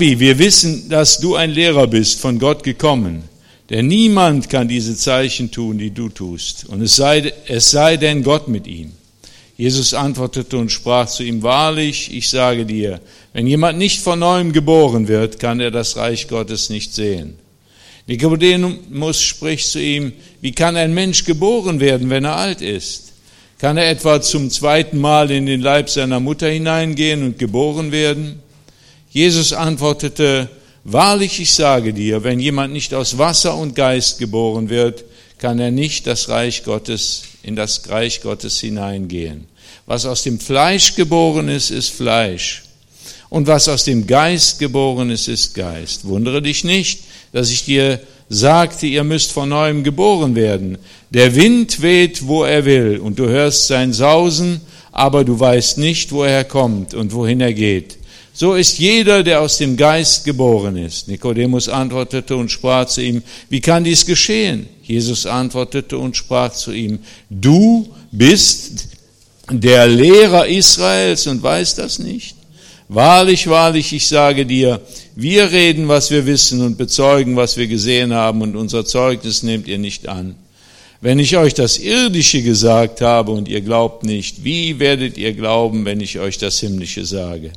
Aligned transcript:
Wir 0.00 0.38
wissen, 0.38 0.88
dass 0.88 1.18
du 1.18 1.34
ein 1.34 1.50
Lehrer 1.50 1.86
bist, 1.86 2.20
von 2.20 2.38
Gott 2.38 2.62
gekommen. 2.62 3.24
Denn 3.70 3.86
niemand 3.86 4.48
kann 4.48 4.68
diese 4.68 4.96
Zeichen 4.96 5.50
tun, 5.50 5.78
die 5.78 5.90
du 5.90 6.08
tust. 6.08 6.66
Und 6.68 6.80
es 6.80 6.96
sei, 6.96 7.32
es 7.46 7.70
sei 7.70 7.96
denn 7.96 8.22
Gott 8.22 8.48
mit 8.48 8.66
ihm. 8.66 8.92
Jesus 9.56 9.92
antwortete 9.92 10.56
und 10.56 10.70
sprach 10.70 11.08
zu 11.08 11.24
ihm, 11.24 11.42
wahrlich, 11.42 12.14
ich 12.14 12.28
sage 12.28 12.64
dir, 12.64 13.00
wenn 13.32 13.46
jemand 13.46 13.76
nicht 13.76 14.00
von 14.00 14.20
neuem 14.20 14.52
geboren 14.52 15.08
wird, 15.08 15.40
kann 15.40 15.58
er 15.58 15.72
das 15.72 15.96
Reich 15.96 16.28
Gottes 16.28 16.70
nicht 16.70 16.94
sehen. 16.94 17.38
Nikodemus 18.06 19.20
spricht 19.20 19.68
zu 19.68 19.82
ihm, 19.82 20.12
wie 20.40 20.52
kann 20.52 20.76
ein 20.76 20.94
Mensch 20.94 21.24
geboren 21.24 21.80
werden, 21.80 22.08
wenn 22.08 22.24
er 22.24 22.36
alt 22.36 22.62
ist? 22.62 23.12
Kann 23.58 23.76
er 23.76 23.90
etwa 23.90 24.22
zum 24.22 24.48
zweiten 24.48 24.98
Mal 24.98 25.30
in 25.32 25.46
den 25.46 25.60
Leib 25.60 25.90
seiner 25.90 26.20
Mutter 26.20 26.48
hineingehen 26.48 27.24
und 27.24 27.38
geboren 27.38 27.90
werden? 27.90 28.40
Jesus 29.18 29.52
antwortete, 29.52 30.48
Wahrlich, 30.84 31.40
ich 31.40 31.52
sage 31.52 31.92
dir, 31.92 32.22
wenn 32.22 32.38
jemand 32.38 32.72
nicht 32.72 32.94
aus 32.94 33.18
Wasser 33.18 33.56
und 33.56 33.74
Geist 33.74 34.20
geboren 34.20 34.70
wird, 34.70 35.04
kann 35.38 35.58
er 35.58 35.72
nicht 35.72 36.06
das 36.06 36.28
Reich 36.28 36.62
Gottes, 36.62 37.22
in 37.42 37.56
das 37.56 37.88
Reich 37.88 38.22
Gottes 38.22 38.60
hineingehen. 38.60 39.46
Was 39.86 40.06
aus 40.06 40.22
dem 40.22 40.38
Fleisch 40.38 40.94
geboren 40.94 41.48
ist, 41.48 41.70
ist 41.70 41.90
Fleisch. 41.90 42.62
Und 43.28 43.48
was 43.48 43.68
aus 43.68 43.82
dem 43.82 44.06
Geist 44.06 44.60
geboren 44.60 45.10
ist, 45.10 45.26
ist 45.26 45.52
Geist. 45.52 46.06
Wundere 46.06 46.40
dich 46.40 46.62
nicht, 46.62 47.00
dass 47.32 47.50
ich 47.50 47.64
dir 47.64 47.98
sagte, 48.28 48.86
ihr 48.86 49.02
müsst 49.02 49.32
von 49.32 49.48
neuem 49.48 49.82
geboren 49.82 50.36
werden. 50.36 50.78
Der 51.10 51.34
Wind 51.34 51.82
weht, 51.82 52.28
wo 52.28 52.44
er 52.44 52.64
will, 52.64 53.00
und 53.02 53.18
du 53.18 53.26
hörst 53.26 53.66
sein 53.66 53.92
Sausen, 53.92 54.60
aber 54.92 55.24
du 55.24 55.40
weißt 55.40 55.78
nicht, 55.78 56.12
wo 56.12 56.22
er 56.22 56.44
kommt 56.44 56.94
und 56.94 57.12
wohin 57.12 57.40
er 57.40 57.52
geht. 57.52 57.97
So 58.40 58.54
ist 58.54 58.78
jeder, 58.78 59.24
der 59.24 59.40
aus 59.40 59.58
dem 59.58 59.76
Geist 59.76 60.24
geboren 60.24 60.76
ist. 60.76 61.08
Nikodemus 61.08 61.68
antwortete 61.68 62.36
und 62.36 62.52
sprach 62.52 62.86
zu 62.86 63.02
ihm, 63.02 63.20
wie 63.48 63.60
kann 63.60 63.82
dies 63.82 64.06
geschehen? 64.06 64.68
Jesus 64.84 65.26
antwortete 65.26 65.98
und 65.98 66.16
sprach 66.16 66.52
zu 66.52 66.70
ihm, 66.70 67.00
du 67.30 67.92
bist 68.12 68.90
der 69.50 69.88
Lehrer 69.88 70.46
Israels 70.46 71.26
und 71.26 71.42
weißt 71.42 71.78
das 71.78 71.98
nicht? 71.98 72.36
Wahrlich, 72.88 73.48
wahrlich, 73.48 73.92
ich 73.92 74.06
sage 74.06 74.46
dir, 74.46 74.82
wir 75.16 75.50
reden, 75.50 75.88
was 75.88 76.12
wir 76.12 76.24
wissen 76.24 76.62
und 76.62 76.78
bezeugen, 76.78 77.34
was 77.34 77.56
wir 77.56 77.66
gesehen 77.66 78.14
haben 78.14 78.42
und 78.42 78.54
unser 78.54 78.86
Zeugnis 78.86 79.42
nehmt 79.42 79.66
ihr 79.66 79.78
nicht 79.78 80.06
an. 80.06 80.36
Wenn 81.00 81.18
ich 81.18 81.36
euch 81.36 81.54
das 81.54 81.76
Irdische 81.76 82.42
gesagt 82.42 83.00
habe 83.00 83.32
und 83.32 83.48
ihr 83.48 83.62
glaubt 83.62 84.04
nicht, 84.04 84.44
wie 84.44 84.78
werdet 84.78 85.18
ihr 85.18 85.32
glauben, 85.32 85.84
wenn 85.84 86.00
ich 86.00 86.20
euch 86.20 86.38
das 86.38 86.60
Himmlische 86.60 87.04
sage? 87.04 87.50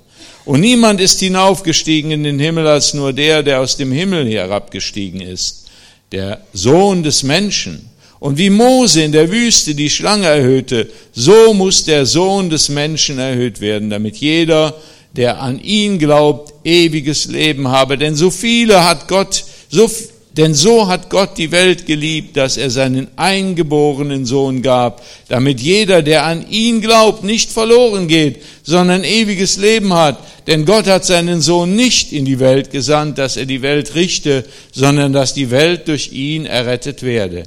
Und 0.46 0.62
niemand 0.62 1.00
ist 1.00 1.20
hinaufgestiegen 1.20 2.12
in 2.12 2.24
den 2.24 2.40
Himmel 2.40 2.68
als 2.68 2.94
nur 2.94 3.14
der, 3.14 3.44
der 3.44 3.62
aus 3.62 3.78
dem 3.78 3.92
Himmel 3.92 4.28
herabgestiegen 4.28 5.22
ist, 5.22 5.68
der 6.12 6.42
Sohn 6.54 7.04
des 7.04 7.24
Menschen. 7.24 7.90
Und 8.20 8.38
wie 8.38 8.50
Mose 8.50 9.04
in 9.04 9.12
der 9.12 9.32
Wüste 9.32 9.74
die 9.74 9.90
Schlange 9.90 10.28
erhöhte, 10.28 10.88
so 11.12 11.54
muss 11.54 11.86
der 11.86 12.06
Sohn 12.06 12.50
des 12.50 12.70
Menschen 12.70 13.18
erhöht 13.18 13.62
werden, 13.62 13.90
damit 13.90 14.18
jeder, 14.18 14.76
der 15.16 15.42
an 15.42 15.60
ihn 15.60 15.98
glaubt, 15.98 16.54
ewiges 16.64 17.26
Leben 17.26 17.68
habe. 17.68 17.98
Denn 17.98 18.16
so 18.16 18.30
viele 18.30 18.84
hat 18.84 19.08
Gott, 19.08 19.44
so 19.70 19.90
denn 20.38 20.54
so 20.54 20.88
hat 20.88 21.10
Gott 21.10 21.38
die 21.38 21.52
Welt 21.52 21.86
geliebt, 21.86 22.38
dass 22.38 22.56
er 22.56 22.70
seinen 22.70 23.10
eingeborenen 23.18 24.26
Sohn 24.26 24.62
gab, 24.62 25.04
damit 25.28 25.60
jeder, 25.60 26.02
der 26.02 26.26
an 26.26 26.50
ihn 26.50 26.80
glaubt, 26.80 27.26
nicht 27.26 27.52
verloren 27.52 28.08
geht, 28.08 28.42
sondern 28.64 29.04
ewiges 29.04 29.58
Leben 29.58 29.94
hat. 29.94 30.20
Denn 30.48 30.66
Gott 30.66 30.88
hat 30.88 31.06
seinen 31.06 31.42
Sohn 31.42 31.76
nicht 31.76 32.14
in 32.14 32.24
die 32.24 32.40
Welt 32.40 32.72
gesandt, 32.72 33.18
dass 33.18 33.36
er 33.36 33.46
die 33.46 33.62
Welt 33.62 33.94
richte, 33.94 34.46
sondern 34.72 35.12
dass 35.12 35.34
die 35.34 35.52
Welt 35.52 35.90
durch 35.90 36.14
ihn 36.14 36.46
errettet 36.46 37.04
werde. 37.04 37.44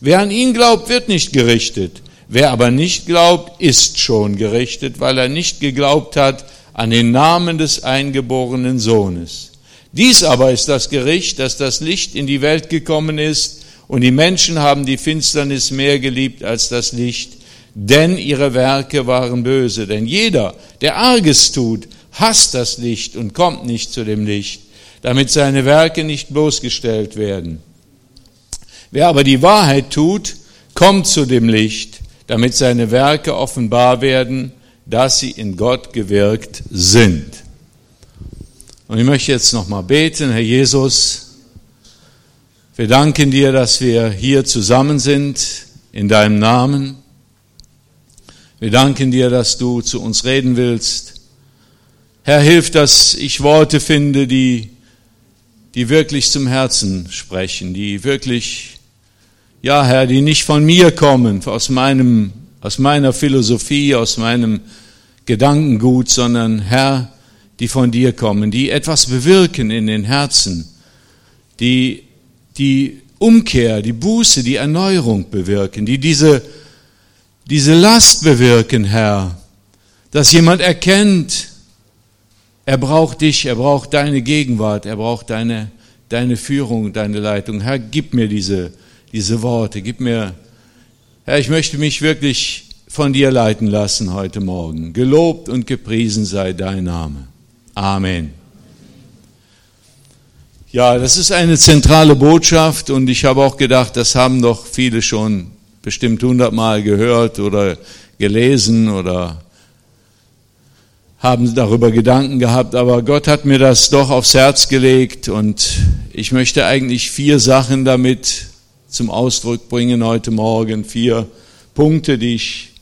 Wer 0.00 0.18
an 0.18 0.32
ihn 0.32 0.52
glaubt, 0.52 0.88
wird 0.88 1.08
nicht 1.08 1.32
gerichtet. 1.32 2.02
Wer 2.28 2.50
aber 2.50 2.72
nicht 2.72 3.06
glaubt, 3.06 3.62
ist 3.62 4.00
schon 4.00 4.36
gerichtet, 4.36 4.98
weil 4.98 5.16
er 5.16 5.28
nicht 5.28 5.60
geglaubt 5.60 6.16
hat 6.16 6.44
an 6.74 6.90
den 6.90 7.12
Namen 7.12 7.56
des 7.56 7.84
eingeborenen 7.84 8.80
Sohnes. 8.80 9.52
Dies 9.96 10.24
aber 10.24 10.52
ist 10.52 10.68
das 10.68 10.90
Gericht, 10.90 11.38
dass 11.38 11.56
das 11.56 11.80
Licht 11.80 12.14
in 12.14 12.26
die 12.26 12.42
Welt 12.42 12.68
gekommen 12.68 13.16
ist 13.16 13.62
und 13.88 14.02
die 14.02 14.10
Menschen 14.10 14.58
haben 14.58 14.84
die 14.84 14.98
Finsternis 14.98 15.70
mehr 15.70 15.98
geliebt 15.98 16.44
als 16.44 16.68
das 16.68 16.92
Licht, 16.92 17.32
denn 17.72 18.18
ihre 18.18 18.52
Werke 18.52 19.06
waren 19.06 19.42
böse. 19.42 19.86
Denn 19.86 20.06
jeder, 20.06 20.54
der 20.82 20.96
Arges 20.96 21.50
tut, 21.50 21.88
hasst 22.12 22.52
das 22.52 22.76
Licht 22.76 23.16
und 23.16 23.32
kommt 23.32 23.64
nicht 23.64 23.90
zu 23.90 24.04
dem 24.04 24.26
Licht, 24.26 24.60
damit 25.00 25.30
seine 25.30 25.64
Werke 25.64 26.04
nicht 26.04 26.28
bloßgestellt 26.28 27.16
werden. 27.16 27.62
Wer 28.90 29.08
aber 29.08 29.24
die 29.24 29.40
Wahrheit 29.40 29.88
tut, 29.88 30.36
kommt 30.74 31.06
zu 31.06 31.24
dem 31.24 31.48
Licht, 31.48 32.00
damit 32.26 32.54
seine 32.54 32.90
Werke 32.90 33.34
offenbar 33.34 34.02
werden, 34.02 34.52
dass 34.84 35.20
sie 35.20 35.30
in 35.30 35.56
Gott 35.56 35.94
gewirkt 35.94 36.62
sind. 36.70 37.45
Und 38.88 38.98
ich 38.98 39.04
möchte 39.04 39.32
jetzt 39.32 39.52
nochmal 39.52 39.82
beten, 39.82 40.30
Herr 40.30 40.38
Jesus, 40.38 41.38
wir 42.76 42.86
danken 42.86 43.32
dir, 43.32 43.50
dass 43.50 43.80
wir 43.80 44.10
hier 44.10 44.44
zusammen 44.44 45.00
sind 45.00 45.44
in 45.90 46.08
deinem 46.08 46.38
Namen. 46.38 46.94
Wir 48.60 48.70
danken 48.70 49.10
dir, 49.10 49.28
dass 49.28 49.58
du 49.58 49.80
zu 49.80 50.00
uns 50.00 50.24
reden 50.24 50.56
willst. 50.56 51.14
Herr, 52.22 52.40
hilf, 52.40 52.70
dass 52.70 53.14
ich 53.14 53.40
Worte 53.40 53.80
finde, 53.80 54.28
die, 54.28 54.70
die 55.74 55.88
wirklich 55.88 56.30
zum 56.30 56.46
Herzen 56.46 57.08
sprechen, 57.10 57.74
die 57.74 58.04
wirklich, 58.04 58.78
ja, 59.62 59.84
Herr, 59.84 60.06
die 60.06 60.20
nicht 60.20 60.44
von 60.44 60.64
mir 60.64 60.92
kommen, 60.92 61.44
aus 61.44 61.70
meinem, 61.70 62.32
aus 62.60 62.78
meiner 62.78 63.12
Philosophie, 63.12 63.96
aus 63.96 64.16
meinem 64.16 64.60
Gedankengut, 65.24 66.08
sondern 66.08 66.60
Herr, 66.60 67.10
die 67.58 67.68
von 67.68 67.90
dir 67.90 68.12
kommen, 68.12 68.50
die 68.50 68.70
etwas 68.70 69.06
bewirken 69.06 69.70
in 69.70 69.86
den 69.86 70.04
Herzen, 70.04 70.68
die 71.60 72.02
die 72.58 73.00
Umkehr, 73.18 73.82
die 73.82 73.92
Buße, 73.92 74.42
die 74.42 74.56
Erneuerung 74.56 75.30
bewirken, 75.30 75.86
die 75.86 75.98
diese, 75.98 76.42
diese 77.48 77.74
Last 77.74 78.24
bewirken, 78.24 78.84
Herr, 78.84 79.38
dass 80.10 80.32
jemand 80.32 80.60
erkennt, 80.60 81.48
er 82.66 82.78
braucht 82.78 83.20
dich, 83.20 83.46
er 83.46 83.54
braucht 83.54 83.94
deine 83.94 84.22
Gegenwart, 84.22 84.86
er 84.86 84.96
braucht 84.96 85.30
deine, 85.30 85.70
deine 86.08 86.36
Führung, 86.36 86.92
deine 86.92 87.20
Leitung. 87.20 87.60
Herr, 87.60 87.78
gib 87.78 88.12
mir 88.12 88.28
diese, 88.28 88.72
diese 89.12 89.40
Worte, 89.42 89.80
gib 89.82 90.00
mir, 90.00 90.34
Herr, 91.24 91.38
ich 91.38 91.48
möchte 91.48 91.78
mich 91.78 92.02
wirklich 92.02 92.64
von 92.88 93.12
dir 93.12 93.30
leiten 93.30 93.66
lassen 93.66 94.12
heute 94.12 94.40
Morgen. 94.40 94.92
Gelobt 94.92 95.48
und 95.48 95.66
gepriesen 95.66 96.24
sei 96.24 96.52
dein 96.52 96.84
Name. 96.84 97.28
Amen. 97.76 98.32
Ja, 100.72 100.96
das 100.96 101.18
ist 101.18 101.30
eine 101.30 101.58
zentrale 101.58 102.16
Botschaft 102.16 102.88
und 102.88 103.06
ich 103.06 103.26
habe 103.26 103.44
auch 103.44 103.58
gedacht, 103.58 103.98
das 103.98 104.14
haben 104.14 104.40
doch 104.40 104.64
viele 104.64 105.02
schon 105.02 105.48
bestimmt 105.82 106.22
hundertmal 106.22 106.82
gehört 106.82 107.38
oder 107.38 107.76
gelesen 108.16 108.88
oder 108.88 109.42
haben 111.18 111.54
darüber 111.54 111.90
Gedanken 111.90 112.38
gehabt, 112.38 112.74
aber 112.74 113.02
Gott 113.02 113.28
hat 113.28 113.44
mir 113.44 113.58
das 113.58 113.90
doch 113.90 114.08
aufs 114.08 114.32
Herz 114.32 114.68
gelegt 114.68 115.28
und 115.28 115.68
ich 116.14 116.32
möchte 116.32 116.64
eigentlich 116.64 117.10
vier 117.10 117.38
Sachen 117.38 117.84
damit 117.84 118.46
zum 118.88 119.10
Ausdruck 119.10 119.68
bringen 119.68 120.02
heute 120.02 120.30
Morgen, 120.30 120.82
vier 120.82 121.26
Punkte, 121.74 122.16
die 122.16 122.36
ich, 122.36 122.72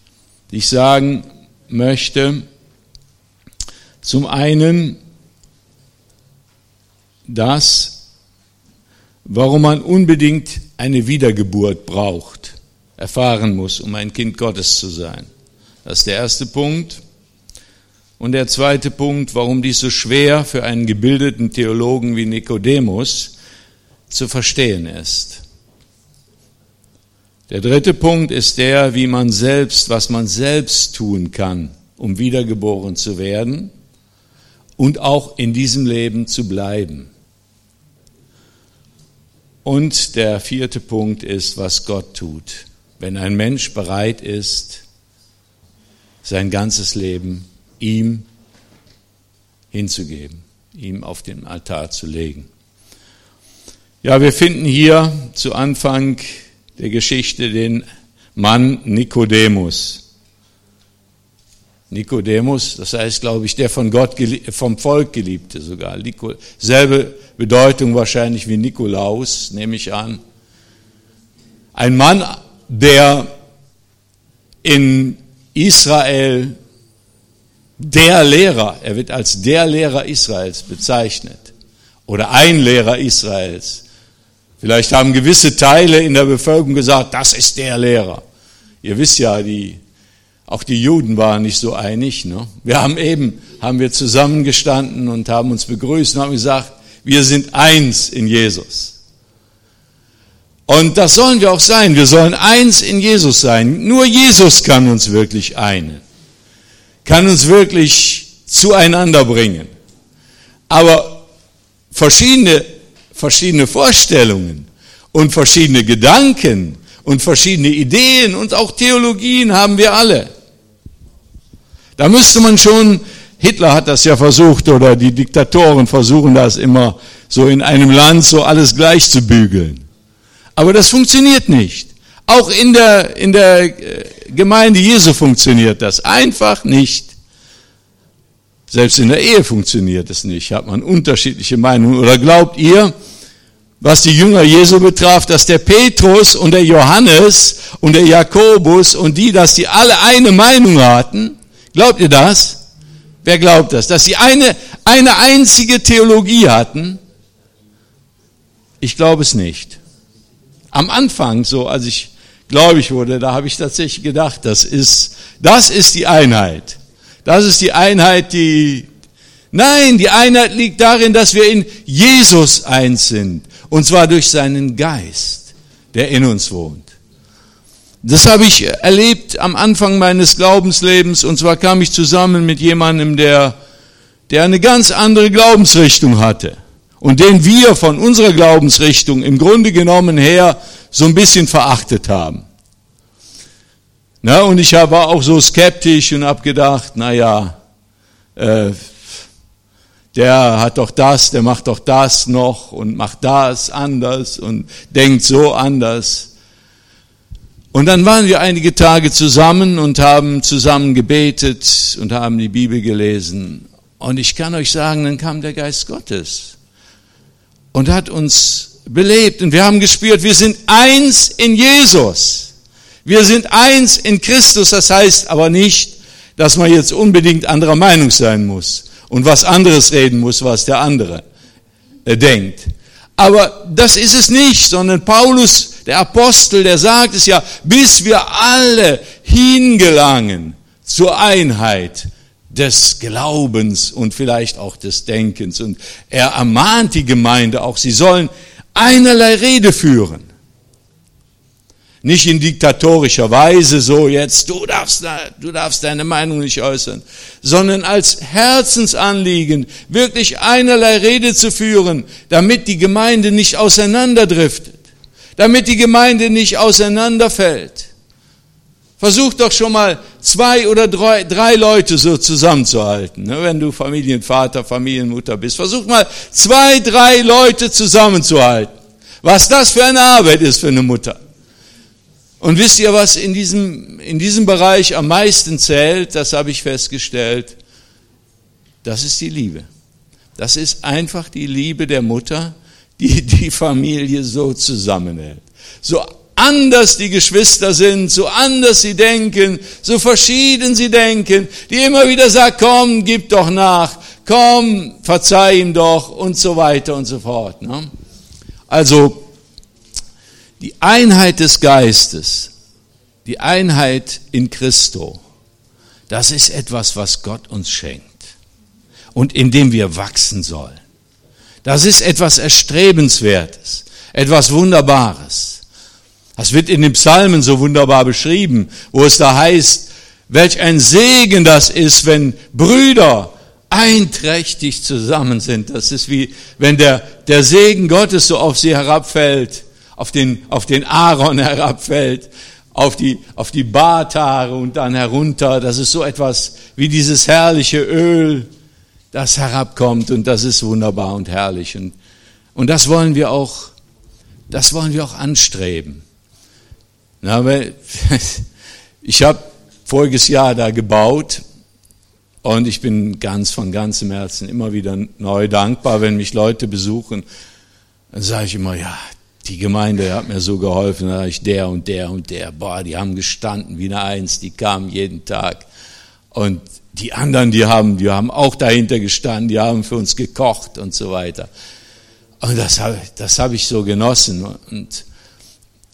die 0.53 0.59
ich 0.59 0.69
sagen 0.69 1.25
möchte. 1.69 2.45
Zum 4.05 4.27
einen 4.27 4.97
das, 7.27 8.11
warum 9.25 9.63
man 9.63 9.81
unbedingt 9.81 10.61
eine 10.77 11.07
Wiedergeburt 11.07 11.87
braucht, 11.87 12.53
erfahren 12.99 13.57
muss, 13.57 13.81
um 13.81 13.95
ein 13.95 14.13
Kind 14.13 14.37
Gottes 14.37 14.77
zu 14.77 14.91
sein. 14.91 15.25
Das 15.85 16.01
ist 16.01 16.07
der 16.07 16.17
erste 16.17 16.45
Punkt. 16.45 17.01
Und 18.19 18.33
der 18.33 18.47
zweite 18.47 18.91
Punkt, 18.91 19.35
warum 19.35 19.63
dies 19.63 19.79
so 19.79 19.89
schwer 19.89 20.45
für 20.45 20.65
einen 20.65 20.85
gebildeten 20.85 21.51
Theologen 21.51 22.15
wie 22.15 22.27
Nikodemus 22.27 23.39
zu 24.11 24.29
verstehen 24.29 24.85
ist. 24.85 25.45
Der 27.49 27.63
dritte 27.63 27.95
Punkt 27.95 28.31
ist 28.31 28.59
der, 28.59 28.95
wie 28.95 29.07
man 29.07 29.33
selbst, 29.33 29.89
was 29.89 30.11
man 30.11 30.27
selbst 30.27 30.95
tun 30.95 31.31
kann, 31.31 31.71
um 31.97 32.19
wiedergeboren 32.19 32.97
zu 32.97 33.17
werden 33.17 33.71
und 34.77 34.99
auch 34.99 35.39
in 35.39 35.53
diesem 35.53 35.87
Leben 35.87 36.27
zu 36.27 36.49
bleiben. 36.49 37.11
Und 39.63 40.17
der 40.17 40.41
vierte 40.41 40.81
Punkt 40.81 41.23
ist, 41.23 41.57
was 41.57 41.87
Gott 41.87 42.15
tut. 42.15 42.67
Wenn 42.99 43.17
ein 43.17 43.35
Mensch 43.35 43.73
bereit 43.73 44.21
ist, 44.21 44.85
sein 46.23 46.51
ganzes 46.51 46.95
Leben 46.95 47.45
ihm 47.79 48.25
hinzugeben. 49.71 50.43
ihm 50.75 51.05
auf 51.05 51.23
den 51.23 51.47
Altar 51.47 51.91
zu 51.91 52.07
legen. 52.07 52.49
Ja, 54.03 54.21
wir 54.21 54.33
finden 54.33 54.65
hier 54.65 55.13
zu 55.35 55.55
Anfang 55.55 56.19
der 56.79 56.91
Geschichte 56.91 57.51
den 57.51 57.85
Mann 58.35 58.81
Nikodemus. 58.85 60.04
Nikodemus, 61.95 62.77
das 62.77 62.93
heißt, 62.93 63.21
glaube 63.21 63.47
ich, 63.47 63.55
der 63.55 63.71
von 63.71 63.91
Gott, 63.91 64.17
vom 64.51 64.77
Volk 64.77 65.13
geliebte 65.13 65.61
sogar. 65.61 65.97
Selbe 66.59 67.15
Bedeutung 67.37 67.95
wahrscheinlich 67.95 68.47
wie 68.49 68.57
Nikolaus, 68.57 69.53
nehme 69.53 69.77
ich 69.77 69.93
an. 69.93 70.19
Ein 71.73 71.97
Mann, 71.97 72.25
der 72.69 73.27
in 74.63 75.17
Israel 75.55 76.57
der 77.79 78.25
Lehrer, 78.25 78.77
er 78.83 78.97
wird 78.97 79.11
als 79.11 79.43
der 79.43 79.67
Lehrer 79.67 80.05
Israels 80.05 80.63
bezeichnet 80.63 81.53
oder 82.07 82.31
ein 82.31 82.59
Lehrer 82.61 82.99
Israels. 82.99 83.85
Vielleicht 84.61 84.93
haben 84.93 85.13
gewisse 85.13 85.57
Teile 85.57 86.01
in 86.01 86.15
der 86.15 86.25
Bevölkerung 86.25 86.75
gesagt, 86.75 87.15
das 87.15 87.35
ist 87.35 87.57
der 87.59 87.79
Lehrer. 87.79 88.23
Ihr 88.83 88.97
wisst 88.97 89.19
ja, 89.19 89.43
die, 89.43 89.79
auch 90.47 90.63
die 90.63 90.81
Juden 90.83 91.17
waren 91.17 91.43
nicht 91.43 91.59
so 91.59 91.75
einig. 91.75 92.25
Ne? 92.25 92.47
Wir 92.63 92.81
haben 92.81 92.99
eben, 92.99 93.41
haben 93.61 93.79
wir 93.79 93.91
zusammengestanden 93.91 95.09
und 95.09 95.29
haben 95.29 95.51
uns 95.51 95.65
begrüßt 95.65 96.17
und 96.17 96.23
haben 96.23 96.33
gesagt, 96.33 96.73
wir 97.03 97.25
sind 97.25 97.55
eins 97.55 98.09
in 98.09 98.27
Jesus. 98.27 99.03
Und 100.67 100.97
das 100.97 101.15
sollen 101.15 101.41
wir 101.41 101.53
auch 101.53 101.61
sein. 101.61 101.95
Wir 101.95 102.07
sollen 102.07 102.35
eins 102.35 102.83
in 102.83 103.01
Jesus 103.01 103.41
sein. 103.41 103.85
Nur 103.85 104.05
Jesus 104.07 104.63
kann 104.65 104.89
uns 104.89 105.11
wirklich 105.11 105.57
einen 105.59 106.01
kann 107.05 107.29
uns 107.29 107.47
wirklich 107.47 108.27
zueinander 108.47 109.25
bringen. 109.25 109.69
Aber 110.69 111.27
verschiedene, 111.91 112.65
verschiedene 113.13 113.67
Vorstellungen 113.67 114.67
und 115.13 115.33
verschiedene 115.33 115.85
Gedanken 115.85 116.77
und 117.05 117.23
verschiedene 117.23 117.69
Ideen 117.69 118.35
und 118.35 118.55
auch 118.55 118.73
Theologien 118.73 119.53
haben 119.53 119.79
wir 119.79 119.93
alle. 119.93 120.29
Da 121.97 122.09
müsste 122.09 122.41
man 122.41 122.59
schon, 122.59 123.01
Hitler 123.39 123.73
hat 123.73 123.89
das 123.89 124.05
ja 124.05 124.17
versucht 124.17 124.69
oder 124.69 124.97
die 124.97 125.13
Diktatoren 125.13 125.87
versuchen 125.87 126.35
das 126.35 126.57
immer 126.57 126.99
so 127.29 127.47
in 127.47 127.63
einem 127.63 127.91
Land 127.91 128.25
so 128.25 128.43
alles 128.43 128.75
gleich 128.75 129.09
zu 129.09 129.23
bügeln. 129.23 129.85
Aber 130.57 130.73
das 130.73 130.89
funktioniert 130.89 131.49
nicht. 131.49 131.91
Auch 132.27 132.51
in 132.51 132.73
der, 132.73 133.17
in 133.17 133.33
der 133.33 133.65
äh, 133.65 134.05
Gemeinde 134.35 134.81
Jesu 134.81 135.13
funktioniert 135.13 135.83
das 135.83 136.01
einfach 136.01 136.65
nicht. 136.65 137.15
Selbst 138.71 138.99
in 138.99 139.09
der 139.09 139.21
Ehe 139.21 139.45
funktioniert 139.45 140.11
es 140.11 140.25
nicht, 140.25 140.51
hat 140.53 140.67
man 140.67 140.83
unterschiedliche 140.83 141.57
Meinungen. 141.57 141.99
Oder 141.99 142.19
glaubt 142.19 142.59
ihr, 142.59 142.93
was 143.85 144.01
die 144.01 144.13
Jünger 144.17 144.41
Jesu 144.43 144.81
betraf, 144.81 145.27
dass 145.27 145.45
der 145.45 145.59
Petrus 145.59 146.35
und 146.37 146.53
der 146.53 146.65
Johannes 146.65 147.57
und 147.81 147.93
der 147.95 148.07
Jakobus 148.07 148.95
und 148.95 149.19
die, 149.19 149.31
dass 149.31 149.57
die 149.57 149.69
alle 149.69 150.01
eine 150.01 150.33
Meinung 150.33 150.81
hatten? 150.81 151.37
Glaubt 151.75 152.01
ihr 152.01 152.09
das? 152.09 152.69
Wer 153.25 153.39
glaubt 153.39 153.75
das? 153.75 153.87
Dass 153.87 154.07
sie 154.07 154.17
eine, 154.17 154.57
eine 154.85 155.19
einzige 155.19 155.83
Theologie 155.83 156.49
hatten? 156.49 156.99
Ich 158.81 158.97
glaube 158.97 159.21
es 159.21 159.35
nicht. 159.35 159.79
Am 160.71 160.89
Anfang, 160.89 161.45
so 161.45 161.69
als 161.69 161.85
ich 161.85 162.09
gläubig 162.49 162.91
wurde, 162.91 163.19
da 163.19 163.35
habe 163.35 163.49
ich 163.49 163.59
tatsächlich 163.59 164.03
gedacht, 164.03 164.47
das 164.47 164.65
ist, 164.65 165.17
das 165.41 165.69
ist 165.69 165.95
die 165.95 166.07
Einheit. 166.07 166.79
Das 167.25 167.45
ist 167.45 167.61
die 167.61 167.73
Einheit, 167.73 168.33
die, 168.33 168.89
nein, 169.53 169.99
die 169.99 170.09
Einheit 170.09 170.55
liegt 170.55 170.81
darin, 170.81 171.13
dass 171.13 171.35
wir 171.35 171.47
in 171.53 171.67
Jesus 171.85 172.65
eins 172.65 173.09
sind. 173.09 173.45
Und 173.69 173.85
zwar 173.85 174.07
durch 174.07 174.29
seinen 174.29 174.77
Geist, 174.77 175.55
der 175.95 176.09
in 176.09 176.25
uns 176.25 176.51
wohnt. 176.51 176.93
Das 178.03 178.27
habe 178.27 178.45
ich 178.45 178.67
erlebt 178.67 179.39
am 179.39 179.57
Anfang 179.57 179.99
meines 179.99 180.37
Glaubenslebens. 180.37 181.25
Und 181.25 181.39
zwar 181.39 181.57
kam 181.57 181.81
ich 181.81 181.91
zusammen 181.91 182.45
mit 182.45 182.61
jemandem, 182.61 183.17
der, 183.17 183.55
der 184.31 184.45
eine 184.45 184.61
ganz 184.61 184.91
andere 184.91 185.31
Glaubensrichtung 185.31 186.19
hatte. 186.19 186.57
Und 187.01 187.21
den 187.21 187.45
wir 187.45 187.75
von 187.75 187.99
unserer 187.99 188.33
Glaubensrichtung 188.33 189.23
im 189.23 189.39
Grunde 189.39 189.73
genommen 189.73 190.19
her 190.19 190.59
so 190.91 191.07
ein 191.07 191.15
bisschen 191.15 191.47
verachtet 191.47 192.09
haben. 192.09 192.45
Na, 194.21 194.43
und 194.43 194.59
ich 194.59 194.73
war 194.73 195.09
auch 195.09 195.23
so 195.23 195.41
skeptisch 195.41 196.13
und 196.13 196.25
habe 196.25 196.43
gedacht, 196.43 196.93
na 196.95 197.13
ja, 197.13 197.59
äh, 198.35 198.71
der 200.17 200.61
hat 200.61 200.79
doch 200.79 200.91
das, 200.91 201.31
der 201.31 201.43
macht 201.43 201.67
doch 201.67 201.81
das 201.81 202.27
noch 202.27 202.71
und 202.73 202.97
macht 202.97 203.25
das 203.25 203.71
anders 203.71 204.39
und 204.39 204.69
denkt 204.91 205.23
so 205.23 205.53
anders. 205.53 206.31
Und 207.73 207.87
dann 207.87 208.05
waren 208.05 208.27
wir 208.27 208.41
einige 208.41 208.75
Tage 208.75 209.11
zusammen 209.11 209.81
und 209.81 209.99
haben 209.99 210.43
zusammen 210.45 210.95
gebetet 210.95 211.99
und 212.01 212.13
haben 212.13 212.39
die 212.39 212.49
Bibel 212.49 212.81
gelesen. 212.81 213.67
Und 213.99 214.19
ich 214.19 214.37
kann 214.37 214.55
euch 214.55 214.71
sagen, 214.71 215.03
dann 215.03 215.19
kam 215.19 215.41
der 215.41 215.53
Geist 215.53 215.89
Gottes 215.89 216.59
und 217.73 217.89
hat 217.89 218.09
uns 218.09 218.83
belebt 218.89 219.43
und 219.43 219.51
wir 219.51 219.65
haben 219.65 219.81
gespürt, 219.81 220.23
wir 220.23 220.35
sind 220.35 220.57
eins 220.67 221.31
in 221.31 221.57
Jesus. 221.57 222.53
Wir 223.05 223.25
sind 223.25 223.53
eins 223.53 223.97
in 223.97 224.21
Christus, 224.21 224.71
das 224.71 224.91
heißt 224.91 225.29
aber 225.29 225.51
nicht, 225.51 225.95
dass 226.37 226.57
man 226.57 226.73
jetzt 226.73 226.93
unbedingt 226.93 227.47
anderer 227.47 227.77
Meinung 227.77 228.11
sein 228.11 228.47
muss 228.47 228.85
und 229.09 229.25
was 229.25 229.45
anderes 229.45 229.93
reden 229.93 230.21
muss, 230.21 230.43
was 230.43 230.65
der 230.65 230.79
andere 230.79 231.23
äh, 232.05 232.17
denkt. 232.17 232.67
Aber 233.17 233.67
das 233.73 233.97
ist 233.97 234.15
es 234.15 234.29
nicht, 234.29 234.69
sondern 234.69 235.05
Paulus, 235.05 235.85
der 235.87 235.99
Apostel, 235.99 236.65
der 236.65 236.79
sagt 236.79 237.15
es 237.15 237.27
ja, 237.27 237.43
bis 237.63 238.05
wir 238.05 238.21
alle 238.29 239.01
hingelangen 239.23 240.55
zur 240.83 241.19
Einheit 241.19 242.09
des 242.51 242.99
Glaubens 242.99 243.93
und 243.93 244.15
vielleicht 244.15 244.59
auch 244.59 244.77
des 244.77 245.05
Denkens. 245.05 245.61
Und 245.61 245.79
er 246.11 246.29
ermahnt 246.29 246.95
die 246.95 247.05
Gemeinde 247.05 247.63
auch, 247.63 247.77
sie 247.77 247.93
sollen 247.93 248.29
einerlei 248.73 249.37
Rede 249.37 249.73
führen. 249.73 250.34
Nicht 252.07 252.27
in 252.27 252.39
diktatorischer 252.39 253.31
Weise, 253.31 253.81
so 253.81 254.09
jetzt, 254.09 254.51
du 254.51 254.67
darfst, 254.67 255.03
du 255.41 255.51
darfst 255.51 255.83
deine 255.83 256.05
Meinung 256.05 256.41
nicht 256.41 256.61
äußern, 256.61 257.01
sondern 257.41 257.83
als 257.83 258.21
Herzensanliegen 258.21 259.65
wirklich 259.89 260.39
einerlei 260.39 260.99
Rede 260.99 261.35
zu 261.35 261.51
führen, 261.51 262.05
damit 262.29 262.69
die 262.69 262.77
Gemeinde 262.77 263.33
nicht 263.33 263.57
auseinanderdriftet, 263.57 264.79
damit 265.37 265.67
die 265.67 265.79
Gemeinde 265.79 266.29
nicht 266.29 266.59
auseinanderfällt. 266.59 267.87
Versuch 268.99 269.33
doch 269.33 269.51
schon 269.51 269.73
mal 269.73 269.99
zwei 270.21 270.69
oder 270.69 270.87
drei, 270.87 271.25
drei 271.25 271.55
Leute 271.55 271.97
so 271.97 272.19
zusammenzuhalten, 272.19 273.25
ne, 273.25 273.43
wenn 273.43 273.59
du 273.59 273.73
Familienvater, 273.73 274.63
Familienmutter 274.63 275.39
bist. 275.39 275.57
Versuch 275.57 275.87
mal 275.87 276.07
zwei, 276.31 276.81
drei 276.81 277.23
Leute 277.23 277.71
zusammenzuhalten. 277.71 278.79
Was 279.23 279.49
das 279.49 279.71
für 279.71 279.83
eine 279.83 280.01
Arbeit 280.01 280.43
ist 280.43 280.61
für 280.61 280.69
eine 280.69 280.83
Mutter. 280.83 281.24
Und 282.45 282.59
wisst 282.59 282.79
ihr, 282.79 282.93
was 282.93 283.17
in 283.17 283.33
diesem, 283.33 283.99
in 284.01 284.19
diesem 284.19 284.45
Bereich 284.45 284.95
am 284.95 285.09
meisten 285.09 285.59
zählt? 285.59 286.15
Das 286.15 286.35
habe 286.35 286.51
ich 286.51 286.63
festgestellt. 286.63 287.57
Das 288.83 289.03
ist 289.03 289.19
die 289.23 289.31
Liebe. 289.31 289.65
Das 290.37 290.59
ist 290.59 290.85
einfach 290.85 291.31
die 291.31 291.47
Liebe 291.47 291.87
der 291.87 292.03
Mutter, 292.03 292.55
die 293.01 293.23
die 293.23 293.51
Familie 293.51 294.23
so 294.23 294.53
zusammenhält. 294.53 295.41
So 295.81 296.05
anders 296.35 296.99
die 296.99 297.09
Geschwister 297.09 297.73
sind, 297.73 298.11
so 298.11 298.27
anders 298.27 298.83
sie 298.83 298.93
denken, 298.93 299.59
so 299.81 299.99
verschieden 299.99 300.75
sie 300.75 300.91
denken, 300.91 301.49
die 301.71 301.77
immer 301.77 302.07
wieder 302.07 302.29
sagt, 302.29 302.59
komm, 302.59 303.07
gib 303.07 303.31
doch 303.31 303.49
nach, 303.49 303.97
komm, 304.27 304.97
verzeih 305.03 305.61
ihm 305.61 305.73
doch 305.73 306.11
und 306.11 306.37
so 306.37 306.55
weiter 306.55 306.95
und 306.95 307.07
so 307.07 307.21
fort. 307.21 307.63
Ne? 307.63 307.91
Also 308.69 309.24
die 310.65 310.75
Einheit 310.81 311.41
des 311.41 311.61
Geistes, 311.61 312.53
die 313.27 313.39
Einheit 313.39 314.23
in 314.33 314.49
Christo, 314.49 315.21
das 316.09 316.31
ist 316.31 316.49
etwas, 316.49 316.97
was 316.97 317.23
Gott 317.23 317.49
uns 317.49 317.69
schenkt 317.69 318.03
und 319.13 319.35
in 319.35 319.51
dem 319.51 319.73
wir 319.73 319.95
wachsen 319.97 320.43
sollen. 320.43 320.81
Das 321.65 321.85
ist 321.85 322.01
etwas 322.01 322.39
Erstrebenswertes, 322.39 323.85
etwas 324.15 324.53
Wunderbares. 324.53 325.61
Das 326.35 326.55
wird 326.55 326.71
in 326.71 326.81
den 326.81 326.95
Psalmen 326.95 327.43
so 327.43 327.59
wunderbar 327.59 328.07
beschrieben, 328.07 328.71
wo 328.91 329.05
es 329.05 329.19
da 329.19 329.37
heißt, 329.37 329.91
welch 330.31 330.59
ein 330.61 330.81
Segen 330.81 331.45
das 331.45 331.69
ist, 331.69 332.07
wenn 332.07 332.33
Brüder 332.55 333.35
einträchtig 333.69 334.83
zusammen 334.83 335.41
sind. 335.41 335.69
Das 335.69 335.93
ist 335.93 336.09
wie, 336.09 336.35
wenn 336.57 336.79
der, 336.79 337.01
der 337.29 337.43
Segen 337.43 337.87
Gottes 337.87 338.29
so 338.29 338.39
auf 338.39 338.59
sie 338.59 338.75
herabfällt 338.75 339.65
auf 340.05 340.13
den, 340.13 340.43
auf 340.51 340.67
den 340.67 340.85
Aaron 340.85 341.39
herabfällt, 341.51 342.29
auf 342.75 342.95
die, 342.95 343.21
auf 343.37 343.51
die 343.51 343.65
Barthaare 343.65 344.55
und 344.55 344.77
dann 344.77 344.95
herunter. 344.95 345.61
Das 345.61 345.79
ist 345.79 345.93
so 345.93 346.05
etwas 346.05 346.57
wie 346.77 346.91
dieses 346.91 347.27
herrliche 347.27 347.79
Öl, 347.83 348.47
das 349.13 349.39
herabkommt 349.39 350.11
und 350.11 350.27
das 350.27 350.45
ist 350.45 350.63
wunderbar 350.63 351.15
und 351.15 351.31
herrlich. 351.31 351.75
Und, 351.79 351.95
und 352.53 352.69
das 352.69 352.89
wollen 352.89 353.15
wir 353.15 353.31
auch, 353.31 353.71
das 354.51 354.75
wollen 354.75 354.93
wir 354.93 355.05
auch 355.05 355.15
anstreben. 355.15 356.03
Na, 357.23 357.43
ich 359.01 359.23
habe 359.23 359.39
voriges 359.87 360.29
Jahr 360.29 360.55
da 360.55 360.71
gebaut 360.71 361.41
und 362.43 362.67
ich 362.67 362.83
bin 362.83 363.21
ganz 363.21 363.53
von 363.53 363.73
ganzem 363.73 364.11
Herzen 364.11 364.51
immer 364.51 364.75
wieder 364.75 364.99
neu 365.17 365.49
dankbar, 365.49 366.03
wenn 366.03 366.19
mich 366.19 366.35
Leute 366.35 366.69
besuchen. 366.69 367.23
Dann 368.13 368.23
sage 368.23 368.45
ich 368.45 368.55
immer, 368.55 368.77
ja, 368.77 368.97
die 369.47 369.59
Gemeinde 369.59 370.15
hat 370.15 370.29
mir 370.29 370.41
so 370.41 370.59
geholfen, 370.59 371.09
da 371.09 371.27
ich 371.27 371.43
der 371.43 371.69
und 371.69 371.87
der 371.89 372.11
und 372.11 372.31
der, 372.31 372.51
boah, 372.53 372.83
die 372.83 372.97
haben 372.97 373.15
gestanden 373.15 373.79
wie 373.79 373.87
eine 373.87 374.03
Eins, 374.03 374.41
die 374.41 374.51
kamen 374.51 374.89
jeden 374.89 375.25
Tag. 375.25 375.67
Und 376.31 376.61
die 376.95 377.13
anderen, 377.13 377.51
die 377.51 377.67
haben, 377.67 377.99
die 377.99 378.11
haben 378.11 378.31
auch 378.31 378.55
dahinter 378.55 379.01
gestanden, 379.01 379.49
die 379.49 379.61
haben 379.61 379.85
für 379.85 379.97
uns 379.97 380.17
gekocht 380.17 380.79
und 380.79 380.95
so 380.95 381.11
weiter. 381.11 381.49
Und 382.41 382.57
das 382.57 382.81
habe 382.81 382.99
das 383.17 383.39
hab 383.39 383.53
ich 383.53 383.67
so 383.67 383.85
genossen. 383.85 384.45
Und 384.71 385.05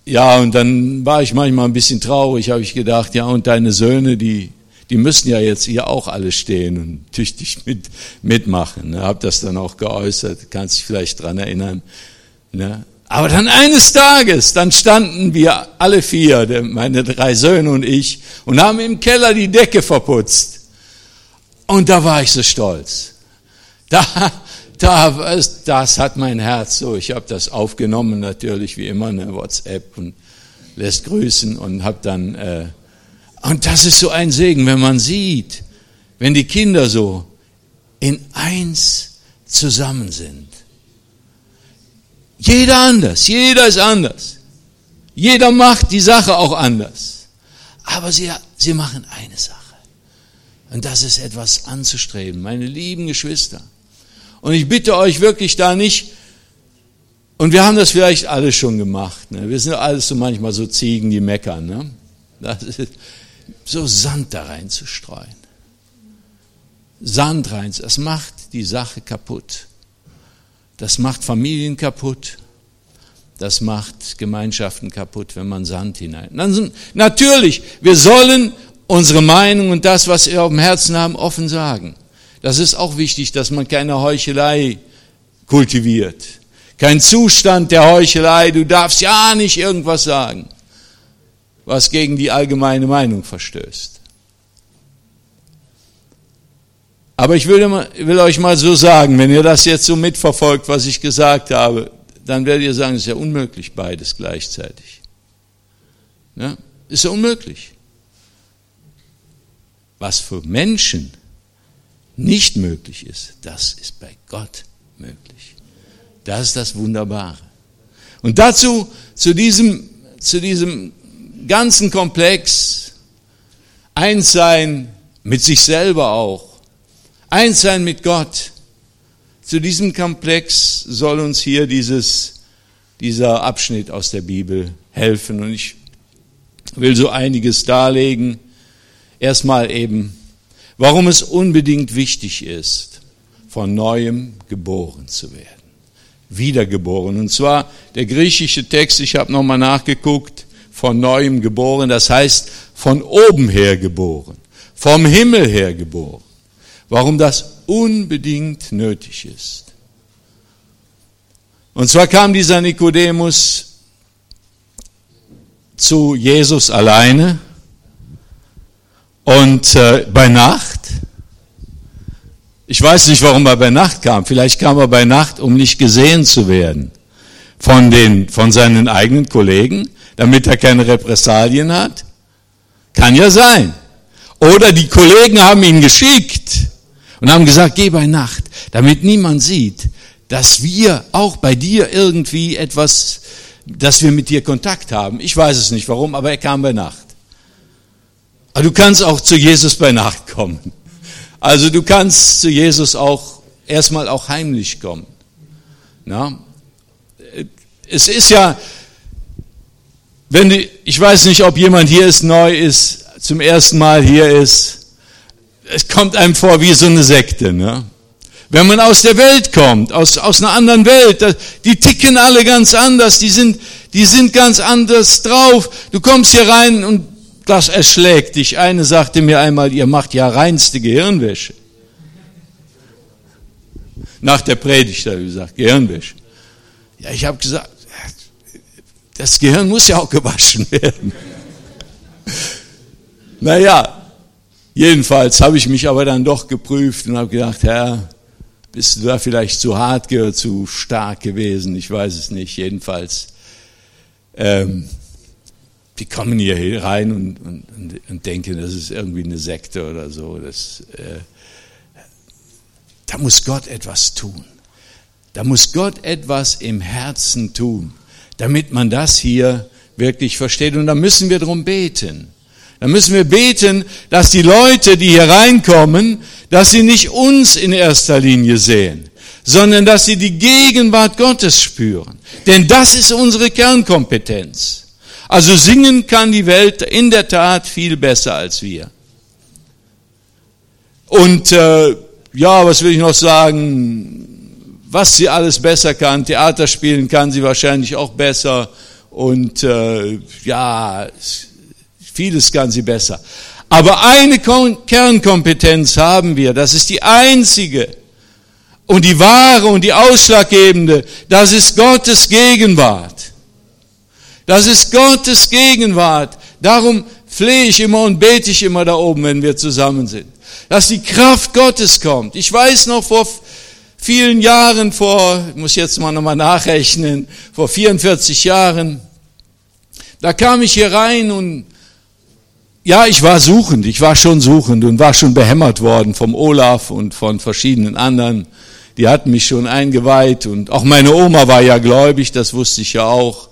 ja, 0.04 0.38
und 0.38 0.54
dann 0.54 1.04
war 1.04 1.22
ich 1.22 1.34
manchmal 1.34 1.66
ein 1.66 1.72
bisschen 1.72 2.00
traurig, 2.00 2.50
habe 2.50 2.62
ich 2.62 2.74
gedacht, 2.74 3.14
ja, 3.14 3.24
und 3.26 3.46
deine 3.46 3.72
Söhne, 3.72 4.16
die, 4.16 4.50
die 4.90 4.96
müssen 4.96 5.28
ja 5.28 5.38
jetzt 5.38 5.64
hier 5.64 5.88
auch 5.88 6.08
alle 6.08 6.32
stehen 6.32 6.78
und 6.78 7.12
tüchtig 7.12 7.64
mit, 7.66 7.88
mitmachen. 8.22 8.90
Ne? 8.90 9.00
Habe 9.00 9.20
das 9.22 9.40
dann 9.40 9.56
auch 9.56 9.76
geäußert, 9.76 10.50
kannst 10.50 10.78
dich 10.78 10.84
vielleicht 10.84 11.22
dran 11.22 11.38
erinnern. 11.38 11.82
Ne? 12.52 12.84
Aber 13.10 13.28
dann 13.28 13.48
eines 13.48 13.92
Tages, 13.92 14.52
dann 14.52 14.70
standen 14.70 15.34
wir 15.34 15.66
alle 15.78 16.00
vier, 16.00 16.62
meine 16.62 17.02
drei 17.02 17.34
Söhne 17.34 17.68
und 17.72 17.84
ich, 17.84 18.20
und 18.44 18.60
haben 18.60 18.78
im 18.78 19.00
Keller 19.00 19.34
die 19.34 19.48
Decke 19.48 19.82
verputzt. 19.82 20.68
Und 21.66 21.88
da 21.88 22.04
war 22.04 22.22
ich 22.22 22.30
so 22.30 22.44
stolz. 22.44 23.14
Da, 23.88 24.06
da, 24.78 25.36
das 25.64 25.98
hat 25.98 26.16
mein 26.16 26.38
Herz 26.38 26.78
so. 26.78 26.94
Ich 26.94 27.10
habe 27.10 27.24
das 27.26 27.48
aufgenommen 27.48 28.20
natürlich 28.20 28.76
wie 28.76 28.86
immer, 28.86 29.08
eine 29.08 29.34
WhatsApp 29.34 29.98
und 29.98 30.14
lässt 30.76 31.06
grüßen 31.06 31.58
und 31.58 31.82
habe 31.82 31.98
dann 32.02 32.36
äh, 32.36 32.66
und 33.42 33.66
das 33.66 33.86
ist 33.86 33.98
so 33.98 34.10
ein 34.10 34.30
Segen, 34.30 34.66
wenn 34.66 34.78
man 34.78 35.00
sieht, 35.00 35.64
wenn 36.20 36.32
die 36.32 36.44
Kinder 36.44 36.88
so 36.88 37.26
in 37.98 38.24
eins 38.34 39.18
zusammen 39.46 40.12
sind. 40.12 40.49
Jeder 42.40 42.78
anders, 42.78 43.26
jeder 43.28 43.66
ist 43.66 43.78
anders. 43.78 44.38
Jeder 45.14 45.50
macht 45.50 45.92
die 45.92 46.00
Sache 46.00 46.36
auch 46.36 46.52
anders. 46.52 47.28
Aber 47.84 48.10
sie, 48.10 48.30
sie 48.56 48.72
machen 48.72 49.04
eine 49.10 49.36
Sache. 49.36 49.56
Und 50.70 50.84
das 50.84 51.02
ist 51.02 51.18
etwas 51.18 51.66
anzustreben, 51.66 52.40
meine 52.40 52.66
lieben 52.66 53.06
Geschwister. 53.06 53.60
Und 54.40 54.54
ich 54.54 54.68
bitte 54.68 54.96
euch 54.96 55.20
wirklich 55.20 55.56
da 55.56 55.74
nicht, 55.74 56.12
und 57.36 57.52
wir 57.52 57.64
haben 57.64 57.76
das 57.76 57.90
vielleicht 57.90 58.26
alle 58.26 58.52
schon 58.52 58.78
gemacht, 58.78 59.30
ne? 59.30 59.48
wir 59.48 59.58
sind 59.58 59.74
alles 59.74 60.08
so 60.08 60.14
manchmal 60.14 60.52
so 60.52 60.66
Ziegen, 60.66 61.10
die 61.10 61.20
meckern, 61.20 61.66
ne? 61.66 61.90
das 62.40 62.62
ist, 62.62 62.92
so 63.64 63.86
Sand 63.86 64.32
da 64.32 64.44
reinzustreuen. 64.44 65.40
Sand 67.00 67.50
rein, 67.50 67.72
das 67.78 67.98
macht 67.98 68.52
die 68.52 68.64
Sache 68.64 69.00
kaputt. 69.00 69.66
Das 70.80 70.96
macht 70.96 71.22
Familien 71.22 71.76
kaputt. 71.76 72.38
Das 73.38 73.60
macht 73.60 74.16
Gemeinschaften 74.16 74.90
kaputt, 74.90 75.36
wenn 75.36 75.46
man 75.46 75.66
Sand 75.66 75.98
hinein. 75.98 76.30
Dann, 76.32 76.72
natürlich, 76.94 77.62
wir 77.82 77.96
sollen 77.96 78.54
unsere 78.86 79.20
Meinung 79.20 79.70
und 79.70 79.84
das, 79.84 80.08
was 80.08 80.26
wir 80.26 80.42
auf 80.42 80.48
dem 80.48 80.58
Herzen 80.58 80.96
haben, 80.96 81.16
offen 81.16 81.50
sagen. 81.50 81.96
Das 82.40 82.58
ist 82.58 82.74
auch 82.74 82.96
wichtig, 82.96 83.32
dass 83.32 83.50
man 83.50 83.68
keine 83.68 84.00
Heuchelei 84.00 84.78
kultiviert. 85.46 86.24
Kein 86.78 86.98
Zustand 86.98 87.72
der 87.72 87.90
Heuchelei. 87.90 88.50
Du 88.50 88.64
darfst 88.64 89.02
ja 89.02 89.34
nicht 89.34 89.58
irgendwas 89.58 90.04
sagen, 90.04 90.48
was 91.66 91.90
gegen 91.90 92.16
die 92.16 92.30
allgemeine 92.30 92.86
Meinung 92.86 93.22
verstößt. 93.22 93.99
Aber 97.20 97.36
ich 97.36 97.46
will, 97.46 97.60
will, 97.60 98.18
euch 98.18 98.38
mal 98.38 98.56
so 98.56 98.74
sagen, 98.74 99.18
wenn 99.18 99.30
ihr 99.30 99.42
das 99.42 99.64
jetzt 99.64 99.84
so 99.84 99.96
mitverfolgt, 99.96 100.68
was 100.68 100.86
ich 100.86 101.00
gesagt 101.00 101.50
habe, 101.50 101.90
dann 102.24 102.46
werdet 102.46 102.64
ihr 102.64 102.74
sagen, 102.74 102.96
es 102.96 103.02
ist 103.02 103.08
ja 103.08 103.14
unmöglich, 103.14 103.72
beides 103.74 104.16
gleichzeitig. 104.16 105.02
Ja? 106.36 106.56
Ist 106.88 107.04
ja 107.04 107.10
unmöglich 107.10 107.72
was 110.00 110.18
für 110.18 110.40
Menschen 110.40 111.12
nicht 112.16 112.56
möglich 112.56 113.06
ist, 113.06 113.34
das 113.42 113.74
ist 113.74 114.00
bei 114.00 114.16
Gott 114.26 114.64
möglich. 114.98 115.54
Das 116.24 116.40
ist 116.48 116.56
das 116.56 116.74
Wunderbare. 116.74 117.38
Und 118.22 118.38
dazu, 118.38 118.90
zu 119.14 119.34
diesem, 119.34 119.88
zu 120.18 120.40
diesem 120.40 120.92
ganzen 121.46 121.90
Komplex, 121.90 122.92
eins 123.94 124.32
sein 124.32 124.92
mit 125.22 125.42
sich 125.42 125.60
selber 125.60 126.10
auch, 126.10 126.49
eins 127.30 127.62
sein 127.62 127.82
mit 127.84 128.02
Gott, 128.02 128.52
zu 129.42 129.60
diesem 129.60 129.94
Komplex 129.94 130.80
soll 130.80 131.20
uns 131.20 131.40
hier 131.40 131.66
dieses, 131.66 132.40
dieser 133.00 133.42
Abschnitt 133.42 133.90
aus 133.90 134.10
der 134.10 134.20
Bibel 134.20 134.70
helfen. 134.90 135.42
Und 135.42 135.52
ich 135.52 135.76
will 136.76 136.94
so 136.94 137.08
einiges 137.08 137.64
darlegen 137.64 138.38
Erstmal 139.20 139.70
eben, 139.70 140.16
warum 140.78 141.06
es 141.06 141.22
unbedingt 141.22 141.94
wichtig 141.94 142.44
ist, 142.44 143.02
von 143.48 143.74
neuem 143.74 144.32
geboren 144.48 145.06
zu 145.06 145.30
werden. 145.32 145.46
Wiedergeboren. 146.30 147.20
Und 147.20 147.30
zwar 147.30 147.70
der 147.94 148.06
griechische 148.06 148.66
Text, 148.66 148.98
ich 149.00 149.16
habe 149.16 149.30
nochmal 149.30 149.58
nachgeguckt, 149.58 150.46
von 150.72 150.98
neuem 150.98 151.42
geboren, 151.42 151.90
das 151.90 152.08
heißt 152.08 152.50
von 152.74 153.02
oben 153.02 153.50
her 153.50 153.76
geboren, 153.76 154.38
vom 154.74 155.04
Himmel 155.04 155.46
her 155.46 155.74
geboren. 155.74 156.22
Warum 156.90 157.18
das 157.18 157.62
unbedingt 157.66 158.72
nötig 158.72 159.24
ist. 159.24 159.66
Und 161.72 161.88
zwar 161.88 162.08
kam 162.08 162.32
dieser 162.32 162.60
Nikodemus 162.60 163.66
zu 165.76 166.16
Jesus 166.16 166.68
alleine 166.68 167.38
und 169.22 169.72
äh, 169.76 170.04
bei 170.12 170.26
Nacht, 170.26 170.80
ich 172.66 172.82
weiß 172.82 173.06
nicht, 173.06 173.22
warum 173.22 173.46
er 173.46 173.56
bei 173.56 173.70
Nacht 173.70 174.02
kam. 174.02 174.26
Vielleicht 174.26 174.58
kam 174.58 174.76
er 174.78 174.88
bei 174.88 175.04
Nacht, 175.04 175.38
um 175.38 175.54
nicht 175.54 175.78
gesehen 175.78 176.24
zu 176.24 176.48
werden 176.48 176.90
von, 177.60 177.92
den, 177.92 178.28
von 178.28 178.50
seinen 178.50 178.88
eigenen 178.88 179.28
Kollegen, 179.28 179.88
damit 180.16 180.48
er 180.48 180.56
keine 180.56 180.84
Repressalien 180.84 181.70
hat. 181.72 182.04
Kann 182.94 183.14
ja 183.14 183.30
sein. 183.30 183.72
Oder 184.40 184.72
die 184.72 184.88
Kollegen 184.88 185.40
haben 185.40 185.62
ihn 185.62 185.80
geschickt 185.80 186.70
und 187.20 187.30
haben 187.30 187.44
gesagt, 187.44 187.76
geh 187.76 187.90
bei 187.90 188.06
Nacht, 188.06 188.44
damit 188.70 189.04
niemand 189.04 189.42
sieht, 189.42 189.88
dass 190.28 190.62
wir 190.62 191.04
auch 191.12 191.36
bei 191.36 191.54
dir 191.54 191.92
irgendwie 191.92 192.56
etwas, 192.56 193.22
dass 193.66 194.02
wir 194.02 194.12
mit 194.12 194.28
dir 194.28 194.42
Kontakt 194.42 194.92
haben. 194.92 195.20
Ich 195.20 195.36
weiß 195.36 195.56
es 195.56 195.70
nicht 195.70 195.88
warum, 195.88 196.14
aber 196.14 196.30
er 196.30 196.36
kam 196.36 196.62
bei 196.62 196.72
Nacht. 196.72 197.04
Aber 198.52 198.62
du 198.62 198.72
kannst 198.72 199.02
auch 199.02 199.20
zu 199.20 199.36
Jesus 199.36 199.76
bei 199.76 199.92
Nacht 199.92 200.28
kommen. 200.28 200.58
Also 201.40 201.70
du 201.70 201.82
kannst 201.82 202.40
zu 202.40 202.48
Jesus 202.48 202.94
auch 202.94 203.42
erstmal 203.66 204.08
auch 204.08 204.28
heimlich 204.28 204.80
kommen. 204.80 205.06
Na? 206.04 206.38
Es 207.88 208.08
ist 208.08 208.30
ja, 208.30 208.58
wenn 210.28 210.48
du, 210.48 210.68
ich 210.84 210.98
weiß 210.98 211.26
nicht, 211.26 211.42
ob 211.42 211.56
jemand 211.56 211.88
hier 211.88 212.06
ist, 212.06 212.22
neu 212.22 212.56
ist, 212.56 213.04
zum 213.20 213.40
ersten 213.40 213.78
Mal 213.78 214.02
hier 214.02 214.28
ist, 214.30 214.79
es 215.72 215.88
kommt 215.88 216.16
einem 216.16 216.34
vor 216.34 216.60
wie 216.60 216.74
so 216.74 216.86
eine 216.86 217.02
Sekte. 217.02 217.52
Ne? 217.52 217.84
Wenn 218.48 218.66
man 218.66 218.80
aus 218.80 219.02
der 219.02 219.16
Welt 219.16 219.52
kommt, 219.52 219.92
aus, 219.92 220.18
aus 220.18 220.42
einer 220.42 220.52
anderen 220.52 220.84
Welt, 220.84 221.36
die 221.64 221.76
ticken 221.76 222.16
alle 222.16 222.44
ganz 222.44 222.74
anders, 222.74 223.18
die 223.18 223.30
sind, 223.30 223.60
die 223.92 224.04
sind 224.04 224.32
ganz 224.32 224.58
anders 224.58 225.22
drauf. 225.22 225.70
Du 225.92 226.00
kommst 226.00 226.32
hier 226.32 226.48
rein 226.48 226.84
und 226.84 227.06
das 227.46 227.68
erschlägt 227.68 228.36
dich. 228.36 228.58
Eine 228.58 228.84
sagte 228.84 229.22
mir 229.22 229.38
einmal, 229.38 229.72
ihr 229.72 229.86
macht 229.86 230.14
ja 230.14 230.28
reinste 230.28 230.80
Gehirnwäsche. 230.80 231.54
Nach 234.20 234.40
der 234.40 234.56
Predigt 234.56 235.06
habe 235.06 235.20
ich 235.20 235.26
gesagt, 235.26 235.56
Gehirnwäsche. 235.56 236.14
Ja, 236.98 237.10
ich 237.10 237.24
habe 237.24 237.38
gesagt, 237.38 237.70
das 239.16 239.38
Gehirn 239.38 239.68
muss 239.68 239.86
ja 239.88 239.98
auch 239.98 240.10
gewaschen 240.10 240.66
werden. 240.70 241.12
naja, 243.40 243.99
jedenfalls 244.74 245.40
habe 245.40 245.56
ich 245.56 245.68
mich 245.68 245.88
aber 245.88 246.04
dann 246.04 246.24
doch 246.24 246.48
geprüft 246.48 247.06
und 247.06 247.16
habe 247.16 247.30
gedacht, 247.30 247.62
Herr, 247.62 248.08
bist 248.72 248.96
du 248.96 249.06
da 249.06 249.18
vielleicht 249.18 249.60
zu 249.60 249.76
hart 249.76 250.12
oder 250.12 250.32
zu 250.32 250.66
stark 250.66 251.20
gewesen? 251.20 251.74
Ich 251.76 251.90
weiß 251.90 252.14
es 252.14 252.30
nicht. 252.30 252.56
Jedenfalls 252.56 253.28
ähm, 254.34 254.88
die 256.00 256.06
kommen 256.06 256.38
hier 256.38 256.82
rein 256.82 257.12
und, 257.12 257.40
und, 257.40 258.00
und 258.08 258.26
denken, 258.26 258.58
das 258.58 258.72
ist 258.72 258.90
irgendwie 258.90 259.22
eine 259.22 259.36
Sekte 259.36 259.88
oder 259.88 260.08
so. 260.08 260.38
Das, 260.38 260.82
äh, 260.96 261.20
da 263.06 263.18
muss 263.18 263.44
Gott 263.44 263.66
etwas 263.66 264.14
tun. 264.14 264.44
Da 265.34 265.44
muss 265.44 265.72
Gott 265.72 266.02
etwas 266.04 266.56
im 266.56 266.80
Herzen 266.80 267.52
tun, 267.52 267.92
damit 268.38 268.72
man 268.72 268.88
das 268.88 269.18
hier 269.18 269.68
wirklich 269.96 270.38
versteht. 270.38 270.74
Und 270.74 270.86
da 270.86 270.94
müssen 270.94 271.28
wir 271.28 271.38
darum 271.38 271.64
beten. 271.64 272.28
Da 272.80 272.88
müssen 272.88 273.14
wir 273.14 273.24
beten, 273.24 273.84
dass 274.08 274.30
die 274.30 274.42
Leute, 274.42 274.96
die 274.96 275.10
hier 275.10 275.28
reinkommen, 275.28 276.22
dass 276.48 276.70
sie 276.70 276.82
nicht 276.82 277.10
uns 277.10 277.56
in 277.56 277.72
erster 277.72 278.18
Linie 278.18 278.56
sehen, 278.56 279.10
sondern 279.44 279.84
dass 279.84 280.06
sie 280.06 280.16
die 280.16 280.38
Gegenwart 280.38 281.18
Gottes 281.18 281.60
spüren. 281.60 282.18
Denn 282.46 282.66
das 282.66 282.94
ist 282.94 283.12
unsere 283.12 283.50
Kernkompetenz. 283.50 284.86
Also 285.28 285.54
singen 285.56 286.06
kann 286.06 286.32
die 286.32 286.46
Welt 286.46 286.82
in 286.82 287.10
der 287.10 287.28
Tat 287.28 287.66
viel 287.66 287.96
besser 287.96 288.34
als 288.34 288.62
wir. 288.62 288.90
Und 291.06 291.52
äh, 291.52 291.94
ja, 292.32 292.64
was 292.64 292.82
will 292.82 292.92
ich 292.92 292.98
noch 292.98 293.14
sagen? 293.14 294.26
Was 294.88 295.16
sie 295.16 295.28
alles 295.28 295.60
besser 295.60 295.94
kann, 295.94 296.24
Theater 296.24 296.66
spielen 296.66 297.08
kann 297.08 297.30
sie 297.30 297.42
wahrscheinlich 297.42 297.94
auch 297.94 298.10
besser 298.10 298.68
und 299.10 299.62
äh, 299.62 300.18
ja, 300.44 301.08
vieles 302.12 302.50
kann 302.50 302.70
sie 302.70 302.82
besser. 302.82 303.20
Aber 303.68 304.02
eine 304.02 304.38
Kernkompetenz 304.38 305.96
haben 305.96 306.36
wir, 306.36 306.52
das 306.52 306.74
ist 306.74 306.90
die 306.90 307.02
einzige 307.02 307.88
und 308.86 309.04
die 309.04 309.18
wahre 309.18 309.68
und 309.68 309.82
die 309.82 309.92
ausschlaggebende, 309.92 311.04
das 311.28 311.52
ist 311.52 311.76
Gottes 311.76 312.28
Gegenwart. 312.28 313.32
Das 314.44 314.66
ist 314.66 314.90
Gottes 314.90 315.48
Gegenwart. 315.48 316.36
Darum 316.60 317.04
flehe 317.28 317.66
ich 317.66 317.78
immer 317.78 318.02
und 318.02 318.18
bete 318.18 318.50
ich 318.50 318.64
immer 318.64 318.84
da 318.84 318.94
oben, 318.94 319.22
wenn 319.22 319.40
wir 319.40 319.56
zusammen 319.56 320.08
sind. 320.08 320.26
Dass 320.68 320.88
die 320.88 321.00
Kraft 321.00 321.54
Gottes 321.54 322.00
kommt. 322.00 322.34
Ich 322.34 322.52
weiß 322.52 322.86
noch 322.86 323.04
vor 323.04 323.28
vielen 323.96 324.40
Jahren, 324.40 324.90
vor, 324.90 325.44
ich 325.50 325.54
muss 325.54 325.76
jetzt 325.76 326.00
mal 326.00 326.10
nochmal 326.10 326.34
nachrechnen, 326.34 327.28
vor 327.52 327.68
44 327.68 328.42
Jahren, 328.42 329.00
da 330.20 330.32
kam 330.32 330.62
ich 330.62 330.72
hier 330.72 330.92
rein 330.92 331.30
und 331.30 331.66
ja, 332.82 333.06
ich 333.06 333.22
war 333.22 333.40
suchend, 333.40 333.86
ich 333.86 334.00
war 334.00 334.16
schon 334.16 334.40
suchend 334.40 334.84
und 334.84 334.98
war 334.98 335.12
schon 335.12 335.34
behämmert 335.34 335.80
worden 335.80 336.14
vom 336.14 336.34
Olaf 336.34 336.90
und 336.90 337.14
von 337.14 337.40
verschiedenen 337.40 337.96
anderen. 337.96 338.46
Die 338.96 339.08
hatten 339.08 339.30
mich 339.30 339.46
schon 339.46 339.66
eingeweiht 339.66 340.46
und 340.46 340.70
auch 340.70 340.84
meine 340.84 341.14
Oma 341.14 341.46
war 341.46 341.60
ja 341.60 341.78
gläubig, 341.78 342.32
das 342.32 342.52
wusste 342.54 342.82
ich 342.82 342.94
ja 342.94 343.04
auch 343.04 343.50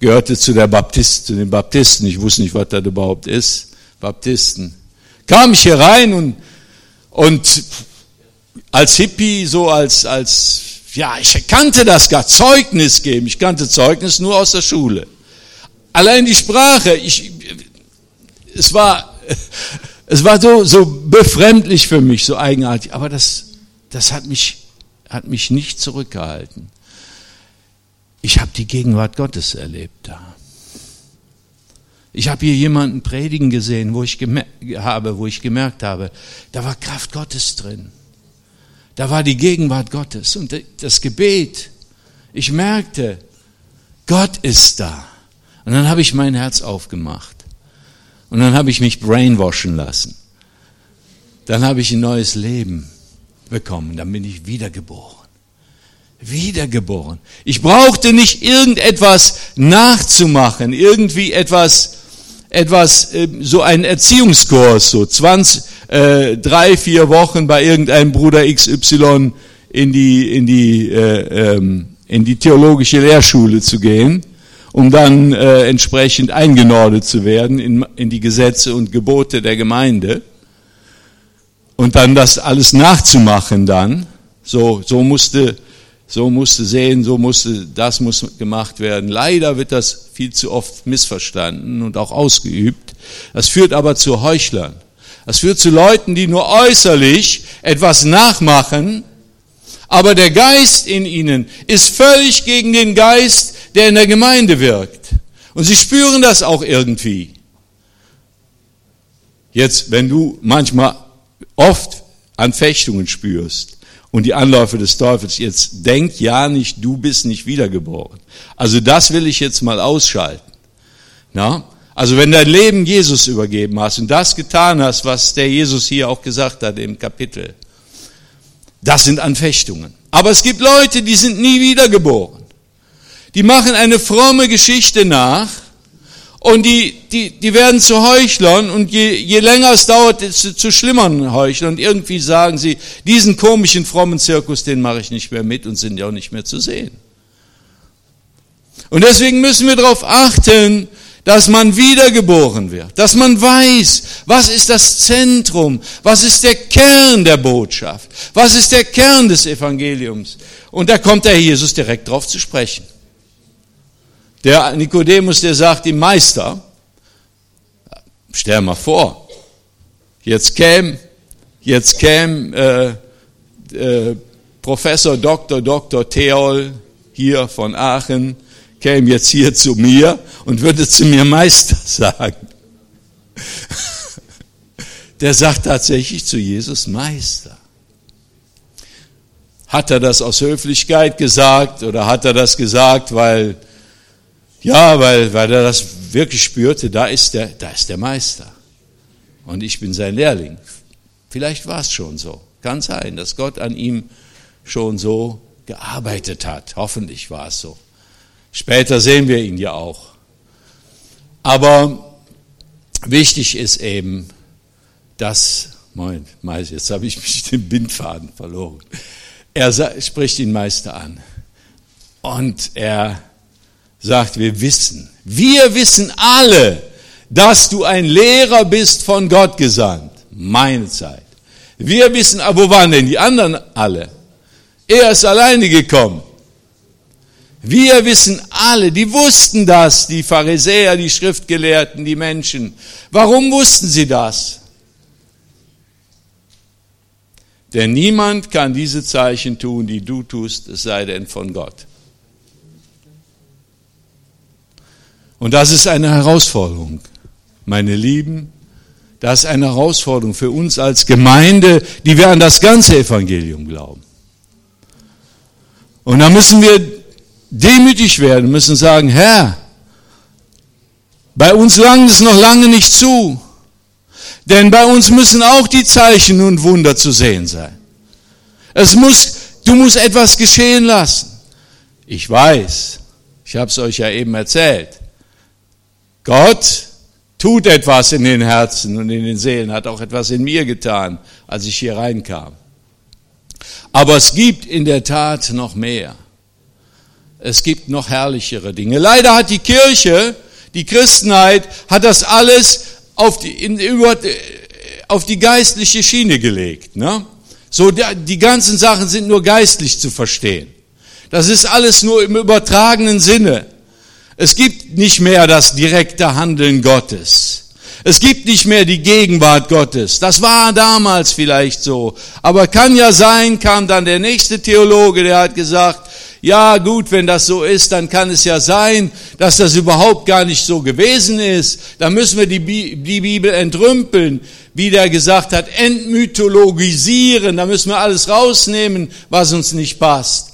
gehörte 0.00 0.36
zu 0.36 0.52
der 0.52 0.66
Baptist, 0.66 1.26
zu 1.26 1.34
den 1.34 1.50
Baptisten. 1.50 2.06
Ich 2.06 2.20
wusste 2.20 2.42
nicht, 2.42 2.54
was 2.54 2.68
das 2.68 2.84
überhaupt 2.84 3.26
ist. 3.26 3.68
Baptisten. 4.00 4.74
Kam 5.26 5.52
ich 5.52 5.60
hier 5.60 5.78
rein 5.78 6.12
und, 6.12 6.36
und 7.10 7.64
als 8.70 8.96
Hippie, 8.96 9.46
so 9.46 9.70
als, 9.70 10.04
als, 10.04 10.60
ja, 10.94 11.16
ich 11.20 11.46
kannte 11.46 11.84
das 11.84 12.08
gar, 12.08 12.26
Zeugnis 12.26 13.02
geben. 13.02 13.26
Ich 13.26 13.38
kannte 13.38 13.68
Zeugnis 13.68 14.18
nur 14.18 14.36
aus 14.36 14.52
der 14.52 14.62
Schule. 14.62 15.06
Allein 15.92 16.26
die 16.26 16.34
Sprache, 16.34 16.94
ich, 16.94 17.32
es 18.56 18.72
war, 18.72 19.14
es 20.06 20.24
war 20.24 20.40
so, 20.40 20.64
so 20.64 20.86
befremdlich 20.86 21.88
für 21.88 22.00
mich, 22.00 22.24
so 22.24 22.36
eigenartig. 22.36 22.94
Aber 22.94 23.08
das, 23.08 23.46
das 23.90 24.12
hat 24.12 24.26
mich, 24.26 24.66
hat 25.08 25.26
mich 25.26 25.50
nicht 25.50 25.80
zurückgehalten. 25.80 26.68
Ich 28.22 28.40
habe 28.40 28.50
die 28.56 28.66
Gegenwart 28.66 29.16
Gottes 29.16 29.54
erlebt 29.54 30.08
da. 30.08 30.34
Ich 32.12 32.28
habe 32.28 32.46
hier 32.46 32.54
jemanden 32.54 33.02
predigen 33.02 33.50
gesehen, 33.50 33.92
wo 33.92 34.02
ich 34.02 34.18
habe, 34.78 35.18
wo 35.18 35.26
ich 35.26 35.42
gemerkt 35.42 35.82
habe, 35.82 36.10
da 36.50 36.64
war 36.64 36.74
Kraft 36.74 37.12
Gottes 37.12 37.56
drin. 37.56 37.92
Da 38.94 39.10
war 39.10 39.22
die 39.22 39.36
Gegenwart 39.36 39.90
Gottes 39.90 40.34
und 40.36 40.54
das 40.80 41.02
Gebet. 41.02 41.70
Ich 42.32 42.50
merkte, 42.50 43.18
Gott 44.06 44.38
ist 44.38 44.80
da. 44.80 45.06
Und 45.66 45.72
dann 45.72 45.88
habe 45.88 46.00
ich 46.00 46.14
mein 46.14 46.34
Herz 46.34 46.62
aufgemacht. 46.62 47.35
Und 48.30 48.40
dann 48.40 48.54
habe 48.54 48.70
ich 48.70 48.80
mich 48.80 49.00
brainwashen 49.00 49.76
lassen. 49.76 50.14
Dann 51.46 51.62
habe 51.64 51.80
ich 51.80 51.92
ein 51.92 52.00
neues 52.00 52.34
Leben 52.34 52.90
bekommen. 53.50 53.96
Dann 53.96 54.10
bin 54.10 54.24
ich 54.24 54.46
wiedergeboren 54.46 55.16
wiedergeboren. 56.20 57.18
Ich 57.44 57.62
brauchte 57.62 58.12
nicht 58.12 58.42
irgendetwas 58.42 59.38
nachzumachen, 59.56 60.72
irgendwie 60.72 61.32
etwas, 61.32 61.98
etwas, 62.50 63.12
äh, 63.14 63.28
so 63.40 63.62
einen 63.62 63.84
Erziehungskurs, 63.84 64.90
so 64.90 65.04
20, 65.04 65.62
äh, 65.88 66.36
drei, 66.38 66.76
vier 66.76 67.08
Wochen 67.08 67.46
bei 67.46 67.64
irgendeinem 67.64 68.12
Bruder 68.12 68.44
XY 68.46 69.32
in 69.70 69.92
die, 69.92 70.34
in 70.36 70.46
die, 70.46 70.90
äh, 70.90 71.54
ähm, 71.54 71.86
in 72.06 72.24
die 72.24 72.36
theologische 72.36 73.00
Lehrschule 73.00 73.60
zu 73.60 73.78
gehen, 73.78 74.22
um 74.76 74.90
dann 74.90 75.32
äh, 75.32 75.66
entsprechend 75.68 76.30
eingenordet 76.30 77.02
zu 77.02 77.24
werden 77.24 77.58
in, 77.58 77.86
in 77.96 78.10
die 78.10 78.20
Gesetze 78.20 78.74
und 78.74 78.92
Gebote 78.92 79.40
der 79.40 79.56
Gemeinde 79.56 80.20
und 81.76 81.96
dann 81.96 82.14
das 82.14 82.38
alles 82.38 82.74
nachzumachen 82.74 83.64
dann. 83.64 84.04
So, 84.42 84.82
so 84.84 85.02
musste 85.02 85.56
so 86.06 86.28
musste 86.28 86.66
sehen, 86.66 87.02
so 87.04 87.16
musste, 87.16 87.66
das 87.74 88.00
muss 88.00 88.36
gemacht 88.38 88.78
werden. 88.78 89.08
Leider 89.08 89.56
wird 89.56 89.72
das 89.72 90.10
viel 90.12 90.30
zu 90.30 90.52
oft 90.52 90.86
missverstanden 90.86 91.80
und 91.80 91.96
auch 91.96 92.12
ausgeübt. 92.12 92.92
Das 93.32 93.48
führt 93.48 93.72
aber 93.72 93.96
zu 93.96 94.20
Heuchlern. 94.20 94.74
Das 95.24 95.38
führt 95.38 95.58
zu 95.58 95.70
Leuten, 95.70 96.14
die 96.14 96.26
nur 96.26 96.46
äußerlich 96.46 97.44
etwas 97.62 98.04
nachmachen, 98.04 99.04
aber 99.88 100.14
der 100.14 100.30
Geist 100.30 100.86
in 100.86 101.06
ihnen 101.06 101.46
ist 101.66 101.96
völlig 101.96 102.44
gegen 102.44 102.74
den 102.74 102.94
Geist, 102.94 103.55
der 103.76 103.88
in 103.88 103.94
der 103.94 104.06
Gemeinde 104.06 104.58
wirkt. 104.58 105.10
Und 105.54 105.64
sie 105.64 105.76
spüren 105.76 106.22
das 106.22 106.42
auch 106.42 106.62
irgendwie. 106.62 107.34
Jetzt, 109.52 109.90
wenn 109.90 110.08
du 110.08 110.38
manchmal 110.42 110.96
oft 111.56 112.02
Anfechtungen 112.36 113.06
spürst, 113.06 113.76
und 114.16 114.22
die 114.22 114.32
Anläufe 114.32 114.78
des 114.78 114.96
Teufels. 114.96 115.36
Jetzt 115.36 115.84
denk 115.84 116.18
ja 116.18 116.48
nicht, 116.48 116.82
du 116.82 116.96
bist 116.96 117.26
nicht 117.26 117.44
wiedergeboren. 117.44 118.18
Also 118.56 118.80
das 118.80 119.12
will 119.12 119.26
ich 119.26 119.40
jetzt 119.40 119.60
mal 119.60 119.78
ausschalten. 119.78 120.52
Na? 121.34 121.64
Also 121.94 122.16
wenn 122.16 122.30
dein 122.30 122.48
Leben 122.48 122.86
Jesus 122.86 123.26
übergeben 123.26 123.78
hast 123.78 123.98
und 123.98 124.10
das 124.10 124.34
getan 124.34 124.80
hast, 124.80 125.04
was 125.04 125.34
der 125.34 125.50
Jesus 125.50 125.86
hier 125.86 126.08
auch 126.08 126.22
gesagt 126.22 126.62
hat 126.62 126.78
im 126.78 126.98
Kapitel, 126.98 127.54
das 128.80 129.04
sind 129.04 129.20
Anfechtungen. 129.20 129.92
Aber 130.10 130.30
es 130.30 130.42
gibt 130.42 130.60
Leute, 130.60 131.02
die 131.02 131.14
sind 131.14 131.38
nie 131.38 131.60
wiedergeboren. 131.60 132.42
Die 133.36 133.42
machen 133.42 133.74
eine 133.74 133.98
fromme 133.98 134.48
Geschichte 134.48 135.04
nach 135.04 135.50
und 136.40 136.62
die, 136.64 136.94
die, 137.12 137.38
die 137.38 137.52
werden 137.52 137.82
zu 137.82 138.00
Heuchlern 138.00 138.70
und 138.70 138.90
je, 138.90 139.14
je 139.14 139.40
länger 139.40 139.72
es 139.72 139.84
dauert, 139.84 140.22
desto 140.22 140.54
zu 140.54 140.72
schlimmeren 140.72 141.30
Heuchlern. 141.34 141.74
Und 141.74 141.78
irgendwie 141.78 142.18
sagen 142.18 142.56
sie, 142.56 142.78
diesen 143.06 143.36
komischen, 143.36 143.84
frommen 143.84 144.18
Zirkus, 144.18 144.64
den 144.64 144.80
mache 144.80 145.00
ich 145.00 145.10
nicht 145.10 145.32
mehr 145.32 145.42
mit 145.42 145.66
und 145.66 145.76
sind 145.76 145.98
ja 145.98 146.06
auch 146.06 146.12
nicht 146.12 146.32
mehr 146.32 146.46
zu 146.46 146.60
sehen. 146.60 146.92
Und 148.88 149.04
deswegen 149.04 149.42
müssen 149.42 149.66
wir 149.66 149.76
darauf 149.76 150.02
achten, 150.02 150.88
dass 151.24 151.46
man 151.48 151.76
wiedergeboren 151.76 152.70
wird, 152.70 152.98
dass 152.98 153.14
man 153.16 153.38
weiß, 153.38 154.02
was 154.24 154.48
ist 154.48 154.70
das 154.70 155.00
Zentrum, 155.00 155.78
was 156.02 156.22
ist 156.24 156.42
der 156.42 156.54
Kern 156.54 157.22
der 157.22 157.36
Botschaft, 157.36 158.08
was 158.32 158.54
ist 158.54 158.72
der 158.72 158.84
Kern 158.84 159.28
des 159.28 159.44
Evangeliums. 159.44 160.38
Und 160.70 160.88
da 160.88 160.96
kommt 160.96 161.26
der 161.26 161.38
Jesus 161.38 161.74
direkt 161.74 162.08
drauf 162.08 162.26
zu 162.26 162.38
sprechen. 162.38 162.95
Der 164.44 164.72
Nikodemus, 164.76 165.40
der 165.40 165.54
sagt 165.54 165.86
ihm, 165.86 165.98
Meister, 165.98 166.62
stell 168.32 168.60
mal 168.60 168.74
vor, 168.74 169.28
jetzt 170.22 170.54
käme, 170.54 170.98
jetzt 171.62 171.98
käme 171.98 172.98
äh, 173.72 173.76
äh, 173.76 174.16
Professor 174.62 175.16
Dr. 175.16 175.62
Dr. 175.62 176.08
Theol 176.08 176.72
hier 177.12 177.48
von 177.48 177.74
Aachen, 177.74 178.36
käme 178.80 179.10
jetzt 179.10 179.28
hier 179.28 179.54
zu 179.54 179.74
mir 179.74 180.18
und 180.44 180.60
würde 180.60 180.86
zu 180.86 181.04
mir 181.04 181.24
Meister 181.24 181.76
sagen. 181.84 182.46
Der 185.20 185.32
sagt 185.32 185.64
tatsächlich 185.64 186.24
zu 186.26 186.36
Jesus 186.36 186.86
Meister. 186.86 187.56
Hat 189.68 189.90
er 189.90 189.98
das 189.98 190.20
aus 190.20 190.40
Höflichkeit 190.40 191.16
gesagt 191.16 191.82
oder 191.82 192.06
hat 192.06 192.24
er 192.24 192.34
das 192.34 192.56
gesagt, 192.56 193.14
weil 193.14 193.56
ja, 194.66 194.98
weil, 194.98 195.32
weil 195.32 195.52
er 195.52 195.62
das 195.62 196.12
wirklich 196.12 196.42
spürte, 196.42 196.90
da 196.90 197.06
ist, 197.06 197.34
der, 197.34 197.46
da 197.46 197.70
ist 197.70 197.88
der 197.88 197.96
Meister. 197.96 198.52
Und 199.44 199.62
ich 199.62 199.78
bin 199.78 199.94
sein 199.94 200.14
Lehrling. 200.14 200.58
Vielleicht 201.30 201.66
war 201.66 201.80
es 201.80 201.92
schon 201.92 202.18
so. 202.18 202.40
Kann 202.62 202.82
sein, 202.82 203.16
dass 203.16 203.36
Gott 203.36 203.58
an 203.58 203.76
ihm 203.76 204.10
schon 204.64 204.98
so 204.98 205.40
gearbeitet 205.66 206.46
hat. 206.46 206.74
Hoffentlich 206.74 207.30
war 207.30 207.46
es 207.46 207.60
so. 207.60 207.78
Später 208.50 209.00
sehen 209.00 209.28
wir 209.28 209.38
ihn 209.38 209.56
ja 209.56 209.72
auch. 209.72 210.14
Aber 211.44 212.16
wichtig 213.06 213.56
ist 213.56 213.76
eben, 213.76 214.28
dass 215.16 215.76
Moin, 215.94 216.26
Mais, 216.42 216.70
jetzt 216.70 216.90
habe 216.90 217.06
ich 217.06 217.16
mich 217.16 217.44
den 217.44 217.68
Bindfaden 217.68 218.30
verloren. 218.36 218.80
Er 219.54 219.72
spricht 220.00 220.38
den 220.38 220.52
Meister 220.52 220.94
an. 220.94 221.20
Und 222.20 222.72
er 222.74 223.22
sagt, 224.06 224.38
wir 224.38 224.60
wissen, 224.60 225.10
wir 225.24 225.74
wissen 225.74 226.12
alle, 226.16 226.82
dass 227.28 227.68
du 227.68 227.84
ein 227.84 228.04
Lehrer 228.04 228.64
bist 228.64 229.02
von 229.02 229.28
Gott 229.28 229.56
gesandt. 229.56 230.12
Meine 230.30 230.88
Zeit. 230.88 231.22
Wir 231.78 232.12
wissen, 232.14 232.40
aber 232.40 232.64
wo 232.64 232.70
waren 232.70 232.90
denn 232.92 233.06
die 233.06 233.18
anderen 233.18 233.58
alle? 233.74 234.08
Er 234.86 235.10
ist 235.10 235.24
alleine 235.24 235.68
gekommen. 235.68 236.22
Wir 237.62 238.04
wissen 238.04 238.40
alle, 238.50 238.92
die 238.92 239.12
wussten 239.12 239.66
das, 239.66 240.06
die 240.06 240.22
Pharisäer, 240.22 240.96
die 240.96 241.10
Schriftgelehrten, 241.10 242.04
die 242.04 242.14
Menschen. 242.14 242.74
Warum 243.10 243.50
wussten 243.50 243.88
sie 243.88 244.06
das? 244.06 244.60
Denn 247.74 247.92
niemand 247.92 248.52
kann 248.52 248.72
diese 248.72 249.02
Zeichen 249.02 249.58
tun, 249.58 249.86
die 249.86 250.00
du 250.00 250.22
tust, 250.22 250.68
es 250.68 250.84
sei 250.84 251.04
denn 251.04 251.26
von 251.26 251.52
Gott. 251.52 251.86
Und 255.46 255.52
das 255.52 255.70
ist 255.70 255.86
eine 255.86 256.10
Herausforderung, 256.10 256.98
meine 257.66 257.94
Lieben. 257.94 258.52
Das 259.20 259.44
ist 259.44 259.46
eine 259.46 259.66
Herausforderung 259.66 260.34
für 260.34 260.50
uns 260.50 260.76
als 260.76 261.06
Gemeinde, 261.06 261.86
die 262.04 262.18
wir 262.18 262.30
an 262.30 262.40
das 262.40 262.60
ganze 262.60 262.98
Evangelium 262.98 263.68
glauben. 263.68 264.02
Und 266.02 266.18
da 266.18 266.30
müssen 266.30 266.62
wir 266.62 266.80
demütig 267.48 268.18
werden, 268.18 268.50
müssen 268.50 268.74
sagen, 268.74 269.08
Herr, 269.08 269.56
bei 271.36 271.54
uns 271.54 271.76
langt 271.76 272.10
es 272.10 272.20
noch 272.20 272.34
lange 272.34 272.66
nicht 272.66 272.92
zu, 272.92 273.40
denn 274.46 274.72
bei 274.72 274.84
uns 274.84 275.10
müssen 275.10 275.44
auch 275.44 275.68
die 275.68 275.84
Zeichen 275.84 276.40
und 276.40 276.60
Wunder 276.64 276.96
zu 276.96 277.12
sehen 277.12 277.46
sein. 277.46 277.78
Es 278.74 278.96
muss, 278.96 279.34
du 279.64 279.76
musst 279.76 279.96
etwas 279.96 280.36
geschehen 280.36 280.86
lassen. 280.86 281.30
Ich 282.04 282.28
weiß, 282.28 282.98
ich 283.44 283.54
habe 283.54 283.70
es 283.70 283.78
euch 283.78 283.98
ja 283.98 284.10
eben 284.10 284.34
erzählt. 284.34 285.05
Gott 286.26 286.88
tut 287.38 287.68
etwas 287.68 288.10
in 288.10 288.24
den 288.24 288.42
Herzen 288.42 288.96
und 288.96 289.08
in 289.10 289.24
den 289.24 289.38
Seelen, 289.38 289.70
hat 289.70 289.86
auch 289.86 290.00
etwas 290.00 290.30
in 290.30 290.42
mir 290.42 290.64
getan, 290.64 291.18
als 291.46 291.64
ich 291.66 291.78
hier 291.78 291.96
reinkam. 291.96 292.52
Aber 293.92 294.16
es 294.16 294.34
gibt 294.34 294.66
in 294.66 294.84
der 294.84 295.04
Tat 295.04 295.50
noch 295.52 295.76
mehr. 295.76 296.16
Es 297.38 297.62
gibt 297.62 297.88
noch 297.88 298.08
herrlichere 298.08 298.74
Dinge. 298.74 298.98
Leider 298.98 299.36
hat 299.36 299.50
die 299.50 299.60
Kirche, 299.60 300.34
die 300.74 300.84
Christenheit, 300.84 301.68
hat 301.88 302.02
das 302.02 302.24
alles 302.24 302.84
auf 303.14 303.38
die, 303.38 303.52
in, 303.64 303.78
über, 303.78 304.16
auf 305.06 305.26
die 305.26 305.38
geistliche 305.38 306.02
Schiene 306.02 306.40
gelegt. 306.40 306.96
Ne? 306.96 307.24
So, 307.70 307.92
die 307.92 308.38
ganzen 308.38 308.76
Sachen 308.78 309.06
sind 309.06 309.28
nur 309.28 309.44
geistlich 309.44 310.00
zu 310.00 310.10
verstehen. 310.10 310.74
Das 311.30 311.46
ist 311.46 311.66
alles 311.66 312.02
nur 312.02 312.24
im 312.24 312.36
übertragenen 312.36 313.20
Sinne. 313.20 313.75
Es 314.38 314.54
gibt 314.54 314.98
nicht 314.98 315.20
mehr 315.20 315.46
das 315.46 315.74
direkte 315.74 316.34
Handeln 316.34 316.82
Gottes. 316.82 317.70
Es 318.04 318.20
gibt 318.20 318.44
nicht 318.44 318.66
mehr 318.66 318.84
die 318.84 319.02
Gegenwart 319.02 319.68
Gottes. 319.68 320.20
Das 320.20 320.42
war 320.42 320.74
damals 320.74 321.32
vielleicht 321.32 321.82
so. 321.82 322.14
Aber 322.42 322.66
kann 322.66 322.94
ja 322.94 323.12
sein, 323.12 323.58
kam 323.58 323.86
dann 323.86 324.04
der 324.04 324.18
nächste 324.18 324.60
Theologe, 324.60 325.24
der 325.24 325.38
hat 325.38 325.54
gesagt, 325.54 326.10
ja 326.42 326.76
gut, 326.76 327.10
wenn 327.10 327.26
das 327.26 327.46
so 327.46 327.64
ist, 327.64 327.90
dann 327.90 328.10
kann 328.10 328.30
es 328.30 328.44
ja 328.44 328.60
sein, 328.60 329.10
dass 329.38 329.56
das 329.56 329.74
überhaupt 329.74 330.26
gar 330.26 330.44
nicht 330.44 330.64
so 330.64 330.82
gewesen 330.82 331.40
ist. 331.40 331.80
Dann 331.98 332.12
müssen 332.12 332.38
wir 332.38 332.46
die, 332.46 332.60
die 332.60 333.20
Bibel 333.20 333.52
entrümpeln, 333.52 334.40
wie 334.74 334.90
der 334.90 335.08
gesagt 335.08 335.52
hat, 335.52 335.66
entmythologisieren. 335.76 337.56
Da 337.56 337.64
müssen 337.64 337.88
wir 337.88 337.98
alles 337.98 338.28
rausnehmen, 338.28 339.10
was 339.30 339.54
uns 339.54 339.72
nicht 339.72 339.98
passt. 339.98 340.52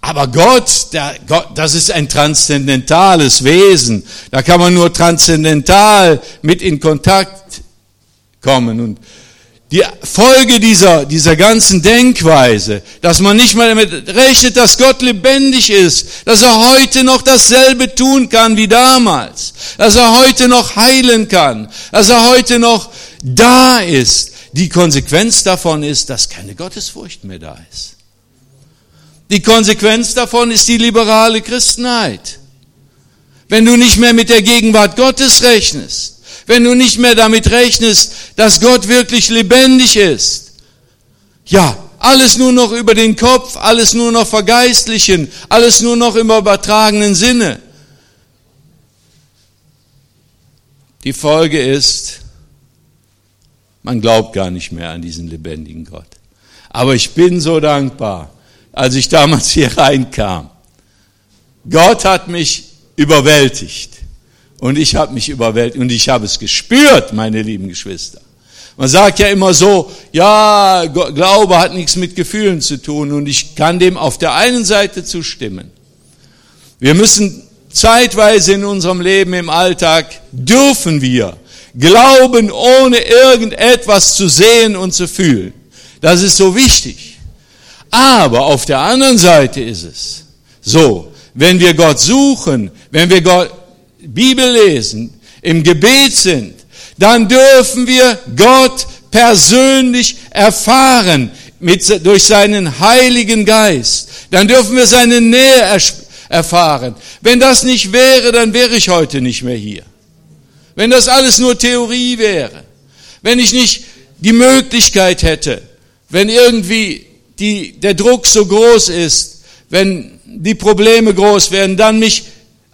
Aber 0.00 0.28
Gott, 0.28 0.88
der, 0.92 1.14
Gott, 1.26 1.48
das 1.54 1.74
ist 1.74 1.90
ein 1.90 2.08
transzendentales 2.08 3.44
Wesen. 3.44 4.04
Da 4.30 4.42
kann 4.42 4.60
man 4.60 4.72
nur 4.72 4.92
transzendental 4.92 6.20
mit 6.42 6.62
in 6.62 6.80
Kontakt 6.80 7.60
kommen. 8.40 8.80
Und 8.80 8.98
die 9.70 9.84
Folge 10.02 10.58
dieser, 10.58 11.04
dieser 11.04 11.36
ganzen 11.36 11.80
Denkweise, 11.80 12.82
dass 13.02 13.20
man 13.20 13.36
nicht 13.36 13.54
mal 13.54 13.68
damit 13.68 14.08
rechnet, 14.08 14.56
dass 14.56 14.76
Gott 14.76 15.00
lebendig 15.00 15.70
ist, 15.70 16.06
dass 16.24 16.42
er 16.42 16.58
heute 16.58 17.04
noch 17.04 17.22
dasselbe 17.22 17.94
tun 17.94 18.28
kann 18.28 18.56
wie 18.56 18.66
damals, 18.66 19.52
dass 19.78 19.94
er 19.94 20.18
heute 20.18 20.48
noch 20.48 20.74
heilen 20.74 21.28
kann, 21.28 21.70
dass 21.92 22.08
er 22.08 22.26
heute 22.26 22.58
noch 22.58 22.90
da 23.22 23.78
ist. 23.78 24.32
Die 24.52 24.68
Konsequenz 24.68 25.44
davon 25.44 25.84
ist, 25.84 26.10
dass 26.10 26.28
keine 26.28 26.56
Gottesfurcht 26.56 27.22
mehr 27.22 27.38
da 27.38 27.56
ist. 27.70 27.99
Die 29.30 29.42
Konsequenz 29.42 30.14
davon 30.14 30.50
ist 30.50 30.66
die 30.66 30.78
liberale 30.78 31.40
Christenheit. 31.40 32.40
Wenn 33.48 33.64
du 33.64 33.76
nicht 33.76 33.96
mehr 33.96 34.12
mit 34.12 34.28
der 34.28 34.42
Gegenwart 34.42 34.96
Gottes 34.96 35.42
rechnest, 35.42 36.20
wenn 36.46 36.64
du 36.64 36.74
nicht 36.74 36.98
mehr 36.98 37.14
damit 37.14 37.50
rechnest, 37.50 38.12
dass 38.36 38.60
Gott 38.60 38.88
wirklich 38.88 39.28
lebendig 39.28 39.96
ist. 39.96 40.54
Ja, 41.46 41.76
alles 42.00 42.38
nur 42.38 42.52
noch 42.52 42.72
über 42.72 42.94
den 42.94 43.14
Kopf, 43.14 43.56
alles 43.56 43.94
nur 43.94 44.10
noch 44.10 44.26
vergeistlichen, 44.26 45.30
alles 45.48 45.80
nur 45.80 45.96
noch 45.96 46.16
im 46.16 46.30
übertragenen 46.30 47.14
Sinne. 47.14 47.60
Die 51.04 51.12
Folge 51.12 51.60
ist, 51.60 52.20
man 53.82 54.00
glaubt 54.00 54.32
gar 54.32 54.50
nicht 54.50 54.72
mehr 54.72 54.90
an 54.90 55.02
diesen 55.02 55.28
lebendigen 55.28 55.84
Gott. 55.84 56.06
Aber 56.68 56.94
ich 56.94 57.10
bin 57.10 57.40
so 57.40 57.60
dankbar, 57.60 58.32
als 58.72 58.94
ich 58.94 59.08
damals 59.08 59.50
hier 59.50 59.76
reinkam. 59.76 60.50
Gott 61.68 62.04
hat 62.04 62.28
mich 62.28 62.64
überwältigt. 62.96 63.90
Und 64.58 64.76
ich 64.76 64.94
habe 64.94 65.14
mich 65.14 65.28
überwältigt 65.28 65.80
und 65.80 65.90
ich 65.90 66.08
habe 66.08 66.26
es 66.26 66.38
gespürt, 66.38 67.12
meine 67.12 67.40
lieben 67.40 67.68
Geschwister. 67.68 68.20
Man 68.76 68.88
sagt 68.88 69.18
ja 69.18 69.28
immer 69.28 69.52
so, 69.54 69.90
ja, 70.12 70.84
Glaube 70.86 71.58
hat 71.58 71.74
nichts 71.74 71.96
mit 71.96 72.14
Gefühlen 72.14 72.60
zu 72.60 72.76
tun 72.76 73.12
und 73.12 73.26
ich 73.26 73.54
kann 73.54 73.78
dem 73.78 73.96
auf 73.96 74.18
der 74.18 74.34
einen 74.34 74.64
Seite 74.64 75.04
zustimmen. 75.04 75.70
Wir 76.78 76.94
müssen 76.94 77.42
zeitweise 77.72 78.54
in 78.54 78.64
unserem 78.64 79.00
Leben 79.00 79.32
im 79.34 79.48
Alltag, 79.48 80.20
dürfen 80.32 81.00
wir 81.00 81.36
glauben, 81.78 82.50
ohne 82.50 82.98
irgendetwas 82.98 84.16
zu 84.16 84.28
sehen 84.28 84.76
und 84.76 84.92
zu 84.92 85.06
fühlen. 85.06 85.52
Das 86.00 86.22
ist 86.22 86.36
so 86.36 86.54
wichtig. 86.54 87.09
Aber 87.90 88.42
auf 88.46 88.64
der 88.64 88.78
anderen 88.78 89.18
Seite 89.18 89.60
ist 89.60 89.84
es 89.84 90.24
so, 90.60 91.12
wenn 91.34 91.58
wir 91.58 91.74
Gott 91.74 91.98
suchen, 91.98 92.70
wenn 92.90 93.10
wir 93.10 93.20
Gott 93.20 93.50
Bibel 93.98 94.50
lesen, 94.52 95.12
im 95.42 95.62
Gebet 95.62 96.14
sind, 96.14 96.54
dann 96.98 97.28
dürfen 97.28 97.86
wir 97.86 98.18
Gott 98.36 98.86
persönlich 99.10 100.16
erfahren 100.30 101.30
mit, 101.58 102.04
durch 102.04 102.24
seinen 102.24 102.78
Heiligen 102.78 103.44
Geist. 103.44 104.08
Dann 104.30 104.46
dürfen 104.46 104.76
wir 104.76 104.86
seine 104.86 105.20
Nähe 105.20 105.78
erfahren. 106.28 106.94
Wenn 107.20 107.40
das 107.40 107.62
nicht 107.62 107.92
wäre, 107.92 108.32
dann 108.32 108.52
wäre 108.52 108.76
ich 108.76 108.88
heute 108.88 109.20
nicht 109.20 109.42
mehr 109.42 109.56
hier. 109.56 109.82
Wenn 110.74 110.90
das 110.90 111.08
alles 111.08 111.38
nur 111.38 111.58
Theorie 111.58 112.18
wäre. 112.18 112.64
Wenn 113.22 113.38
ich 113.38 113.52
nicht 113.52 113.84
die 114.18 114.32
Möglichkeit 114.32 115.22
hätte, 115.22 115.62
wenn 116.08 116.28
irgendwie 116.28 117.06
die, 117.40 117.72
der 117.80 117.94
Druck 117.94 118.26
so 118.26 118.46
groß 118.46 118.90
ist, 118.90 119.40
wenn 119.70 120.20
die 120.24 120.54
Probleme 120.54 121.14
groß 121.14 121.50
werden, 121.50 121.76
dann 121.76 121.98
mich 121.98 122.24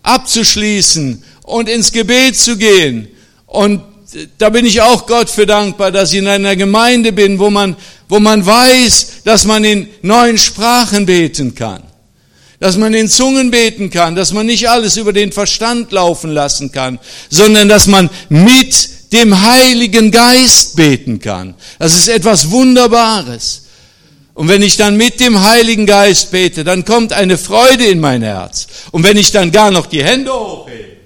abzuschließen 0.03 1.23
und 1.45 1.69
ins 1.69 1.93
Gebet 1.93 2.37
zu 2.37 2.57
gehen. 2.57 3.09
Und 3.47 3.81
da 4.39 4.51
bin 4.51 4.67
ich 4.67 4.81
auch 4.81 5.07
Gott 5.07 5.31
für 5.31 5.47
dankbar, 5.47 5.93
dass 5.93 6.13
ich 6.13 6.19
in 6.19 6.29
einer 6.29 6.57
Gemeinde 6.57 7.13
bin, 7.13 7.39
wo 7.39 7.51
man, 7.51 7.77
wo 8.09 8.19
man 8.19 8.45
weiß, 8.45 9.23
dass 9.25 9.45
man 9.45 9.65
in 9.65 9.89
neuen 10.03 10.39
Sprachen 10.39 11.07
beten 11.07 11.55
kann. 11.55 11.83
Dass 12.59 12.77
man 12.77 12.95
in 12.95 13.09
Zungen 13.09 13.51
beten 13.51 13.91
kann, 13.91 14.17
dass 14.17 14.33
man 14.33 14.47
nicht 14.47 14.69
alles 14.69 14.97
über 14.97 15.13
den 15.13 15.31
Verstand 15.31 15.93
laufen 15.93 16.31
lassen 16.31 16.73
kann, 16.73 16.99
sondern 17.29 17.69
dass 17.69 17.87
man 17.87 18.09
mit 18.31 19.13
dem 19.13 19.43
Heiligen 19.43 20.11
Geist 20.11 20.75
beten 20.77 21.21
kann. 21.21 21.55
Das 21.79 21.95
ist 21.95 22.09
etwas 22.09 22.51
Wunderbares. 22.51 23.66
Und 24.37 24.49
wenn 24.49 24.61
ich 24.61 24.77
dann 24.77 24.99
mit 24.99 25.19
dem 25.19 25.41
Heiligen 25.41 25.87
Geist 25.87 26.31
bete, 26.31 26.63
dann 26.63 26.85
kommt 26.85 27.15
eine 27.15 27.39
Freude 27.39 27.87
in 27.87 28.01
mein 28.01 28.21
Herz. 28.21 28.67
Und 28.93 29.03
wenn 29.03 29.17
ich 29.17 29.33
dann 29.33 29.51
gar 29.51 29.71
noch 29.71 29.87
die 29.87 30.05
Hände 30.05 30.31
hochhebe, 30.31 30.99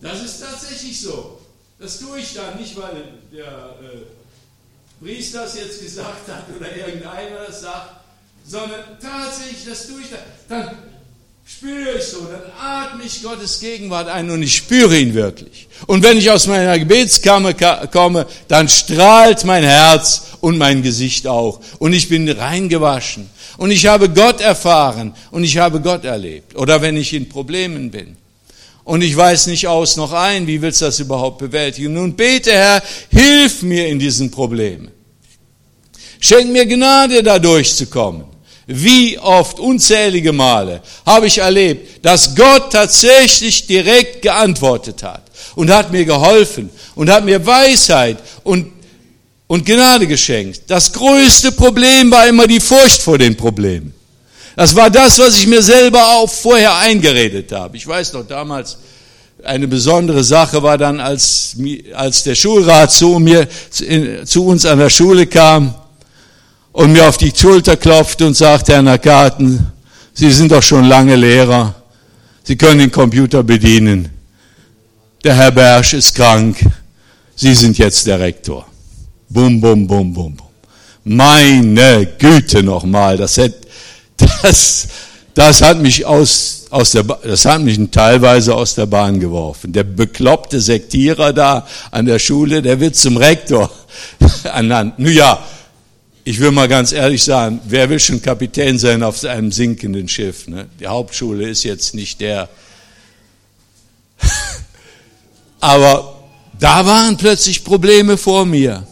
das 0.00 0.20
ist 0.20 0.42
tatsächlich 0.42 1.00
so. 1.00 1.38
Das 1.78 2.00
tue 2.00 2.18
ich 2.18 2.34
dann 2.34 2.58
nicht, 2.58 2.76
weil 2.76 3.04
der 3.32 3.76
äh, 3.82 5.04
Priester 5.04 5.42
das 5.42 5.56
jetzt 5.56 5.80
gesagt 5.80 6.28
hat 6.28 6.44
oder 6.56 6.76
irgendeiner 6.76 7.44
das 7.46 7.60
sagt, 7.60 7.90
sondern 8.44 8.80
tatsächlich, 9.00 9.64
das 9.68 9.86
tue 9.86 10.00
ich 10.00 10.08
dann. 10.10 10.64
Dann 10.64 10.76
spüre 11.46 11.98
ich 11.98 12.04
so, 12.04 12.26
dann 12.26 12.42
atme 12.60 13.04
ich 13.04 13.22
Gottes 13.22 13.60
Gegenwart 13.60 14.08
ein 14.08 14.28
und 14.30 14.42
ich 14.42 14.56
spüre 14.56 14.98
ihn 14.98 15.14
wirklich. 15.14 15.68
Und 15.86 16.02
wenn 16.02 16.18
ich 16.18 16.28
aus 16.30 16.48
meiner 16.48 16.76
Gebetskammer 16.76 17.54
komme, 17.54 18.26
dann 18.48 18.68
strahlt 18.68 19.44
mein 19.44 19.62
Herz 19.62 20.22
und 20.46 20.58
mein 20.58 20.84
Gesicht 20.84 21.26
auch. 21.26 21.58
Und 21.80 21.92
ich 21.92 22.08
bin 22.08 22.28
reingewaschen. 22.28 23.28
Und 23.56 23.72
ich 23.72 23.86
habe 23.86 24.08
Gott 24.08 24.40
erfahren 24.40 25.12
und 25.32 25.42
ich 25.42 25.58
habe 25.58 25.80
Gott 25.80 26.04
erlebt. 26.04 26.54
Oder 26.54 26.80
wenn 26.80 26.96
ich 26.96 27.12
in 27.14 27.28
Problemen 27.28 27.90
bin. 27.90 28.16
Und 28.84 29.02
ich 29.02 29.16
weiß 29.16 29.48
nicht 29.48 29.66
aus 29.66 29.96
noch 29.96 30.12
ein, 30.12 30.46
wie 30.46 30.62
willst 30.62 30.82
du 30.82 30.84
das 30.84 31.00
überhaupt 31.00 31.38
bewältigen? 31.38 31.94
Nun 31.94 32.14
bete, 32.14 32.52
Herr, 32.52 32.80
hilf 33.10 33.62
mir 33.62 33.88
in 33.88 33.98
diesen 33.98 34.30
Problemen. 34.30 34.92
Schenk 36.20 36.52
mir 36.52 36.64
Gnade, 36.64 37.24
da 37.24 37.40
durchzukommen. 37.40 38.26
Wie 38.68 39.18
oft, 39.18 39.58
unzählige 39.58 40.32
Male, 40.32 40.80
habe 41.04 41.26
ich 41.26 41.38
erlebt, 41.38 42.04
dass 42.04 42.36
Gott 42.36 42.72
tatsächlich 42.72 43.66
direkt 43.66 44.22
geantwortet 44.22 45.02
hat 45.02 45.22
und 45.56 45.70
hat 45.70 45.90
mir 45.90 46.04
geholfen 46.04 46.70
und 46.94 47.10
hat 47.10 47.24
mir 47.24 47.44
Weisheit 47.44 48.18
und, 48.44 48.75
und 49.46 49.64
Gnade 49.64 50.06
geschenkt. 50.06 50.62
Das 50.66 50.92
größte 50.92 51.52
Problem 51.52 52.10
war 52.10 52.26
immer 52.26 52.46
die 52.46 52.60
Furcht 52.60 53.00
vor 53.00 53.18
den 53.18 53.36
Problemen. 53.36 53.94
Das 54.56 54.74
war 54.74 54.90
das, 54.90 55.18
was 55.18 55.36
ich 55.36 55.46
mir 55.46 55.62
selber 55.62 56.02
auch 56.16 56.30
vorher 56.30 56.76
eingeredet 56.76 57.52
habe. 57.52 57.76
Ich 57.76 57.86
weiß 57.86 58.14
noch 58.14 58.26
damals, 58.26 58.78
eine 59.44 59.68
besondere 59.68 60.24
Sache 60.24 60.62
war 60.62 60.78
dann, 60.78 60.98
als, 60.98 61.56
als 61.94 62.22
der 62.22 62.34
Schulrat 62.34 62.90
zu 62.90 63.18
mir, 63.18 63.46
zu 64.24 64.46
uns 64.46 64.64
an 64.64 64.78
der 64.78 64.90
Schule 64.90 65.26
kam, 65.26 65.74
und 66.76 66.92
mir 66.92 67.08
auf 67.08 67.16
die 67.16 67.32
Schulter 67.34 67.74
klopfte 67.74 68.26
und 68.26 68.36
sagte, 68.36 68.74
Herr 68.74 68.82
Nakaten, 68.82 69.72
Sie 70.12 70.30
sind 70.30 70.52
doch 70.52 70.62
schon 70.62 70.84
lange 70.84 71.16
Lehrer. 71.16 71.74
Sie 72.42 72.56
können 72.56 72.80
den 72.80 72.90
Computer 72.90 73.42
bedienen. 73.42 74.10
Der 75.24 75.34
Herr 75.34 75.50
Bersch 75.50 75.94
ist 75.94 76.14
krank. 76.14 76.58
Sie 77.34 77.54
sind 77.54 77.76
jetzt 77.78 78.06
der 78.06 78.20
Rektor. 78.20 78.66
Bum, 79.28 79.60
bum, 79.60 79.86
bum, 79.86 80.12
bum, 80.12 80.34
bum. 80.34 80.46
Meine 81.04 82.06
Güte 82.18 82.62
nochmal, 82.62 83.16
das, 83.16 83.38
hat, 83.38 83.52
das, 84.42 84.88
das 85.34 85.62
hat 85.62 85.78
mich 85.78 86.04
aus, 86.04 86.66
aus 86.70 86.92
der, 86.92 87.04
das 87.04 87.44
hat 87.44 87.60
mich 87.62 87.78
teilweise 87.90 88.54
aus 88.54 88.74
der 88.74 88.86
Bahn 88.86 89.20
geworfen. 89.20 89.72
Der 89.72 89.84
bekloppte 89.84 90.60
Sektierer 90.60 91.32
da 91.32 91.66
an 91.90 92.06
der 92.06 92.18
Schule, 92.18 92.62
der 92.62 92.80
wird 92.80 92.96
zum 92.96 93.16
Rektor 93.16 93.70
ernannt. 94.44 94.98
Nun 94.98 95.12
ja, 95.12 95.44
ich 96.24 96.40
will 96.40 96.50
mal 96.50 96.66
ganz 96.66 96.90
ehrlich 96.90 97.22
sagen, 97.22 97.60
wer 97.66 97.88
will 97.88 98.00
schon 98.00 98.20
Kapitän 98.20 98.80
sein 98.80 99.04
auf 99.04 99.24
einem 99.24 99.52
sinkenden 99.52 100.08
Schiff? 100.08 100.48
Ne? 100.48 100.66
Die 100.80 100.88
Hauptschule 100.88 101.48
ist 101.48 101.62
jetzt 101.62 101.94
nicht 101.94 102.20
der. 102.20 102.48
Aber 105.60 106.16
da 106.58 106.84
waren 106.84 107.16
plötzlich 107.16 107.62
Probleme 107.62 108.16
vor 108.16 108.44
mir. 108.44 108.84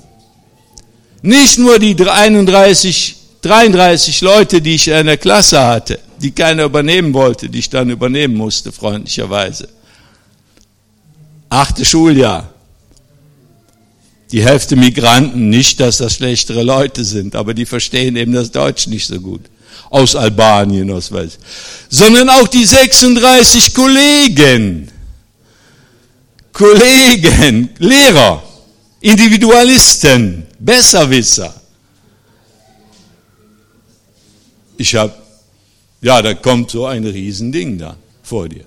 Nicht 1.27 1.59
nur 1.59 1.79
die 1.79 1.97
31, 1.97 3.17
33 3.43 4.21
Leute, 4.21 4.61
die 4.61 4.75
ich 4.75 4.89
in 4.89 5.07
der 5.07 5.17
Klasse 5.17 5.59
hatte, 5.59 5.99
die 6.21 6.31
keiner 6.31 6.65
übernehmen 6.65 7.15
wollte, 7.15 7.49
die 7.49 7.61
ich 7.61 7.71
dann 7.71 7.91
übernehmen 7.91 8.37
musste, 8.37 8.73
freundlicherweise. 8.73 9.69
Achte 11.49 11.85
Schuljahr 11.85 12.55
die 14.35 14.43
Hälfte 14.43 14.77
Migranten, 14.77 15.49
nicht, 15.49 15.81
dass 15.81 15.99
das 15.99 16.15
schlechtere 16.15 16.63
Leute 16.63 17.05
sind, 17.05 17.37
aber 17.37 17.55
die 17.55 17.67
verstehen 17.67 18.17
eben 18.17 18.33
das 18.33 18.51
Deutsch 18.51 18.89
nicht 18.89 19.07
so 19.07 19.21
gut. 19.21 19.43
Aus 19.91 20.17
Albanien, 20.17 20.91
aus 20.91 21.13
weiß. 21.13 21.39
Sondern 21.89 22.29
auch 22.29 22.49
die 22.49 22.65
36 22.65 23.73
Kollegen. 23.73 24.91
Kollegen, 26.53 27.71
Lehrer, 27.79 28.43
Individualisten, 29.05 30.47
Besserwisser. 30.59 31.53
Ich 34.79 34.95
habe, 34.95 35.13
ja, 36.01 36.23
da 36.23 36.33
kommt 36.33 36.71
so 36.71 36.87
ein 36.87 37.05
Riesending 37.05 37.77
da 37.77 37.97
vor 38.23 38.49
dir. 38.49 38.65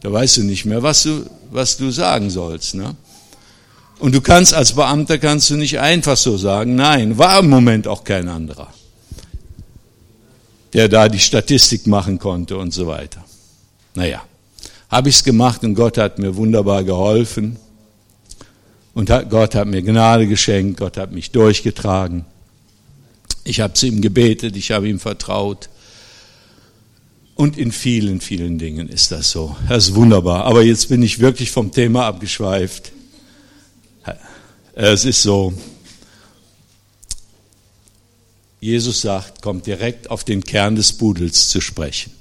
Da 0.00 0.10
weißt 0.10 0.38
du 0.38 0.44
nicht 0.44 0.64
mehr, 0.64 0.82
was 0.82 1.02
du, 1.02 1.26
was 1.50 1.76
du 1.76 1.90
sagen 1.90 2.30
sollst. 2.30 2.76
Ne? 2.76 2.96
Und 3.98 4.14
du 4.14 4.22
kannst 4.22 4.54
als 4.54 4.72
Beamter 4.72 5.18
kannst 5.18 5.50
du 5.50 5.56
nicht 5.56 5.78
einfach 5.78 6.16
so 6.16 6.38
sagen, 6.38 6.74
nein, 6.74 7.18
war 7.18 7.40
im 7.40 7.50
Moment 7.50 7.86
auch 7.86 8.04
kein 8.04 8.28
anderer, 8.30 8.72
der 10.72 10.88
da 10.88 11.10
die 11.10 11.20
Statistik 11.20 11.86
machen 11.86 12.18
konnte 12.18 12.56
und 12.56 12.72
so 12.72 12.86
weiter. 12.86 13.22
Naja, 13.94 14.22
habe 14.88 15.10
ich 15.10 15.16
es 15.16 15.24
gemacht 15.24 15.62
und 15.62 15.74
Gott 15.74 15.98
hat 15.98 16.18
mir 16.18 16.36
wunderbar 16.36 16.84
geholfen. 16.84 17.58
Und 18.94 19.08
Gott 19.30 19.54
hat 19.54 19.66
mir 19.66 19.82
Gnade 19.82 20.26
geschenkt, 20.26 20.78
Gott 20.78 20.96
hat 20.96 21.12
mich 21.12 21.30
durchgetragen. 21.30 22.24
Ich 23.44 23.60
habe 23.60 23.72
zu 23.74 23.86
ihm 23.86 24.00
gebetet, 24.02 24.56
ich 24.56 24.70
habe 24.70 24.88
ihm 24.88 25.00
vertraut. 25.00 25.68
Und 27.34 27.56
in 27.56 27.72
vielen, 27.72 28.20
vielen 28.20 28.58
Dingen 28.58 28.88
ist 28.88 29.10
das 29.10 29.30
so. 29.30 29.56
Das 29.68 29.88
ist 29.88 29.94
wunderbar. 29.94 30.44
Aber 30.44 30.62
jetzt 30.62 30.88
bin 30.90 31.02
ich 31.02 31.18
wirklich 31.18 31.50
vom 31.50 31.72
Thema 31.72 32.06
abgeschweift. 32.06 32.92
Es 34.74 35.04
ist 35.04 35.22
so, 35.22 35.52
Jesus 38.60 39.00
sagt, 39.00 39.42
kommt 39.42 39.66
direkt 39.66 40.10
auf 40.10 40.24
den 40.24 40.44
Kern 40.44 40.76
des 40.76 40.92
Pudels 40.92 41.48
zu 41.48 41.60
sprechen. 41.60 42.12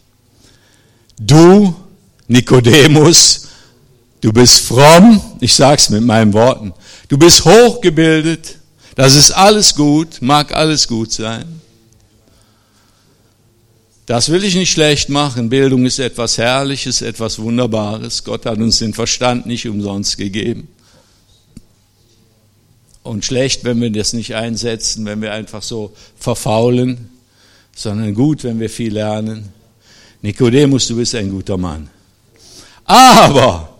Du, 1.19 1.75
Nikodemus, 2.27 3.47
du 4.21 4.31
bist 4.31 4.59
fromm, 4.59 5.21
ich 5.39 5.53
sag's 5.53 5.89
mit 5.89 6.03
meinen 6.03 6.33
Worten, 6.33 6.73
du 7.09 7.17
bist 7.17 7.45
hochgebildet, 7.45 8.57
das 8.95 9.15
ist 9.15 9.31
alles 9.31 9.75
gut, 9.75 10.21
mag 10.21 10.53
alles 10.53 10.87
gut 10.87 11.11
sein. 11.11 11.61
Das 14.05 14.29
will 14.29 14.43
ich 14.43 14.55
nicht 14.55 14.71
schlecht 14.71 15.07
machen. 15.07 15.49
Bildung 15.49 15.85
ist 15.85 15.97
etwas 15.99 16.37
Herrliches, 16.37 17.01
etwas 17.01 17.39
Wunderbares. 17.39 18.25
Gott 18.25 18.45
hat 18.45 18.57
uns 18.57 18.79
den 18.79 18.93
Verstand 18.93 19.45
nicht 19.45 19.67
umsonst 19.67 20.17
gegeben 20.17 20.67
und 23.03 23.25
schlecht, 23.25 23.63
wenn 23.63 23.81
wir 23.81 23.91
das 23.91 24.13
nicht 24.13 24.35
einsetzen, 24.35 25.05
wenn 25.05 25.21
wir 25.21 25.33
einfach 25.33 25.63
so 25.63 25.93
verfaulen, 26.17 27.09
sondern 27.75 28.13
gut, 28.13 28.43
wenn 28.43 28.59
wir 28.59 28.69
viel 28.69 28.93
lernen. 28.93 29.49
Nikodemus, 30.21 30.87
du 30.87 30.97
bist 30.97 31.15
ein 31.15 31.29
guter 31.29 31.57
Mann. 31.57 31.89
Aber 32.85 33.70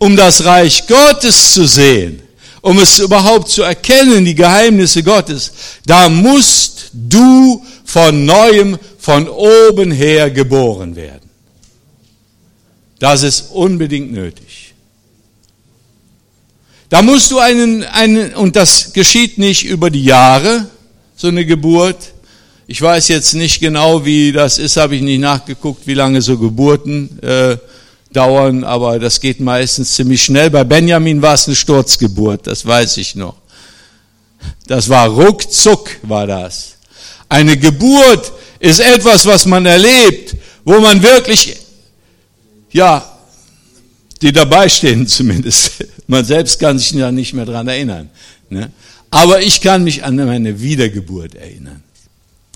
um 0.00 0.16
das 0.16 0.44
Reich 0.44 0.86
Gottes 0.86 1.52
zu 1.52 1.66
sehen, 1.66 2.22
um 2.62 2.78
es 2.78 2.98
überhaupt 2.98 3.50
zu 3.50 3.62
erkennen, 3.62 4.24
die 4.24 4.34
Geheimnisse 4.34 5.02
Gottes, 5.02 5.52
da 5.86 6.08
musst 6.08 6.90
du 6.92 7.62
von 7.84 8.24
neuem, 8.24 8.78
von 8.98 9.28
oben 9.28 9.90
her 9.92 10.30
geboren 10.30 10.96
werden. 10.96 11.28
Das 12.98 13.22
ist 13.22 13.50
unbedingt 13.52 14.12
nötig. 14.12 14.74
Da 16.88 17.02
musst 17.02 17.30
du 17.30 17.38
einen, 17.38 17.84
einen, 17.84 18.34
und 18.34 18.56
das 18.56 18.94
geschieht 18.94 19.36
nicht 19.36 19.64
über 19.64 19.90
die 19.90 20.04
Jahre, 20.04 20.66
so 21.14 21.28
eine 21.28 21.44
Geburt. 21.44 22.14
Ich 22.66 22.80
weiß 22.80 23.08
jetzt 23.08 23.34
nicht 23.34 23.60
genau, 23.60 24.04
wie 24.06 24.32
das 24.32 24.58
ist, 24.58 24.78
habe 24.78 24.96
ich 24.96 25.02
nicht 25.02 25.20
nachgeguckt, 25.20 25.86
wie 25.86 25.94
lange 25.94 26.22
so 26.22 26.38
Geburten 26.38 27.18
äh, 27.22 27.58
dauern, 28.12 28.64
aber 28.64 28.98
das 28.98 29.20
geht 29.20 29.40
meistens 29.40 29.94
ziemlich 29.94 30.22
schnell. 30.22 30.50
Bei 30.50 30.64
Benjamin 30.64 31.22
war 31.22 31.34
es 31.34 31.46
eine 31.46 31.56
Sturzgeburt, 31.56 32.46
das 32.46 32.66
weiß 32.66 32.96
ich 32.96 33.14
noch. 33.14 33.36
Das 34.66 34.88
war 34.88 35.08
ruckzuck, 35.08 35.90
war 36.02 36.26
das. 36.26 36.76
Eine 37.28 37.56
Geburt 37.56 38.32
ist 38.58 38.80
etwas, 38.80 39.26
was 39.26 39.46
man 39.46 39.66
erlebt, 39.66 40.34
wo 40.64 40.80
man 40.80 41.02
wirklich, 41.02 41.56
ja, 42.72 43.18
die 44.20 44.32
dabei 44.32 44.68
stehen 44.68 45.06
zumindest. 45.06 45.84
Man 46.06 46.24
selbst 46.24 46.58
kann 46.58 46.78
sich 46.78 46.92
da 46.92 47.12
nicht 47.12 47.32
mehr 47.32 47.46
dran 47.46 47.68
erinnern. 47.68 48.10
Ne? 48.48 48.70
Aber 49.10 49.42
ich 49.42 49.60
kann 49.60 49.84
mich 49.84 50.04
an 50.04 50.16
meine 50.16 50.60
Wiedergeburt 50.60 51.34
erinnern. 51.34 51.82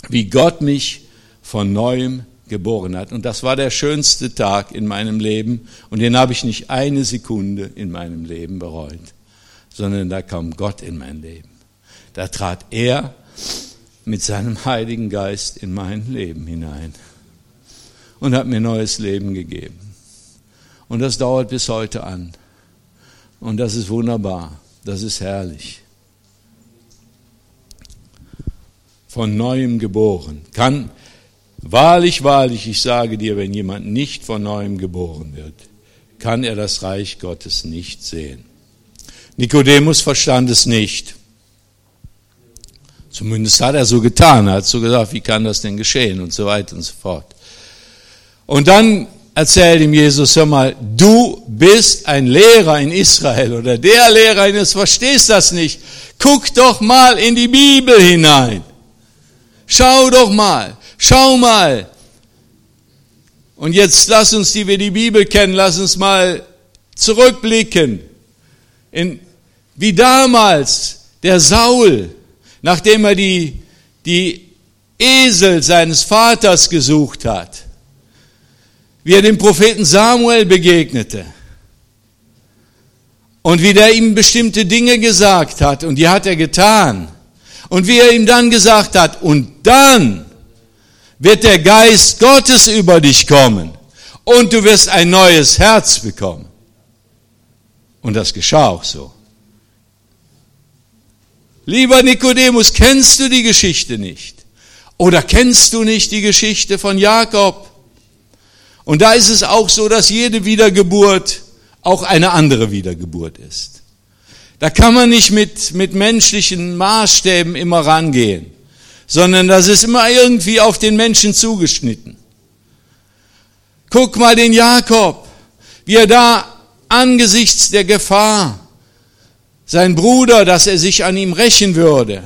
Wie 0.08 0.24
Gott 0.24 0.60
mich 0.60 1.02
von 1.42 1.72
neuem 1.72 2.24
geboren 2.48 2.96
hat. 2.96 3.12
Und 3.12 3.24
das 3.24 3.42
war 3.42 3.56
der 3.56 3.70
schönste 3.70 4.34
Tag 4.34 4.72
in 4.72 4.86
meinem 4.86 5.20
Leben. 5.20 5.68
Und 5.90 6.00
den 6.00 6.16
habe 6.16 6.32
ich 6.32 6.44
nicht 6.44 6.70
eine 6.70 7.04
Sekunde 7.04 7.70
in 7.74 7.90
meinem 7.90 8.24
Leben 8.24 8.58
bereut, 8.58 9.14
sondern 9.72 10.08
da 10.08 10.22
kam 10.22 10.52
Gott 10.52 10.82
in 10.82 10.98
mein 10.98 11.22
Leben. 11.22 11.48
Da 12.12 12.28
trat 12.28 12.66
er 12.70 13.14
mit 14.04 14.22
seinem 14.22 14.64
Heiligen 14.64 15.10
Geist 15.10 15.56
in 15.56 15.72
mein 15.72 16.12
Leben 16.12 16.46
hinein 16.46 16.94
und 18.20 18.34
hat 18.34 18.46
mir 18.46 18.60
neues 18.60 18.98
Leben 18.98 19.34
gegeben. 19.34 19.78
Und 20.88 21.00
das 21.00 21.18
dauert 21.18 21.48
bis 21.48 21.68
heute 21.68 22.04
an. 22.04 22.32
Und 23.40 23.56
das 23.56 23.74
ist 23.74 23.88
wunderbar. 23.88 24.60
Das 24.84 25.02
ist 25.02 25.20
herrlich. 25.20 25.80
Von 29.08 29.36
neuem 29.36 29.78
geboren. 29.78 30.42
Kann, 30.52 30.90
Wahrlich, 31.66 32.22
wahrlich, 32.22 32.68
ich 32.68 32.82
sage 32.82 33.16
dir, 33.16 33.38
wenn 33.38 33.54
jemand 33.54 33.86
nicht 33.86 34.22
von 34.24 34.42
neuem 34.42 34.76
geboren 34.76 35.34
wird, 35.34 35.54
kann 36.18 36.44
er 36.44 36.56
das 36.56 36.82
Reich 36.82 37.18
Gottes 37.18 37.64
nicht 37.64 38.04
sehen. 38.04 38.44
Nikodemus 39.36 40.02
verstand 40.02 40.50
es 40.50 40.66
nicht. 40.66 41.14
Zumindest 43.10 43.60
hat 43.62 43.74
er 43.74 43.86
so 43.86 44.00
getan, 44.00 44.46
er 44.46 44.54
hat 44.54 44.66
so 44.66 44.80
gesagt, 44.80 45.12
wie 45.14 45.22
kann 45.22 45.44
das 45.44 45.62
denn 45.62 45.76
geschehen 45.76 46.20
und 46.20 46.34
so 46.34 46.44
weiter 46.44 46.76
und 46.76 46.82
so 46.82 46.92
fort. 47.00 47.34
Und 48.44 48.68
dann 48.68 49.06
erzählt 49.34 49.80
ihm 49.80 49.94
Jesus, 49.94 50.36
hör 50.36 50.46
mal, 50.46 50.76
du 50.96 51.42
bist 51.48 52.06
ein 52.06 52.26
Lehrer 52.26 52.78
in 52.80 52.90
Israel 52.90 53.54
oder 53.54 53.78
der 53.78 54.10
Lehrer 54.10 54.48
in 54.48 54.56
Israel, 54.56 54.86
verstehst 54.86 55.30
das 55.30 55.52
nicht. 55.52 55.80
Guck 56.18 56.52
doch 56.54 56.80
mal 56.80 57.18
in 57.18 57.34
die 57.34 57.48
Bibel 57.48 57.98
hinein. 57.98 58.62
Schau 59.66 60.10
doch 60.10 60.30
mal, 60.30 60.76
schau 60.98 61.36
mal. 61.36 61.88
Und 63.56 63.72
jetzt 63.72 64.08
lass 64.08 64.34
uns, 64.34 64.52
die 64.52 64.66
wir 64.66 64.78
die 64.78 64.90
Bibel 64.90 65.24
kennen, 65.24 65.54
lass 65.54 65.78
uns 65.78 65.96
mal 65.96 66.44
zurückblicken. 66.94 68.00
In, 68.90 69.20
wie 69.76 69.92
damals 69.92 71.00
der 71.22 71.40
Saul, 71.40 72.14
nachdem 72.62 73.04
er 73.04 73.14
die, 73.14 73.62
die 74.04 74.50
Esel 74.98 75.62
seines 75.62 76.02
Vaters 76.02 76.68
gesucht 76.68 77.24
hat, 77.24 77.64
wie 79.02 79.14
er 79.14 79.22
dem 79.22 79.38
Propheten 79.38 79.84
Samuel 79.84 80.46
begegnete 80.46 81.24
und 83.42 83.60
wie 83.60 83.74
der 83.74 83.92
ihm 83.92 84.14
bestimmte 84.14 84.64
Dinge 84.64 84.98
gesagt 84.98 85.60
hat 85.60 85.84
und 85.84 85.96
die 85.96 86.08
hat 86.08 86.26
er 86.26 86.36
getan 86.36 87.08
und 87.68 87.86
wie 87.86 87.98
er 87.98 88.12
ihm 88.12 88.24
dann 88.24 88.50
gesagt 88.50 88.96
hat 88.96 89.22
und 89.22 89.52
dann 89.62 90.24
wird 91.24 91.42
der 91.42 91.58
Geist 91.58 92.20
Gottes 92.20 92.66
über 92.66 93.00
dich 93.00 93.26
kommen 93.26 93.70
und 94.24 94.52
du 94.52 94.62
wirst 94.62 94.90
ein 94.90 95.08
neues 95.08 95.58
Herz 95.58 95.98
bekommen. 95.98 96.44
Und 98.02 98.12
das 98.12 98.34
geschah 98.34 98.68
auch 98.68 98.84
so. 98.84 99.10
Lieber 101.64 102.02
Nikodemus, 102.02 102.74
kennst 102.74 103.20
du 103.20 103.30
die 103.30 103.42
Geschichte 103.42 103.96
nicht? 103.96 104.44
Oder 104.98 105.22
kennst 105.22 105.72
du 105.72 105.82
nicht 105.82 106.12
die 106.12 106.20
Geschichte 106.20 106.78
von 106.78 106.98
Jakob? 106.98 107.70
Und 108.84 109.00
da 109.00 109.12
ist 109.12 109.30
es 109.30 109.42
auch 109.42 109.70
so, 109.70 109.88
dass 109.88 110.10
jede 110.10 110.44
Wiedergeburt 110.44 111.40
auch 111.80 112.02
eine 112.02 112.32
andere 112.32 112.70
Wiedergeburt 112.70 113.38
ist. 113.38 113.80
Da 114.58 114.68
kann 114.68 114.92
man 114.92 115.08
nicht 115.08 115.30
mit, 115.30 115.72
mit 115.72 115.94
menschlichen 115.94 116.76
Maßstäben 116.76 117.56
immer 117.56 117.80
rangehen, 117.80 118.53
sondern 119.14 119.46
das 119.46 119.68
ist 119.68 119.84
immer 119.84 120.10
irgendwie 120.10 120.60
auf 120.60 120.76
den 120.76 120.96
Menschen 120.96 121.32
zugeschnitten. 121.32 122.16
Guck 123.88 124.16
mal 124.16 124.34
den 124.34 124.52
Jakob, 124.52 125.28
wie 125.84 125.94
er 125.94 126.08
da 126.08 126.44
angesichts 126.88 127.70
der 127.70 127.84
Gefahr 127.84 128.58
sein 129.66 129.94
Bruder, 129.94 130.44
dass 130.44 130.66
er 130.66 130.78
sich 130.78 131.04
an 131.04 131.16
ihm 131.16 131.32
rächen 131.32 131.76
würde, 131.76 132.24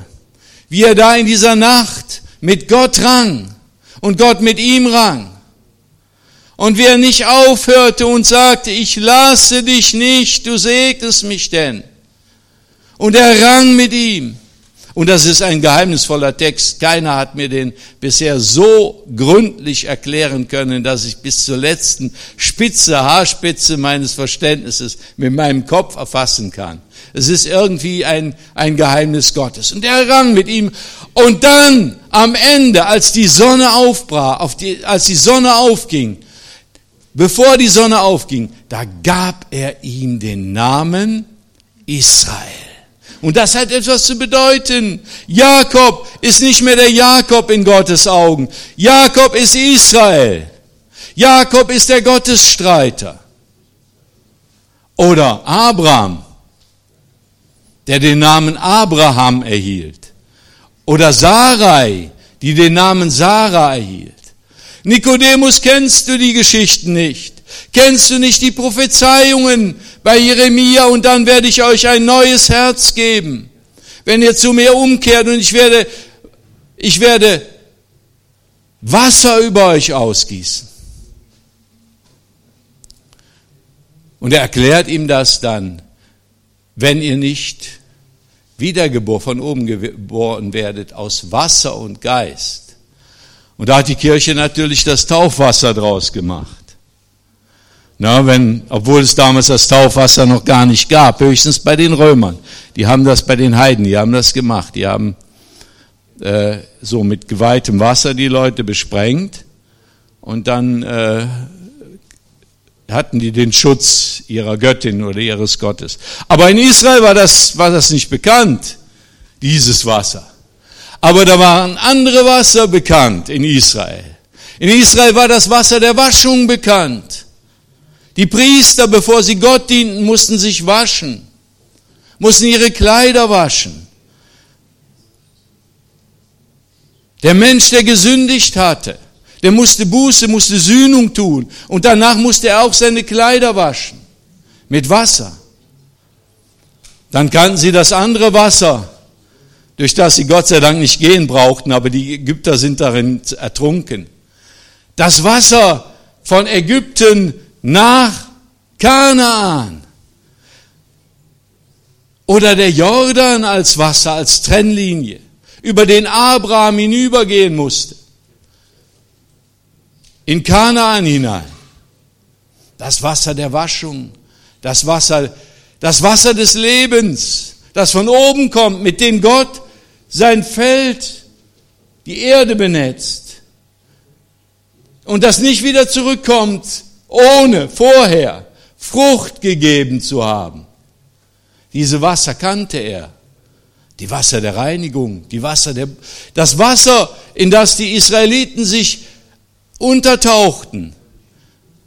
wie 0.71 0.85
er 0.85 0.95
da 0.95 1.15
in 1.15 1.27
dieser 1.27 1.57
Nacht 1.57 2.23
mit 2.41 2.69
Gott 2.69 2.99
rang 3.03 3.55
und 4.01 4.17
Gott 4.17 4.41
mit 4.41 4.59
ihm 4.59 4.87
rang. 4.87 5.31
Und 6.57 6.79
wie 6.79 6.87
er 6.87 6.97
nicht 6.97 7.27
aufhörte 7.27 8.07
und 8.07 8.25
sagte, 8.25 8.71
ich 8.71 8.97
lasse 8.97 9.63
dich 9.63 9.93
nicht, 9.93 10.47
du 10.47 10.57
segnest 10.57 11.25
mich 11.25 11.51
denn. 11.51 11.85
Und 12.97 13.15
er 13.15 13.43
rang 13.43 13.77
mit 13.77 13.93
ihm. 13.93 14.39
Und 14.99 15.07
das 15.07 15.27
ist 15.27 15.43
ein 15.43 15.63
geheimnisvoller 15.63 16.37
Text. 16.37 16.81
Keiner 16.81 17.15
hat 17.15 17.37
mir 17.37 17.49
den 17.49 17.73
bisher 18.01 18.41
so 18.41 19.07
gründlich 19.15 19.85
erklären 19.85 20.49
können, 20.49 20.83
dass 20.83 21.05
ich 21.05 21.19
bis 21.19 21.45
zur 21.45 21.57
letzten 21.57 22.13
Spitze, 22.37 22.99
Haarspitze 22.99 23.77
meines 23.77 24.15
Verständnisses 24.15 24.99
mit 25.17 25.33
meinem 25.33 25.67
Kopf 25.67 25.95
erfassen 25.95 26.51
kann. 26.51 26.83
Es 27.13 27.29
ist 27.29 27.47
irgendwie 27.47 28.05
ein, 28.05 28.35
ein 28.57 28.77
Geheimnis 28.77 29.35
Gottes. 29.35 29.71
Und 29.71 29.85
er 29.85 30.09
rang 30.09 30.35
mit 30.35 30.49
ihm. 30.49 30.73
Und 31.15 31.45
dann 31.45 31.95
am 32.11 32.35
Ende, 32.57 32.87
als 32.87 33.13
die 33.13 33.29
Sonne 33.29 33.75
aufbrach, 33.75 34.41
auf 34.41 34.57
die, 34.57 34.85
als 34.85 35.05
die 35.05 35.15
Sonne 35.15 35.59
aufging, 35.59 36.19
bevor 37.15 37.57
die 37.57 37.69
Sonne 37.69 38.01
aufging, 38.01 38.51
da 38.69 38.83
gab 39.05 39.47
er 39.51 39.85
ihm 39.85 40.19
den 40.19 40.53
Namen 40.53 41.25
Israel. 41.87 42.68
Und 43.21 43.37
das 43.37 43.55
hat 43.55 43.73
etwas 43.73 44.05
zu 44.05 44.17
bedeuten. 44.17 45.01
Jakob 45.27 46.07
ist 46.21 46.41
nicht 46.41 46.63
mehr 46.63 46.77
der 46.77 46.91
Jakob 46.91 47.51
in 47.51 47.65
Gottes 47.65 48.07
Augen. 48.07 48.49
Jakob 48.77 49.35
ist 49.35 49.55
Israel. 49.55 50.49
Jakob 51.15 51.71
ist 51.71 51.89
der 51.89 52.03
Gottesstreiter. 52.03 53.19
Oder 54.97 55.43
Abraham 55.45 56.25
der 57.89 57.99
den 57.99 58.21
Namen 58.21 58.57
Abraham 58.57 59.43
erhielt. 59.43 60.13
Oder 60.85 61.13
Sarai, 61.13 62.11
die 62.41 62.55
den 62.55 62.75
Namen 62.75 63.11
Sarah 63.11 63.75
erhielt. 63.77 64.15
Nikodemus, 64.85 65.61
kennst 65.61 66.07
du 66.07 66.19
die 66.19 66.35
Geschichten 66.35 66.93
nicht? 66.93 67.38
Kennst 67.73 68.11
du 68.11 68.19
nicht 68.19 68.43
die 68.43 68.51
Prophezeiungen 68.51 69.77
bei 70.03 70.19
Jeremia 70.19 70.87
und 70.87 71.05
dann 71.05 71.27
werde 71.27 71.49
ich 71.49 71.63
euch 71.63 71.87
ein 71.87 72.05
neues 72.05 72.49
Herz 72.49 72.95
geben, 72.95 73.51
wenn 74.05 74.23
ihr 74.23 74.37
zu 74.37 74.53
mir 74.53 74.75
umkehrt 74.75 75.27
und 75.27 75.39
ich 75.39 75.53
werde, 75.53 75.87
ich 76.77 77.01
werde 77.01 77.47
Wasser 78.81 79.39
über 79.41 79.69
euch 79.69 79.93
ausgießen. 79.93 80.69
Und 84.21 84.33
er 84.33 84.41
erklärt 84.41 84.89
ihm 84.89 85.07
das 85.07 85.41
dann, 85.41 85.83
wenn 86.77 87.01
ihr 87.03 87.17
nicht 87.17 87.69
wiedergeboren, 88.57 89.21
von 89.23 89.41
oben 89.41 89.67
geboren 89.67 90.53
werdet 90.53 90.93
aus 90.93 91.31
Wasser 91.31 91.77
und 91.77 92.01
Geist. 92.01 92.77
Und 93.57 93.69
da 93.69 93.79
hat 93.79 93.89
die 93.89 93.95
Kirche 93.95 94.35
natürlich 94.35 94.85
das 94.85 95.07
Taufwasser 95.07 95.75
draus 95.75 96.13
gemacht. 96.13 96.58
Na, 98.01 98.25
wenn, 98.25 98.63
obwohl 98.69 99.03
es 99.03 99.17
damals 99.17 99.49
das 99.49 99.67
Taufwasser 99.67 100.25
noch 100.25 100.45
gar 100.45 100.67
nicht 100.67 100.89
gab, 100.89 101.19
höchstens 101.21 101.59
bei 101.59 101.75
den 101.75 101.93
Römern. 101.93 102.39
Die 102.77 102.87
haben 102.87 103.05
das 103.05 103.27
bei 103.27 103.35
den 103.35 103.59
Heiden, 103.59 103.85
die 103.85 103.99
haben 103.99 104.13
das 104.13 104.33
gemacht. 104.33 104.77
Die 104.77 104.87
haben 104.87 105.17
äh, 106.21 106.59
so 106.81 107.03
mit 107.03 107.27
geweihtem 107.27 107.81
Wasser 107.81 108.15
die 108.15 108.29
Leute 108.29 108.63
besprengt 108.63 109.45
und 110.21 110.47
dann 110.47 110.85
äh, 110.85 111.27
hatten 112.91 113.19
die 113.19 113.33
den 113.33 113.53
Schutz 113.53 114.23
ihrer 114.29 114.57
Göttin 114.57 115.03
oder 115.03 115.19
ihres 115.19 115.59
Gottes. 115.59 115.99
Aber 116.29 116.51
in 116.51 116.59
Israel 116.59 117.03
war 117.03 117.15
das, 117.15 117.59
war 117.59 117.71
das 117.71 117.91
nicht 117.91 118.11
bekannt, 118.11 118.79
dieses 119.43 119.85
Wasser. 119.85 120.27
Aber 121.01 121.25
da 121.25 121.39
waren 121.39 121.77
andere 121.77 122.25
Wasser 122.25 122.69
bekannt 122.69 123.29
in 123.29 123.45
Israel. 123.45 124.05
In 124.59 124.69
Israel 124.69 125.15
war 125.15 125.29
das 125.29 125.49
Wasser 125.51 125.79
der 125.81 125.97
Waschung 125.97 126.47
bekannt. 126.47 127.27
Die 128.19 128.27
Priester, 128.27 128.89
bevor 128.89 129.23
sie 129.23 129.37
Gott 129.37 129.71
dienten, 129.71 130.03
mussten 130.03 130.37
sich 130.41 130.67
waschen, 130.67 131.25
mussten 132.19 132.47
ihre 132.47 132.73
Kleider 132.73 133.31
waschen. 133.31 133.87
Der 137.23 137.35
Mensch, 137.35 137.71
der 137.71 137.85
gesündigt 137.85 138.57
hatte, 138.57 138.99
der 139.41 139.53
musste 139.53 139.87
Buße, 139.87 140.27
musste 140.27 140.59
Sühnung 140.59 141.15
tun. 141.15 141.49
Und 141.69 141.85
danach 141.85 142.17
musste 142.17 142.49
er 142.49 142.63
auch 142.63 142.73
seine 142.75 143.05
Kleider 143.05 143.55
waschen. 143.55 144.01
Mit 144.69 144.89
Wasser. 144.89 145.31
Dann 147.13 147.31
kannten 147.31 147.57
sie 147.57 147.71
das 147.71 147.93
andere 147.93 148.33
Wasser, 148.33 148.93
durch 149.77 149.95
das 149.95 150.17
sie 150.17 150.27
Gott 150.27 150.49
sei 150.49 150.59
Dank 150.59 150.81
nicht 150.81 150.99
gehen 150.99 151.29
brauchten, 151.29 151.71
aber 151.71 151.89
die 151.89 152.15
Ägypter 152.15 152.59
sind 152.59 152.81
darin 152.81 153.23
ertrunken. 153.39 154.09
Das 154.97 155.23
Wasser 155.23 155.95
von 156.25 156.49
Ägypten 156.49 157.33
nach 157.63 158.29
Kanaan. 158.79 159.83
Oder 162.27 162.55
der 162.55 162.71
Jordan 162.71 163.45
als 163.45 163.79
Wasser, 163.79 164.13
als 164.13 164.43
Trennlinie, 164.43 165.21
über 165.63 165.87
den 165.87 166.07
Abraham 166.07 166.79
hinübergehen 166.79 167.57
musste 167.57 167.97
in 170.29 170.43
Kanaan 170.43 171.07
hinein. 171.07 171.51
Das 172.77 173.03
Wasser 173.03 173.35
der 173.35 173.51
Waschung, 173.51 174.13
das 174.61 174.85
Wasser, 174.85 175.35
das 175.81 176.03
Wasser 176.03 176.35
des 176.35 176.53
Lebens, 176.53 177.55
das 177.73 177.93
von 177.93 178.11
oben 178.11 178.51
kommt, 178.51 178.83
mit 178.83 179.01
dem 179.01 179.23
Gott 179.23 179.63
sein 180.11 180.45
Feld, 180.45 181.25
die 182.05 182.19
Erde 182.19 182.57
benetzt. 182.57 183.37
Und 185.07 185.25
das 185.25 185.39
nicht 185.39 185.63
wieder 185.63 185.89
zurückkommt, 185.89 186.67
ohne 187.09 187.69
vorher 187.69 188.47
Frucht 188.77 189.41
gegeben 189.41 190.01
zu 190.01 190.25
haben. 190.25 190.67
Diese 191.73 192.01
Wasser 192.01 192.35
kannte 192.35 192.79
er. 192.79 193.13
Die 193.99 194.09
Wasser 194.09 194.41
der 194.41 194.55
Reinigung, 194.55 195.29
die 195.29 195.43
Wasser 195.43 195.75
der, 195.75 195.89
das 196.33 196.57
Wasser, 196.57 197.11
in 197.35 197.51
das 197.51 197.77
die 197.77 197.95
Israeliten 197.95 198.65
sich 198.65 199.07
untertauchten, 199.79 200.95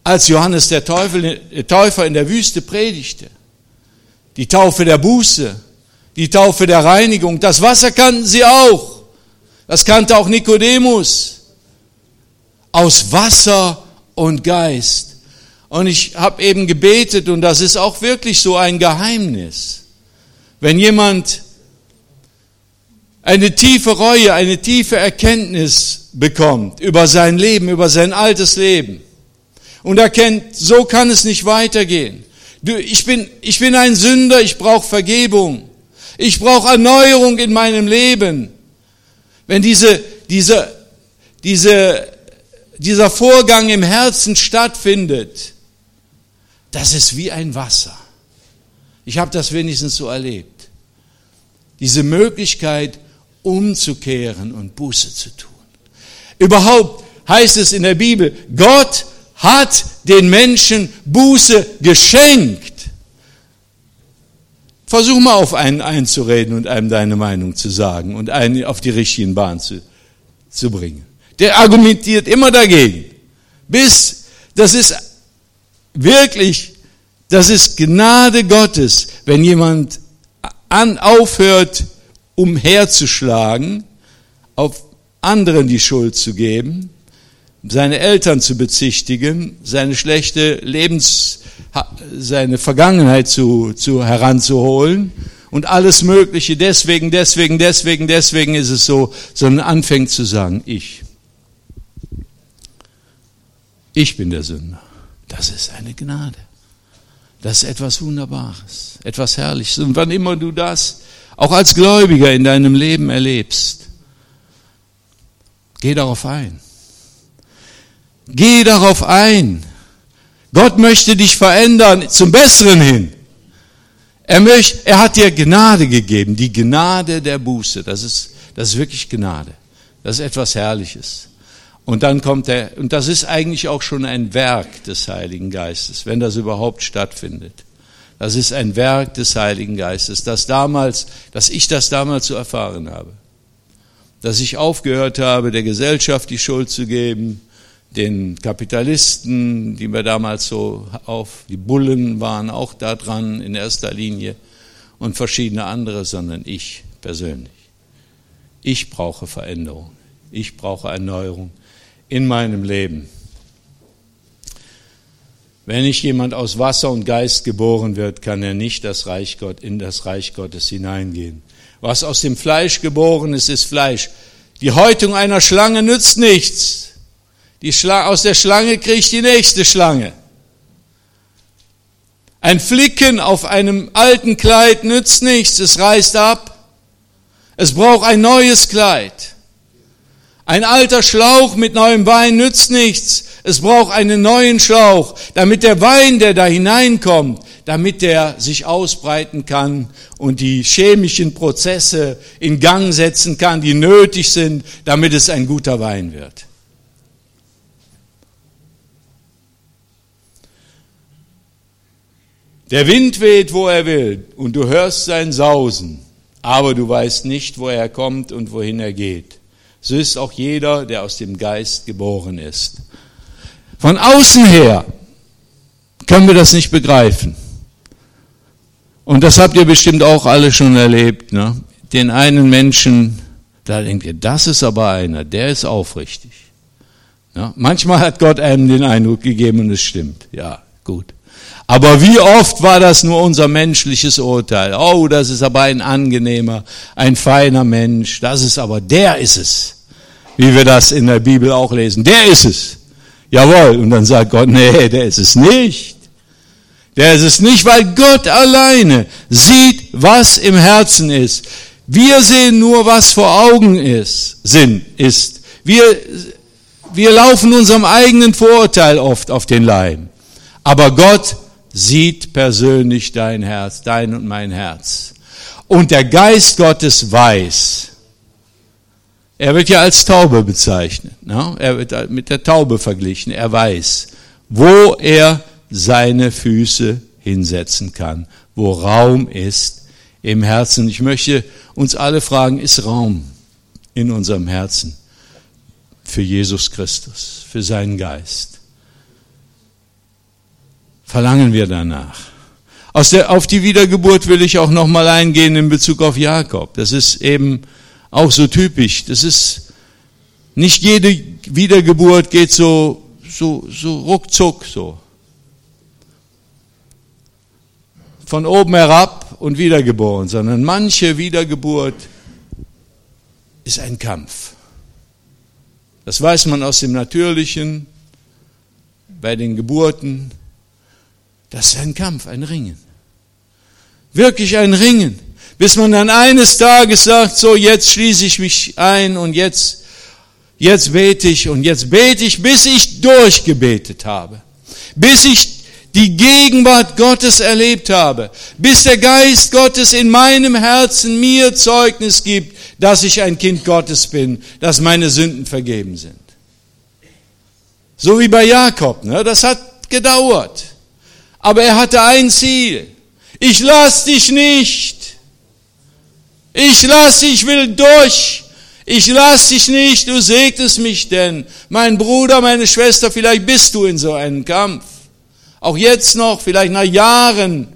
als 0.04 0.28
Johannes 0.28 0.68
der, 0.68 0.84
Teufel, 0.84 1.40
der 1.40 1.68
Täufer 1.68 2.06
in 2.06 2.14
der 2.14 2.28
Wüste 2.28 2.62
predigte. 2.62 3.28
Die 4.36 4.48
Taufe 4.48 4.84
der 4.84 4.98
Buße, 4.98 5.56
die 6.16 6.30
Taufe 6.30 6.66
der 6.66 6.84
Reinigung, 6.84 7.40
das 7.40 7.62
Wasser 7.62 7.92
kannten 7.92 8.26
sie 8.26 8.44
auch. 8.44 9.04
Das 9.68 9.86
kannte 9.86 10.18
auch 10.18 10.28
Nikodemus. 10.28 11.38
Aus 12.74 13.12
Wasser 13.12 13.84
und 14.16 14.44
Geist. 14.44 15.11
Und 15.72 15.88
ich 15.88 16.18
habe 16.18 16.44
eben 16.44 16.68
gebetet 16.68 17.30
und 17.30 17.40
das 17.40 17.62
ist 17.62 17.78
auch 17.78 18.02
wirklich 18.02 18.42
so 18.42 18.58
ein 18.58 18.78
Geheimnis. 18.78 19.84
Wenn 20.60 20.78
jemand 20.78 21.44
eine 23.22 23.56
tiefe 23.56 23.92
Reue, 23.92 24.34
eine 24.34 24.62
tiefe 24.62 24.98
Erkenntnis 24.98 26.10
bekommt 26.12 26.82
über 26.82 27.08
sein 27.08 27.38
Leben, 27.38 27.70
über 27.70 27.88
sein 27.88 28.12
altes 28.12 28.58
Leben 28.58 29.00
und 29.82 29.98
erkennt, 29.98 30.58
so 30.58 30.84
kann 30.84 31.10
es 31.10 31.24
nicht 31.24 31.46
weitergehen. 31.46 32.26
Ich, 32.66 33.06
bin, 33.06 33.30
ich 33.40 33.60
bin 33.60 33.74
ein 33.74 33.96
Sünder, 33.96 34.42
ich 34.42 34.58
brauche 34.58 34.86
Vergebung. 34.86 35.70
Ich 36.18 36.42
brauche 36.42 36.68
Erneuerung 36.68 37.40
in 37.40 37.54
meinem 37.54 37.88
Leben. 37.88 38.50
Wenn 39.48 39.62
diese, 39.62 40.04
diese, 40.30 40.70
diese, 41.46 42.10
dieser 42.78 43.10
Vorgang 43.10 43.70
im 43.70 43.84
Herzen 43.84 44.36
stattfindet, 44.36 45.54
das 46.72 46.94
ist 46.94 47.16
wie 47.18 47.32
ein 47.32 47.54
Wasser. 47.54 47.98
Ich 49.06 49.18
habe 49.18 49.32
das 49.32 49.52
wenigstens 49.52 49.96
so 49.96 50.08
erlebt. 50.08 50.70
Diese 51.80 52.04
Möglichkeit, 52.04 53.00
umzukehren 53.44 54.52
und 54.52 54.76
Buße 54.76 55.14
zu 55.14 55.36
tun. 55.36 55.50
Überhaupt 56.38 57.04
heißt 57.28 57.58
es 57.58 57.74
in 57.74 57.84
der 57.84 57.96
Bibel, 57.96 58.34
Gott 58.56 59.06
hat 59.36 59.86
den 60.04 60.30
Menschen 60.30 60.90
Buße 61.06 61.66
geschenkt. 61.82 62.90
Versuch 64.86 65.20
mal 65.20 65.36
auf 65.36 65.54
einen 65.54 65.82
einzureden 65.82 66.56
und 66.56 66.68
einem 66.68 66.90
deine 66.90 67.16
Meinung 67.16 67.56
zu 67.56 67.70
sagen 67.70 68.16
und 68.16 68.30
einen 68.30 68.66
auf 68.66 68.82
die 68.82 68.90
richtigen 68.90 69.34
Bahn 69.34 69.60
zu, 69.60 69.82
zu 70.50 70.70
bringen. 70.70 71.06
Der 71.40 71.58
argumentiert 71.58 72.28
immer 72.28 72.52
dagegen. 72.52 73.06
Bis, 73.68 74.26
das 74.54 74.74
ist 74.74 75.11
wirklich, 75.94 76.74
das 77.30 77.50
ist 77.50 77.78
Gnade 77.78 78.44
Gottes, 78.44 79.08
wenn 79.26 79.44
jemand 79.44 80.00
an, 80.70 80.98
aufhört, 80.98 81.86
umherzuschlagen, 82.36 83.84
auf 84.56 84.84
anderen 85.22 85.68
die 85.68 85.80
Schuld 85.80 86.16
zu 86.16 86.34
geben, 86.34 86.90
seine 87.64 88.00
Eltern 88.00 88.42
zu 88.42 88.58
bezichtigen, 88.58 89.58
seine 89.64 89.96
schlechte 89.96 90.56
Lebens, 90.56 91.42
seine 92.18 92.58
Vergangenheit 92.58 93.28
zu, 93.28 93.74
zu 93.74 94.04
heranzuholen 94.04 95.12
und 95.52 95.68
alles 95.68 96.02
Mögliche, 96.02 96.58
deswegen, 96.58 97.12
deswegen, 97.12 97.60
deswegen, 97.60 98.08
deswegen 98.08 98.56
ist 98.56 98.70
es 98.70 98.86
so, 98.86 99.14
sondern 99.34 99.66
anfängt 99.66 100.10
zu 100.10 100.24
sagen, 100.24 100.64
ich. 100.66 101.04
Ich 103.94 104.16
bin 104.16 104.30
der 104.30 104.44
Sünder. 104.44 104.82
Das 105.32 105.50
ist 105.50 105.72
eine 105.72 105.94
Gnade. 105.94 106.38
Das 107.42 107.64
ist 107.64 107.70
etwas 107.70 108.02
Wunderbares, 108.02 109.00
etwas 109.04 109.38
Herrliches. 109.38 109.80
Und 109.80 109.96
wann 109.96 110.12
immer 110.12 110.36
du 110.36 110.52
das 110.52 111.02
auch 111.38 111.52
als 111.52 111.74
Gläubiger 111.74 112.32
in 112.32 112.44
deinem 112.44 112.76
Leben 112.76 113.10
erlebst, 113.10 113.88
geh 115.80 115.96
darauf 115.96 116.26
ein. 116.26 116.60
Geh 118.28 118.64
darauf 118.64 119.04
ein. 119.04 119.66
Gott 120.54 120.78
möchte 120.78 121.16
dich 121.16 121.38
verändern 121.38 122.10
zum 122.10 122.32
Besseren 122.32 122.82
hin. 122.82 123.14
Er, 124.24 124.42
möchte, 124.42 124.86
er 124.86 125.00
hat 125.00 125.16
dir 125.16 125.32
Gnade 125.32 125.88
gegeben, 125.88 126.36
die 126.36 126.52
Gnade 126.52 127.22
der 127.22 127.40
Buße. 127.40 127.84
Das 127.84 128.04
ist, 128.04 128.32
das 128.54 128.70
ist 128.70 128.78
wirklich 128.78 129.10
Gnade. 129.10 129.54
Das 130.04 130.20
ist 130.20 130.26
etwas 130.26 130.56
Herrliches. 130.56 131.31
Und 131.86 132.04
dann 132.04 132.22
kommt 132.22 132.48
er, 132.48 132.78
und 132.78 132.94
das 132.94 133.08
ist 133.08 133.26
eigentlich 133.26 133.68
auch 133.68 133.82
schon 133.82 134.06
ein 134.06 134.34
Werk 134.34 134.84
des 134.84 135.08
Heiligen 135.08 135.50
Geistes, 135.50 136.06
wenn 136.06 136.20
das 136.20 136.36
überhaupt 136.36 136.84
stattfindet. 136.84 137.64
Das 138.20 138.36
ist 138.36 138.54
ein 138.54 138.76
Werk 138.76 139.16
des 139.16 139.36
Heiligen 139.36 139.76
Geistes, 139.78 140.24
das 140.24 140.46
damals, 140.46 141.08
dass 141.32 141.50
ich 141.50 141.68
das 141.68 141.90
damals 141.90 142.28
so 142.28 142.36
erfahren 142.36 142.90
habe. 142.90 143.12
Dass 144.22 144.40
ich 144.40 144.58
aufgehört 144.58 145.18
habe, 145.18 145.50
der 145.50 145.64
Gesellschaft 145.64 146.30
die 146.30 146.38
Schuld 146.38 146.70
zu 146.70 146.86
geben, 146.86 147.42
den 147.96 148.36
Kapitalisten, 148.36 149.76
die 149.76 149.88
mir 149.88 150.04
damals 150.04 150.48
so 150.48 150.88
auf, 151.06 151.46
die 151.50 151.58
Bullen 151.58 152.20
waren 152.20 152.52
auch 152.52 152.76
da 152.76 152.96
dran 152.96 153.42
in 153.42 153.56
erster 153.56 153.92
Linie 153.92 154.36
und 155.00 155.18
verschiedene 155.18 155.66
andere, 155.66 156.06
sondern 156.06 156.44
ich 156.46 156.84
persönlich. 157.02 157.52
Ich 158.62 158.92
brauche 158.92 159.26
Veränderung. 159.26 159.92
Ich 160.32 160.56
brauche 160.56 160.90
Erneuerung 160.90 161.50
in 162.12 162.28
meinem 162.28 162.64
Leben. 162.64 163.10
Wenn 165.66 165.84
nicht 165.84 166.04
jemand 166.04 166.34
aus 166.34 166.60
Wasser 166.60 166.92
und 166.92 167.06
Geist 167.06 167.46
geboren 167.46 167.96
wird, 167.96 168.22
kann 168.22 168.44
er 168.44 168.54
nicht 168.54 168.84
das 168.84 169.08
Reich 169.08 169.38
Gott, 169.38 169.62
in 169.62 169.80
das 169.80 170.06
Reich 170.06 170.34
Gottes 170.34 170.68
hineingehen. 170.68 171.42
Was 171.80 172.04
aus 172.04 172.20
dem 172.20 172.36
Fleisch 172.36 172.82
geboren 172.82 173.34
ist, 173.34 173.48
ist 173.48 173.64
Fleisch. 173.64 174.10
Die 174.60 174.72
Häutung 174.72 175.16
einer 175.16 175.40
Schlange 175.40 175.84
nützt 175.84 176.18
nichts. 176.18 176.90
Die 177.62 177.74
aus 177.90 178.24
der 178.24 178.34
Schlange 178.34 178.78
kriegt 178.78 179.10
die 179.14 179.22
nächste 179.22 179.64
Schlange. 179.64 180.12
Ein 182.42 182.60
Flicken 182.60 183.22
auf 183.22 183.46
einem 183.46 183.90
alten 183.94 184.36
Kleid 184.36 184.84
nützt 184.84 185.24
nichts, 185.24 185.60
es 185.60 185.80
reißt 185.80 186.18
ab. 186.18 186.68
Es 187.56 187.74
braucht 187.74 188.06
ein 188.06 188.20
neues 188.20 188.68
Kleid. 188.68 189.36
Ein 190.52 190.66
alter 190.66 191.02
Schlauch 191.02 191.56
mit 191.56 191.76
neuem 191.76 192.06
Wein 192.06 192.36
nützt 192.36 192.72
nichts. 192.72 193.24
Es 193.44 193.62
braucht 193.62 193.94
einen 193.94 194.22
neuen 194.22 194.60
Schlauch, 194.60 195.16
damit 195.34 195.64
der 195.64 195.80
Wein, 195.80 196.20
der 196.20 196.34
da 196.34 196.46
hineinkommt, 196.46 197.42
damit 197.64 198.02
der 198.02 198.36
sich 198.38 198.66
ausbreiten 198.66 199.46
kann 199.46 199.90
und 200.18 200.42
die 200.42 200.62
chemischen 200.62 201.34
Prozesse 201.34 202.20
in 202.42 202.60
Gang 202.60 202.94
setzen 202.94 203.38
kann, 203.38 203.62
die 203.62 203.74
nötig 203.74 204.30
sind, 204.30 204.66
damit 204.84 205.14
es 205.14 205.30
ein 205.30 205.48
guter 205.48 205.80
Wein 205.80 206.12
wird. 206.12 206.46
Der 212.72 212.88
Wind 212.88 213.22
weht, 213.22 213.54
wo 213.54 213.70
er 213.70 213.86
will, 213.86 214.26
und 214.36 214.54
du 214.58 214.68
hörst 214.68 215.06
sein 215.06 215.32
Sausen, 215.32 216.00
aber 216.42 216.74
du 216.74 216.90
weißt 216.90 217.24
nicht, 217.24 217.58
wo 217.58 217.70
er 217.70 217.88
kommt 217.88 218.34
und 218.34 218.52
wohin 218.52 218.82
er 218.82 218.92
geht. 218.92 219.41
So 219.82 219.96
ist 219.96 220.16
auch 220.16 220.32
jeder, 220.32 220.86
der 220.86 221.02
aus 221.02 221.18
dem 221.18 221.38
Geist 221.38 221.88
geboren 221.88 222.38
ist. 222.38 222.78
Von 223.80 223.98
außen 223.98 224.46
her 224.46 224.86
können 226.06 226.28
wir 226.28 226.36
das 226.36 226.54
nicht 226.54 226.70
begreifen. 226.70 227.36
Und 229.04 229.24
das 229.24 229.40
habt 229.40 229.56
ihr 229.56 229.66
bestimmt 229.66 230.04
auch 230.04 230.28
alle 230.28 230.52
schon 230.52 230.76
erlebt. 230.76 231.34
Ne? 231.34 231.60
Den 231.92 232.12
einen 232.12 232.50
Menschen, 232.50 233.20
da 233.64 233.82
denkt 233.82 234.06
ihr, 234.06 234.14
das 234.14 234.46
ist 234.46 234.62
aber 234.62 234.92
einer, 234.92 235.24
der 235.24 235.50
ist 235.50 235.66
aufrichtig. 235.66 236.32
Ja? 237.36 237.54
Manchmal 237.56 238.00
hat 238.00 238.20
Gott 238.20 238.40
einem 238.40 238.68
den 238.68 238.84
Eindruck 238.84 239.22
gegeben 239.22 239.62
und 239.62 239.72
es 239.72 239.82
stimmt. 239.82 240.28
Ja, 240.32 240.62
gut. 240.84 241.14
Aber 241.72 242.02
wie 242.02 242.20
oft 242.20 242.62
war 242.62 242.82
das 242.82 243.02
nur 243.04 243.24
unser 243.24 243.48
menschliches 243.48 244.20
Urteil? 244.20 244.74
Oh, 244.74 245.08
das 245.08 245.30
ist 245.30 245.42
aber 245.42 245.62
ein 245.62 245.80
angenehmer, 245.80 246.66
ein 246.98 247.16
feiner 247.16 247.64
Mensch. 247.64 248.20
Das 248.20 248.42
ist 248.42 248.58
aber, 248.58 248.82
der 248.82 249.20
ist 249.20 249.38
es. 249.38 249.76
Wie 250.36 250.54
wir 250.54 250.66
das 250.66 250.92
in 250.92 251.08
der 251.08 251.22
Bibel 251.22 251.50
auch 251.50 251.72
lesen. 251.72 252.04
Der 252.04 252.26
ist 252.26 252.44
es. 252.44 252.78
Jawohl. 253.30 253.78
Und 253.78 253.90
dann 253.90 254.04
sagt 254.04 254.32
Gott, 254.32 254.50
nee, 254.50 254.90
der 254.90 255.06
ist 255.06 255.18
es 255.18 255.38
nicht. 255.38 255.96
Der 256.98 257.14
ist 257.14 257.22
es 257.22 257.40
nicht, 257.40 257.64
weil 257.64 257.86
Gott 257.96 258.28
alleine 258.28 259.06
sieht, 259.30 259.92
was 259.94 260.40
im 260.40 260.58
Herzen 260.58 261.10
ist. 261.10 261.46
Wir 261.88 262.22
sehen 262.22 262.60
nur, 262.60 262.86
was 262.86 263.14
vor 263.14 263.46
Augen 263.46 263.78
ist, 263.78 264.40
Sinn 264.44 264.86
ist. 264.98 265.40
Wir, 265.64 265.84
wir 266.94 267.12
laufen 267.12 267.54
unserem 267.54 267.86
eigenen 267.86 268.34
Vorurteil 268.34 269.00
oft 269.00 269.32
auf 269.32 269.46
den 269.46 269.64
Leim. 269.64 270.10
Aber 270.66 270.92
Gott 270.92 271.38
sieht 271.74 272.34
persönlich 272.34 273.12
dein 273.12 273.44
Herz, 273.44 273.82
dein 273.82 274.14
und 274.14 274.28
mein 274.28 274.52
Herz. 274.52 275.14
Und 275.68 275.92
der 275.92 276.04
Geist 276.04 276.58
Gottes 276.58 277.12
weiß. 277.12 277.92
Er 279.38 279.56
wird 279.56 279.70
ja 279.70 279.82
als 279.82 280.06
Taube 280.06 280.44
bezeichnet. 280.44 281.14
Ne? 281.26 281.56
Er 281.60 281.78
wird 281.78 282.10
mit 282.10 282.30
der 282.30 282.44
Taube 282.44 282.78
verglichen. 282.78 283.32
Er 283.32 283.52
weiß, 283.52 284.08
wo 284.50 284.96
er 284.96 285.44
seine 285.70 286.32
Füße 286.32 287.02
hinsetzen 287.20 287.94
kann, 287.94 288.28
wo 288.56 288.72
Raum 288.72 289.28
ist 289.28 289.88
im 290.22 290.44
Herzen. 290.44 290.88
Ich 290.90 291.02
möchte 291.02 291.44
uns 291.74 291.96
alle 291.96 292.22
fragen, 292.22 292.60
ist 292.60 292.86
Raum 292.86 293.24
in 293.94 294.12
unserem 294.12 294.48
Herzen 294.48 294.96
für 296.04 296.22
Jesus 296.22 296.70
Christus, 296.72 297.46
für 297.50 297.64
seinen 297.64 297.98
Geist. 297.98 298.61
Verlangen 301.12 301.52
wir 301.52 301.68
danach. 301.68 302.18
Aus 302.94 303.10
der, 303.10 303.30
auf 303.32 303.46
die 303.46 303.62
Wiedergeburt 303.62 304.28
will 304.28 304.42
ich 304.42 304.58
auch 304.58 304.70
nochmal 304.70 305.10
eingehen 305.10 305.58
in 305.58 305.68
Bezug 305.68 306.02
auf 306.02 306.16
Jakob. 306.16 306.74
Das 306.76 306.94
ist 306.94 307.18
eben 307.18 307.64
auch 308.12 308.32
so 308.32 308.48
typisch. 308.48 309.04
Das 309.04 309.26
ist, 309.26 309.74
nicht 310.56 310.82
jede 310.82 311.22
Wiedergeburt 311.48 312.32
geht 312.32 312.50
so, 312.50 313.04
so, 313.30 313.68
so 313.70 314.00
ruckzuck 314.00 314.64
so. 314.64 314.98
Von 318.26 318.46
oben 318.46 318.74
herab 318.76 319.36
und 319.42 319.58
wiedergeboren, 319.58 320.30
sondern 320.30 320.64
manche 320.64 321.18
Wiedergeburt 321.18 322.08
ist 323.66 323.80
ein 323.80 324.00
Kampf. 324.00 324.54
Das 326.06 326.22
weiß 326.22 326.46
man 326.46 326.64
aus 326.64 326.80
dem 326.80 326.94
Natürlichen, 326.94 327.86
bei 329.20 329.36
den 329.36 329.58
Geburten. 329.58 330.32
Das 331.52 331.68
ist 331.68 331.78
ein 331.78 331.94
Kampf, 331.94 332.28
ein 332.28 332.44
Ringen. 332.44 332.78
Wirklich 334.14 334.58
ein 334.58 334.74
Ringen. 334.74 335.20
Bis 335.58 335.76
man 335.76 335.92
dann 335.92 336.10
eines 336.10 336.58
Tages 336.58 337.04
sagt, 337.04 337.38
so 337.38 337.56
jetzt 337.56 337.92
schließe 337.92 338.26
ich 338.26 338.40
mich 338.40 338.74
ein 338.78 339.16
und 339.16 339.34
jetzt, 339.34 339.84
jetzt 340.58 340.92
bete 340.92 341.28
ich 341.28 341.48
und 341.48 341.64
jetzt 341.64 341.90
bete 341.90 342.24
ich, 342.26 342.42
bis 342.42 342.66
ich 342.66 343.02
durchgebetet 343.02 344.04
habe. 344.06 344.42
Bis 344.96 345.26
ich 345.26 345.62
die 345.94 346.16
Gegenwart 346.16 346.96
Gottes 346.96 347.42
erlebt 347.42 347.90
habe, 347.90 348.32
bis 348.58 348.84
der 348.84 348.98
Geist 348.98 349.52
Gottes 349.52 349.94
in 349.94 350.10
meinem 350.10 350.56
Herzen 350.56 351.20
mir 351.20 351.54
Zeugnis 351.54 352.24
gibt, 352.24 352.58
dass 352.80 353.04
ich 353.04 353.22
ein 353.22 353.38
Kind 353.38 353.66
Gottes 353.66 354.08
bin, 354.08 354.42
dass 354.62 354.80
meine 354.80 355.10
Sünden 355.10 355.46
vergeben 355.46 355.98
sind. 355.98 356.16
So 357.98 358.20
wie 358.20 358.30
bei 358.30 358.46
Jakob, 358.46 359.04
ne? 359.04 359.24
das 359.24 359.44
hat 359.44 359.90
gedauert. 359.90 360.64
Aber 361.42 361.64
er 361.64 361.76
hatte 361.76 362.02
ein 362.02 362.30
Ziel. 362.30 362.88
Ich 363.40 363.60
lass 363.60 364.06
dich 364.06 364.30
nicht. 364.30 365.16
Ich 366.54 366.84
lass 366.84 367.22
dich, 367.22 367.34
ich 367.34 367.46
will 367.48 367.68
durch. 367.70 368.44
Ich 368.86 369.08
lass 369.08 369.50
dich 369.50 369.68
nicht, 369.68 370.08
du 370.08 370.22
segnest 370.22 370.80
mich 370.80 371.08
denn. 371.08 371.46
Mein 371.70 371.98
Bruder, 371.98 372.42
meine 372.42 372.68
Schwester, 372.68 373.12
vielleicht 373.12 373.46
bist 373.46 373.74
du 373.74 373.86
in 373.86 373.98
so 373.98 374.14
einem 374.14 374.44
Kampf. 374.44 374.84
Auch 375.60 375.78
jetzt 375.78 376.16
noch, 376.16 376.42
vielleicht 376.42 376.72
nach 376.72 376.84
Jahren, 376.84 377.68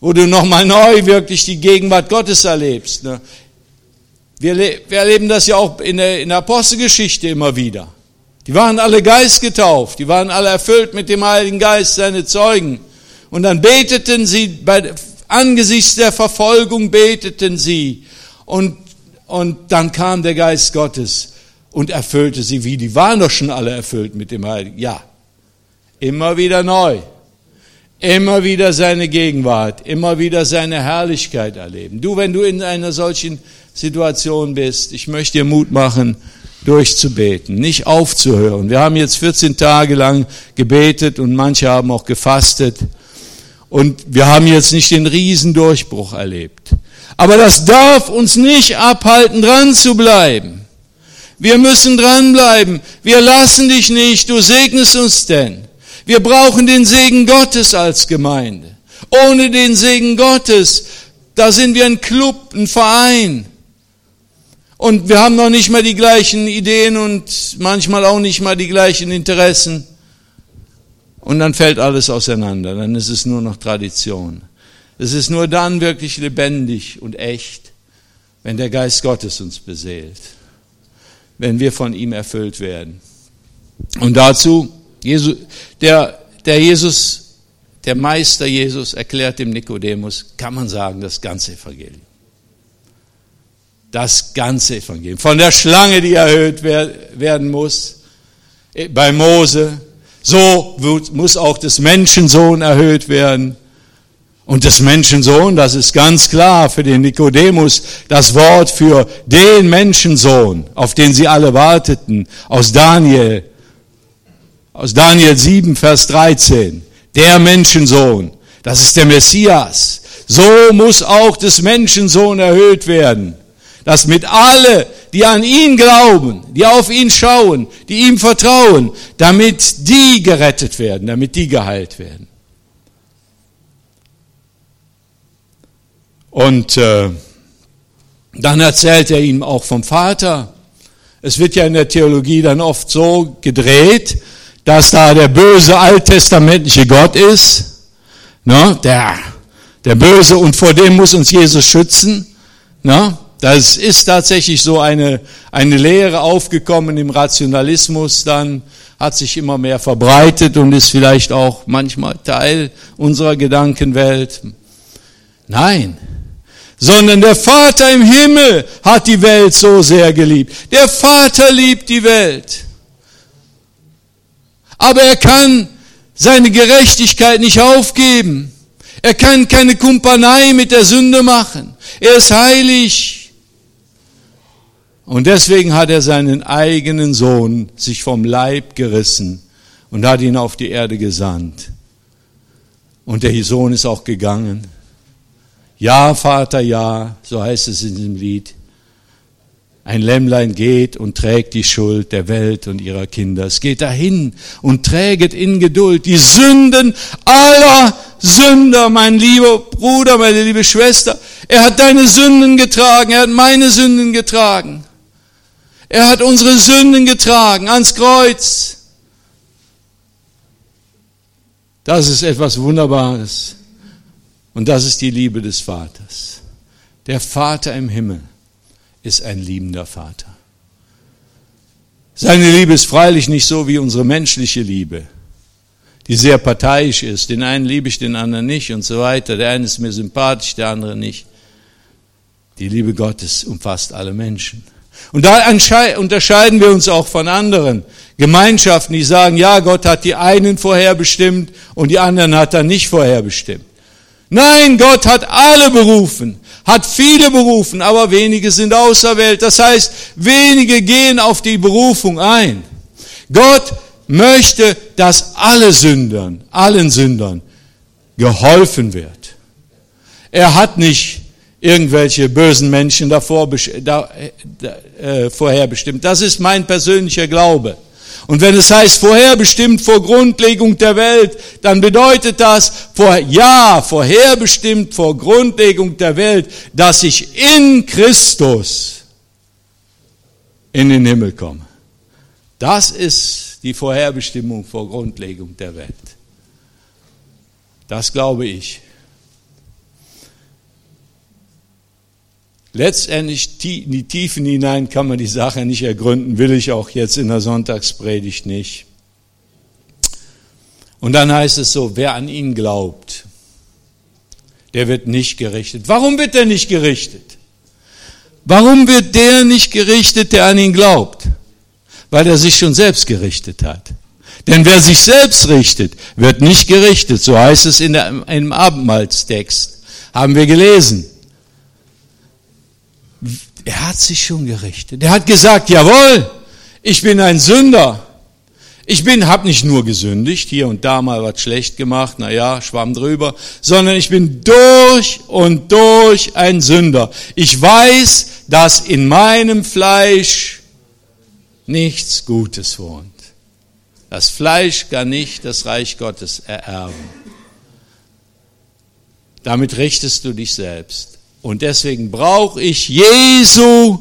wo 0.00 0.12
du 0.12 0.26
nochmal 0.26 0.66
neu 0.66 1.04
wirklich 1.06 1.44
die 1.44 1.56
Gegenwart 1.56 2.08
Gottes 2.08 2.44
erlebst. 2.44 3.04
Ne? 3.04 3.20
Wir, 4.38 4.90
erleben 4.90 5.28
das 5.28 5.46
ja 5.46 5.56
auch 5.56 5.80
in 5.80 5.96
der 5.96 6.36
Apostelgeschichte 6.36 7.28
immer 7.28 7.54
wieder. 7.56 7.88
Die 8.46 8.54
waren 8.54 8.78
alle 8.78 9.02
geistgetauft, 9.02 9.98
die 9.98 10.08
waren 10.08 10.30
alle 10.30 10.48
erfüllt 10.48 10.94
mit 10.94 11.08
dem 11.08 11.24
Heiligen 11.24 11.58
Geist, 11.58 11.94
seine 11.94 12.24
Zeugen. 12.24 12.80
Und 13.30 13.44
dann 13.44 13.60
beteten 13.60 14.26
sie, 14.26 14.48
bei, 14.48 14.92
angesichts 15.28 15.94
der 15.94 16.12
Verfolgung 16.12 16.90
beteten 16.90 17.56
sie. 17.56 18.04
Und, 18.44 18.78
und 19.26 19.70
dann 19.70 19.92
kam 19.92 20.22
der 20.22 20.34
Geist 20.34 20.72
Gottes 20.72 21.34
und 21.70 21.90
erfüllte 21.90 22.42
sie, 22.42 22.64
wie 22.64 22.76
die 22.76 22.94
waren 22.94 23.20
doch 23.20 23.30
schon 23.30 23.50
alle 23.50 23.70
erfüllt 23.70 24.14
mit 24.14 24.30
dem 24.30 24.46
Heiligen. 24.46 24.78
Ja, 24.78 25.02
Immer 26.02 26.36
wieder 26.36 26.64
neu. 26.64 26.98
Immer 28.00 28.42
wieder 28.42 28.72
seine 28.72 29.06
Gegenwart, 29.06 29.86
immer 29.86 30.18
wieder 30.18 30.44
seine 30.44 30.82
Herrlichkeit 30.82 31.56
erleben. 31.56 32.00
Du, 32.00 32.16
wenn 32.16 32.32
du 32.32 32.42
in 32.42 32.60
einer 32.60 32.90
solchen 32.90 33.38
Situation 33.72 34.54
bist, 34.54 34.92
ich 34.92 35.06
möchte 35.06 35.38
dir 35.38 35.44
Mut 35.44 35.70
machen, 35.70 36.16
durchzubeten, 36.64 37.56
nicht 37.56 37.86
aufzuhören. 37.86 38.70
Wir 38.70 38.80
haben 38.80 38.96
jetzt 38.96 39.16
14 39.18 39.56
Tage 39.56 39.94
lang 39.94 40.26
gebetet 40.54 41.18
und 41.18 41.34
manche 41.34 41.68
haben 41.68 41.90
auch 41.90 42.04
gefastet. 42.04 42.78
Und 43.68 44.02
wir 44.06 44.26
haben 44.26 44.46
jetzt 44.46 44.72
nicht 44.72 44.90
den 44.90 45.06
Riesendurchbruch 45.06 46.12
erlebt. 46.12 46.70
Aber 47.16 47.36
das 47.36 47.64
darf 47.64 48.08
uns 48.08 48.36
nicht 48.36 48.76
abhalten, 48.76 49.42
dran 49.42 49.74
zu 49.74 49.94
bleiben. 49.94 50.60
Wir 51.38 51.58
müssen 51.58 51.96
dranbleiben. 51.96 52.80
Wir 53.02 53.20
lassen 53.20 53.68
dich 53.68 53.90
nicht. 53.90 54.28
Du 54.28 54.40
segnest 54.40 54.94
uns 54.94 55.26
denn. 55.26 55.64
Wir 56.04 56.20
brauchen 56.20 56.66
den 56.66 56.84
Segen 56.84 57.26
Gottes 57.26 57.74
als 57.74 58.06
Gemeinde. 58.06 58.76
Ohne 59.10 59.50
den 59.50 59.74
Segen 59.74 60.16
Gottes, 60.16 60.84
da 61.34 61.50
sind 61.50 61.74
wir 61.74 61.84
ein 61.84 62.00
Club, 62.00 62.54
ein 62.54 62.66
Verein. 62.66 63.46
Und 64.82 65.08
wir 65.08 65.20
haben 65.20 65.36
noch 65.36 65.48
nicht 65.48 65.70
mal 65.70 65.84
die 65.84 65.94
gleichen 65.94 66.48
Ideen 66.48 66.96
und 66.96 67.56
manchmal 67.60 68.04
auch 68.04 68.18
nicht 68.18 68.40
mal 68.40 68.56
die 68.56 68.66
gleichen 68.66 69.12
Interessen. 69.12 69.86
Und 71.20 71.38
dann 71.38 71.54
fällt 71.54 71.78
alles 71.78 72.10
auseinander. 72.10 72.74
Dann 72.74 72.96
ist 72.96 73.08
es 73.08 73.24
nur 73.24 73.40
noch 73.40 73.58
Tradition. 73.58 74.42
Es 74.98 75.12
ist 75.12 75.30
nur 75.30 75.46
dann 75.46 75.80
wirklich 75.80 76.16
lebendig 76.16 77.00
und 77.00 77.16
echt, 77.16 77.70
wenn 78.42 78.56
der 78.56 78.70
Geist 78.70 79.04
Gottes 79.04 79.40
uns 79.40 79.60
beseelt. 79.60 80.20
Wenn 81.38 81.60
wir 81.60 81.70
von 81.70 81.94
ihm 81.94 82.12
erfüllt 82.12 82.58
werden. 82.58 83.00
Und 84.00 84.16
dazu 84.16 84.68
Jesus, 85.04 85.36
der, 85.80 86.18
der 86.44 86.60
Jesus, 86.60 87.36
der 87.84 87.94
Meister 87.94 88.46
Jesus 88.46 88.94
erklärt 88.94 89.38
dem 89.38 89.50
Nikodemus, 89.50 90.34
kann 90.36 90.54
man 90.54 90.68
sagen, 90.68 91.00
das 91.00 91.20
ganze 91.20 91.52
Evangelium. 91.52 92.01
Das 93.92 94.34
ganze 94.34 94.76
Evangelium. 94.76 95.18
Von 95.18 95.38
der 95.38 95.52
Schlange, 95.52 96.00
die 96.00 96.14
erhöht 96.14 96.62
werden 96.64 97.50
muss, 97.50 98.00
äh, 98.74 98.88
bei 98.88 99.12
Mose, 99.12 99.80
so 100.22 100.76
muss 101.12 101.36
auch 101.36 101.58
des 101.58 101.78
Menschensohn 101.78 102.62
erhöht 102.62 103.08
werden. 103.08 103.56
Und 104.44 104.64
des 104.64 104.80
Menschensohn, 104.80 105.54
das 105.54 105.74
ist 105.74 105.92
ganz 105.92 106.28
klar 106.28 106.68
für 106.68 106.82
den 106.82 107.02
Nikodemus 107.02 107.82
das 108.08 108.34
Wort 108.34 108.70
für 108.70 109.06
den 109.24 109.70
Menschensohn, 109.70 110.64
auf 110.74 110.94
den 110.94 111.14
sie 111.14 111.28
alle 111.28 111.54
warteten, 111.54 112.26
aus 112.48 112.72
Daniel 112.72 113.44
aus 114.72 114.94
Daniel 114.94 115.36
7, 115.36 115.76
Vers 115.76 116.06
13. 116.06 116.82
Der 117.14 117.38
Menschensohn, 117.38 118.32
das 118.62 118.80
ist 118.80 118.96
der 118.96 119.04
Messias. 119.04 120.00
So 120.26 120.72
muss 120.72 121.02
auch 121.02 121.36
des 121.36 121.60
Menschensohn 121.60 122.38
erhöht 122.38 122.86
werden, 122.86 123.34
dass 123.84 124.06
mit 124.06 124.24
alle, 124.24 124.86
die 125.12 125.24
an 125.24 125.42
ihn 125.42 125.76
glauben, 125.76 126.42
die 126.54 126.64
auf 126.66 126.90
ihn 126.90 127.10
schauen, 127.10 127.66
die 127.88 128.06
ihm 128.06 128.18
vertrauen, 128.18 128.92
damit 129.16 129.88
die 129.88 130.22
gerettet 130.22 130.78
werden, 130.78 131.06
damit 131.08 131.34
die 131.34 131.48
geheilt 131.48 131.98
werden. 131.98 132.28
Und 136.30 136.76
äh, 136.76 137.10
dann 138.34 138.60
erzählt 138.60 139.10
er 139.10 139.20
ihm 139.20 139.42
auch 139.42 139.64
vom 139.64 139.82
Vater. 139.82 140.54
Es 141.20 141.38
wird 141.38 141.54
ja 141.54 141.66
in 141.66 141.74
der 141.74 141.88
Theologie 141.88 142.40
dann 142.40 142.60
oft 142.60 142.90
so 142.90 143.36
gedreht, 143.40 144.18
dass 144.64 144.90
da 144.90 145.12
der 145.12 145.28
böse 145.28 145.78
alttestamentliche 145.78 146.86
Gott 146.86 147.16
ist, 147.16 147.82
ne, 148.44 148.78
der, 148.82 149.18
der 149.84 149.94
böse 149.94 150.36
und 150.36 150.56
vor 150.56 150.72
dem 150.72 150.96
muss 150.96 151.14
uns 151.14 151.30
Jesus 151.30 151.64
schützen. 151.64 152.26
Ne? 152.82 153.16
Das 153.42 153.76
ist 153.76 154.04
tatsächlich 154.04 154.62
so 154.62 154.80
eine, 154.80 155.20
eine 155.50 155.76
Lehre 155.76 156.20
aufgekommen 156.20 156.96
im 156.96 157.10
Rationalismus, 157.10 158.24
dann 158.24 158.62
hat 158.98 159.16
sich 159.16 159.36
immer 159.36 159.58
mehr 159.58 159.78
verbreitet 159.78 160.56
und 160.56 160.72
ist 160.72 160.90
vielleicht 160.90 161.30
auch 161.32 161.66
manchmal 161.66 162.14
Teil 162.24 162.70
unserer 162.96 163.36
Gedankenwelt. 163.36 164.40
Nein, 165.48 165.98
sondern 166.78 167.20
der 167.20 167.36
Vater 167.36 167.92
im 167.92 168.02
Himmel 168.02 168.64
hat 168.82 169.06
die 169.06 169.20
Welt 169.20 169.52
so 169.52 169.82
sehr 169.82 170.12
geliebt. 170.14 170.54
Der 170.70 170.88
Vater 170.88 171.52
liebt 171.52 171.88
die 171.90 172.02
Welt 172.02 172.64
aber 174.82 175.02
er 175.02 175.16
kann 175.16 175.68
seine 176.12 176.50
Gerechtigkeit 176.50 177.40
nicht 177.40 177.60
aufgeben. 177.60 178.52
Er 179.00 179.14
kann 179.14 179.46
keine 179.46 179.76
Kumpanei 179.76 180.52
mit 180.52 180.72
der 180.72 180.84
Sünde 180.84 181.22
machen. 181.22 181.76
Er 182.00 182.16
ist 182.16 182.32
heilig. 182.32 183.21
Und 185.04 185.26
deswegen 185.26 185.74
hat 185.74 185.90
er 185.90 186.00
seinen 186.00 186.42
eigenen 186.42 187.12
Sohn 187.12 187.70
sich 187.76 188.02
vom 188.02 188.24
Leib 188.24 188.76
gerissen 188.76 189.42
und 189.90 190.06
hat 190.06 190.20
ihn 190.20 190.36
auf 190.36 190.56
die 190.56 190.70
Erde 190.70 190.96
gesandt. 190.96 191.70
Und 193.04 193.24
der 193.24 193.44
Sohn 193.44 193.72
ist 193.72 193.84
auch 193.84 194.04
gegangen. 194.04 194.66
Ja, 195.78 196.14
Vater, 196.14 196.60
ja, 196.60 197.16
so 197.22 197.42
heißt 197.42 197.66
es 197.68 197.82
in 197.82 197.96
diesem 197.96 198.16
Lied. 198.16 198.54
Ein 199.84 200.00
Lämmlein 200.00 200.54
geht 200.54 200.96
und 200.96 201.16
trägt 201.16 201.54
die 201.54 201.64
Schuld 201.64 202.12
der 202.12 202.28
Welt 202.28 202.68
und 202.68 202.80
ihrer 202.80 203.08
Kinder. 203.08 203.46
Es 203.46 203.60
geht 203.60 203.80
dahin 203.80 204.34
und 204.62 204.86
träget 204.86 205.34
in 205.34 205.58
Geduld 205.58 206.06
die 206.06 206.18
Sünden 206.18 206.94
aller 207.24 207.92
Sünder, 208.20 208.88
mein 208.90 209.18
lieber 209.18 209.58
Bruder, 209.58 210.18
meine 210.18 210.44
liebe 210.44 210.62
Schwester. 210.62 211.18
Er 211.48 211.64
hat 211.64 211.80
deine 211.80 212.06
Sünden 212.06 212.56
getragen, 212.56 213.10
er 213.10 213.22
hat 213.22 213.30
meine 213.30 213.70
Sünden 213.70 214.12
getragen. 214.12 214.84
Er 215.92 216.08
hat 216.08 216.22
unsere 216.22 216.58
Sünden 216.58 217.04
getragen 217.04 217.68
ans 217.68 217.94
Kreuz. 217.94 218.78
Das 221.84 222.08
ist 222.08 222.22
etwas 222.22 222.58
Wunderbares. 222.58 223.56
Und 224.54 224.68
das 224.68 224.86
ist 224.86 225.02
die 225.02 225.10
Liebe 225.10 225.42
des 225.42 225.60
Vaters. 225.60 226.40
Der 227.04 227.20
Vater 227.20 227.74
im 227.74 227.90
Himmel 227.90 228.22
ist 229.02 229.20
ein 229.20 229.38
liebender 229.38 229.84
Vater. 229.84 230.34
Seine 232.14 232.50
Liebe 232.50 232.72
ist 232.72 232.86
freilich 232.86 233.28
nicht 233.28 233.44
so 233.44 233.68
wie 233.68 233.76
unsere 233.76 234.06
menschliche 234.06 234.62
Liebe, 234.62 235.06
die 236.06 236.16
sehr 236.16 236.38
parteiisch 236.38 237.02
ist. 237.02 237.28
Den 237.28 237.42
einen 237.42 237.66
liebe 237.66 237.88
ich, 237.88 237.98
den 237.98 238.16
anderen 238.16 238.46
nicht 238.46 238.72
und 238.72 238.82
so 238.82 239.00
weiter. 239.00 239.36
Der 239.36 239.50
eine 239.50 239.66
ist 239.66 239.78
mir 239.78 239.92
sympathisch, 239.92 240.54
der 240.54 240.70
andere 240.70 240.96
nicht. 240.96 241.26
Die 242.58 242.70
Liebe 242.70 242.94
Gottes 242.94 243.44
umfasst 243.44 243.92
alle 243.92 244.14
Menschen. 244.14 244.64
Und 245.12 245.24
da 245.24 245.48
unterscheiden 245.98 246.60
wir 246.60 246.70
uns 246.70 246.88
auch 246.88 247.06
von 247.06 247.28
anderen 247.28 247.84
Gemeinschaften, 248.16 248.92
die 248.92 249.02
sagen, 249.02 249.36
ja, 249.36 249.60
Gott 249.60 249.84
hat 249.84 250.04
die 250.04 250.14
einen 250.14 250.56
vorherbestimmt 250.58 251.50
und 251.74 251.90
die 251.90 251.98
anderen 251.98 252.34
hat 252.34 252.54
er 252.54 252.62
nicht 252.62 252.88
vorherbestimmt. 252.88 253.64
Nein, 254.30 254.78
Gott 254.78 255.04
hat 255.04 255.28
alle 255.28 255.70
berufen, 255.70 256.40
hat 256.64 256.86
viele 256.86 257.30
berufen, 257.30 257.82
aber 257.82 258.10
wenige 258.10 258.50
sind 258.50 258.72
auserwählt. 258.72 259.42
Das 259.42 259.58
heißt, 259.58 259.92
wenige 260.16 260.80
gehen 260.80 261.18
auf 261.18 261.42
die 261.42 261.58
Berufung 261.58 262.18
ein. 262.18 262.62
Gott 263.30 263.74
möchte, 264.06 264.76
dass 264.96 265.36
alle 265.36 265.72
Sündern, 265.72 266.44
allen 266.50 266.90
Sündern 266.90 267.42
geholfen 268.16 268.92
wird. 268.92 269.34
Er 270.30 270.54
hat 270.54 270.78
nicht 270.78 271.21
irgendwelche 271.62 272.28
bösen 272.28 272.68
Menschen 272.70 273.08
davor, 273.08 273.48
da, 273.82 274.10
äh, 275.00 275.30
vorherbestimmt. 275.30 276.04
Das 276.04 276.20
ist 276.20 276.40
mein 276.40 276.66
persönlicher 276.66 277.28
Glaube. 277.28 277.76
Und 278.26 278.40
wenn 278.40 278.56
es 278.56 278.70
heißt 278.70 278.98
vorherbestimmt 278.98 279.80
vor 279.80 280.02
Grundlegung 280.02 280.76
der 280.76 280.96
Welt, 280.96 281.38
dann 281.62 281.80
bedeutet 281.80 282.40
das 282.40 282.72
vor, 282.94 283.16
ja, 283.16 283.80
vorherbestimmt 283.80 284.92
vor 284.92 285.16
Grundlegung 285.16 285.96
der 285.96 286.16
Welt, 286.16 286.50
dass 286.72 287.04
ich 287.04 287.28
in 287.36 287.86
Christus 287.86 289.04
in 290.72 290.88
den 290.88 291.06
Himmel 291.06 291.32
komme. 291.32 291.60
Das 292.58 292.90
ist 292.90 293.60
die 293.62 293.74
Vorherbestimmung 293.74 294.64
vor 294.64 294.88
Grundlegung 294.88 295.56
der 295.56 295.76
Welt. 295.76 295.94
Das 297.86 298.12
glaube 298.12 298.46
ich. 298.46 298.80
Letztendlich 302.74 303.62
in 303.64 303.92
die 303.92 304.04
Tiefen 304.04 304.46
hinein 304.46 304.88
kann 304.88 305.06
man 305.06 305.18
die 305.18 305.26
Sache 305.26 305.64
nicht 305.66 305.82
ergründen, 305.82 306.38
will 306.38 306.52
ich 306.52 306.72
auch 306.72 306.88
jetzt 306.90 307.18
in 307.18 307.28
der 307.28 307.40
Sonntagspredigt 307.40 308.46
nicht. 308.46 308.86
Und 311.00 311.12
dann 311.12 311.30
heißt 311.30 311.58
es 311.58 311.72
so, 311.72 311.96
wer 311.96 312.14
an 312.14 312.28
ihn 312.28 312.54
glaubt, 312.54 313.24
der 314.72 314.88
wird 314.88 315.06
nicht 315.06 315.36
gerichtet. 315.36 315.82
Warum 315.86 316.16
wird 316.16 316.34
er 316.34 316.46
nicht 316.46 316.68
gerichtet? 316.68 317.36
Warum 318.44 318.88
wird 318.88 319.14
der 319.14 319.44
nicht 319.44 319.70
gerichtet, 319.70 320.32
der 320.32 320.46
an 320.46 320.58
ihn 320.58 320.72
glaubt? 320.72 321.24
Weil 322.10 322.26
er 322.26 322.38
sich 322.38 322.56
schon 322.56 322.72
selbst 322.72 323.06
gerichtet 323.06 323.62
hat. 323.62 323.90
Denn 324.46 324.64
wer 324.64 324.80
sich 324.80 324.98
selbst 324.98 325.48
richtet, 325.48 325.92
wird 326.16 326.40
nicht 326.40 326.66
gerichtet. 326.66 327.22
So 327.22 327.38
heißt 327.38 327.66
es 327.66 327.80
in, 327.80 327.92
der, 327.92 328.10
dem 328.10 328.52
Abendmahlstext. 328.52 329.82
Haben 330.14 330.34
wir 330.34 330.46
gelesen. 330.46 331.04
Er 333.64 333.88
hat 333.88 333.98
sich 333.98 334.24
schon 334.24 334.46
gerichtet. 334.46 335.02
Er 335.02 335.10
hat 335.10 335.26
gesagt, 335.26 335.70
jawohl, 335.70 336.30
ich 336.82 337.02
bin 337.02 337.20
ein 337.20 337.38
Sünder. 337.38 338.06
Ich 338.84 339.04
bin, 339.04 339.28
hab 339.28 339.44
nicht 339.44 339.64
nur 339.64 339.84
gesündigt, 339.84 340.48
hier 340.48 340.66
und 340.66 340.84
da 340.84 341.02
mal 341.02 341.22
was 341.22 341.40
schlecht 341.40 341.76
gemacht, 341.76 342.16
na 342.18 342.30
ja, 342.30 342.60
schwamm 342.60 342.94
drüber, 342.94 343.34
sondern 343.60 343.94
ich 343.94 344.08
bin 344.08 344.40
durch 344.42 345.20
und 345.28 345.70
durch 345.70 346.34
ein 346.34 346.60
Sünder. 346.60 347.10
Ich 347.36 347.60
weiß, 347.60 348.26
dass 348.48 348.80
in 348.80 349.06
meinem 349.06 349.64
Fleisch 349.64 350.62
nichts 351.66 352.24
Gutes 352.24 352.78
wohnt. 352.80 353.12
Das 354.10 354.28
Fleisch 354.28 354.88
kann 354.90 355.08
nicht 355.08 355.44
das 355.44 355.64
Reich 355.64 355.96
Gottes 355.96 356.40
ererben. 356.40 356.92
Damit 359.44 359.76
richtest 359.76 360.24
du 360.24 360.32
dich 360.32 360.54
selbst. 360.54 361.11
Und 361.42 361.62
deswegen 361.62 362.10
brauche 362.10 362.62
ich 362.62 362.88
Jesu 362.88 363.98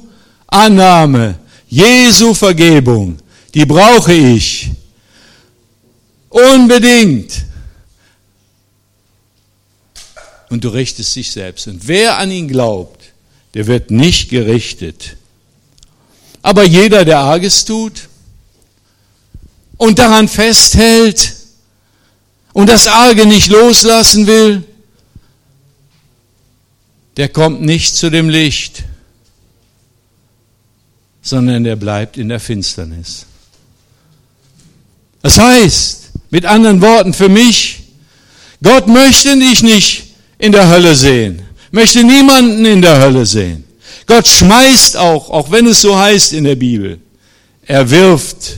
Annahme, 0.48 1.40
Jesu 1.68 2.34
Vergebung. 2.34 3.18
Die 3.54 3.66
brauche 3.66 4.14
ich. 4.14 4.70
Unbedingt. 6.30 7.46
Und 10.50 10.64
du 10.64 10.70
richtest 10.70 11.16
dich 11.16 11.32
selbst. 11.32 11.68
Und 11.68 11.88
wer 11.88 12.18
an 12.18 12.30
ihn 12.30 12.48
glaubt, 12.48 13.02
der 13.54 13.68
wird 13.68 13.90
nicht 13.90 14.30
gerichtet. 14.30 15.18
Aber 16.42 16.64
jeder, 16.64 17.06
der 17.06 17.20
Arges 17.20 17.66
tut 17.66 18.10
und 19.78 20.00
daran 20.00 20.28
festhält 20.28 21.34
und 22.54 22.70
das 22.70 22.88
Arge 22.88 23.26
nicht 23.26 23.48
loslassen 23.48 24.28
will, 24.28 24.64
der 27.18 27.30
kommt 27.30 27.62
nicht 27.62 27.96
zu 27.96 28.10
dem 28.10 28.30
Licht, 28.30 28.84
sondern 31.22 31.64
der 31.64 31.76
bleibt 31.76 32.18
in 32.18 32.30
der 32.30 32.40
Finsternis. 32.40 33.26
Das 35.22 35.38
heißt, 35.38 36.10
mit 36.30 36.46
anderen 36.46 36.82
Worten, 36.82 37.14
für 37.14 37.30
mich, 37.30 37.84
Gott 38.64 38.88
möchte 38.88 39.38
dich 39.38 39.62
nicht 39.62 40.04
in 40.40 40.52
der 40.52 40.68
Hölle 40.68 40.96
sehen, 40.96 41.44
möchte 41.72 42.04
niemanden 42.04 42.66
in 42.66 42.82
der 42.82 43.00
Hölle 43.00 43.26
sehen. 43.26 43.64
Gott 44.08 44.28
schmeißt 44.28 44.98
auch, 44.98 45.30
auch 45.30 45.52
wenn 45.52 45.68
es 45.68 45.82
so 45.82 45.98
heißt 45.98 46.34
in 46.34 46.44
der 46.44 46.56
Bibel, 46.56 47.00
er 47.66 47.90
wirft. 47.90 48.58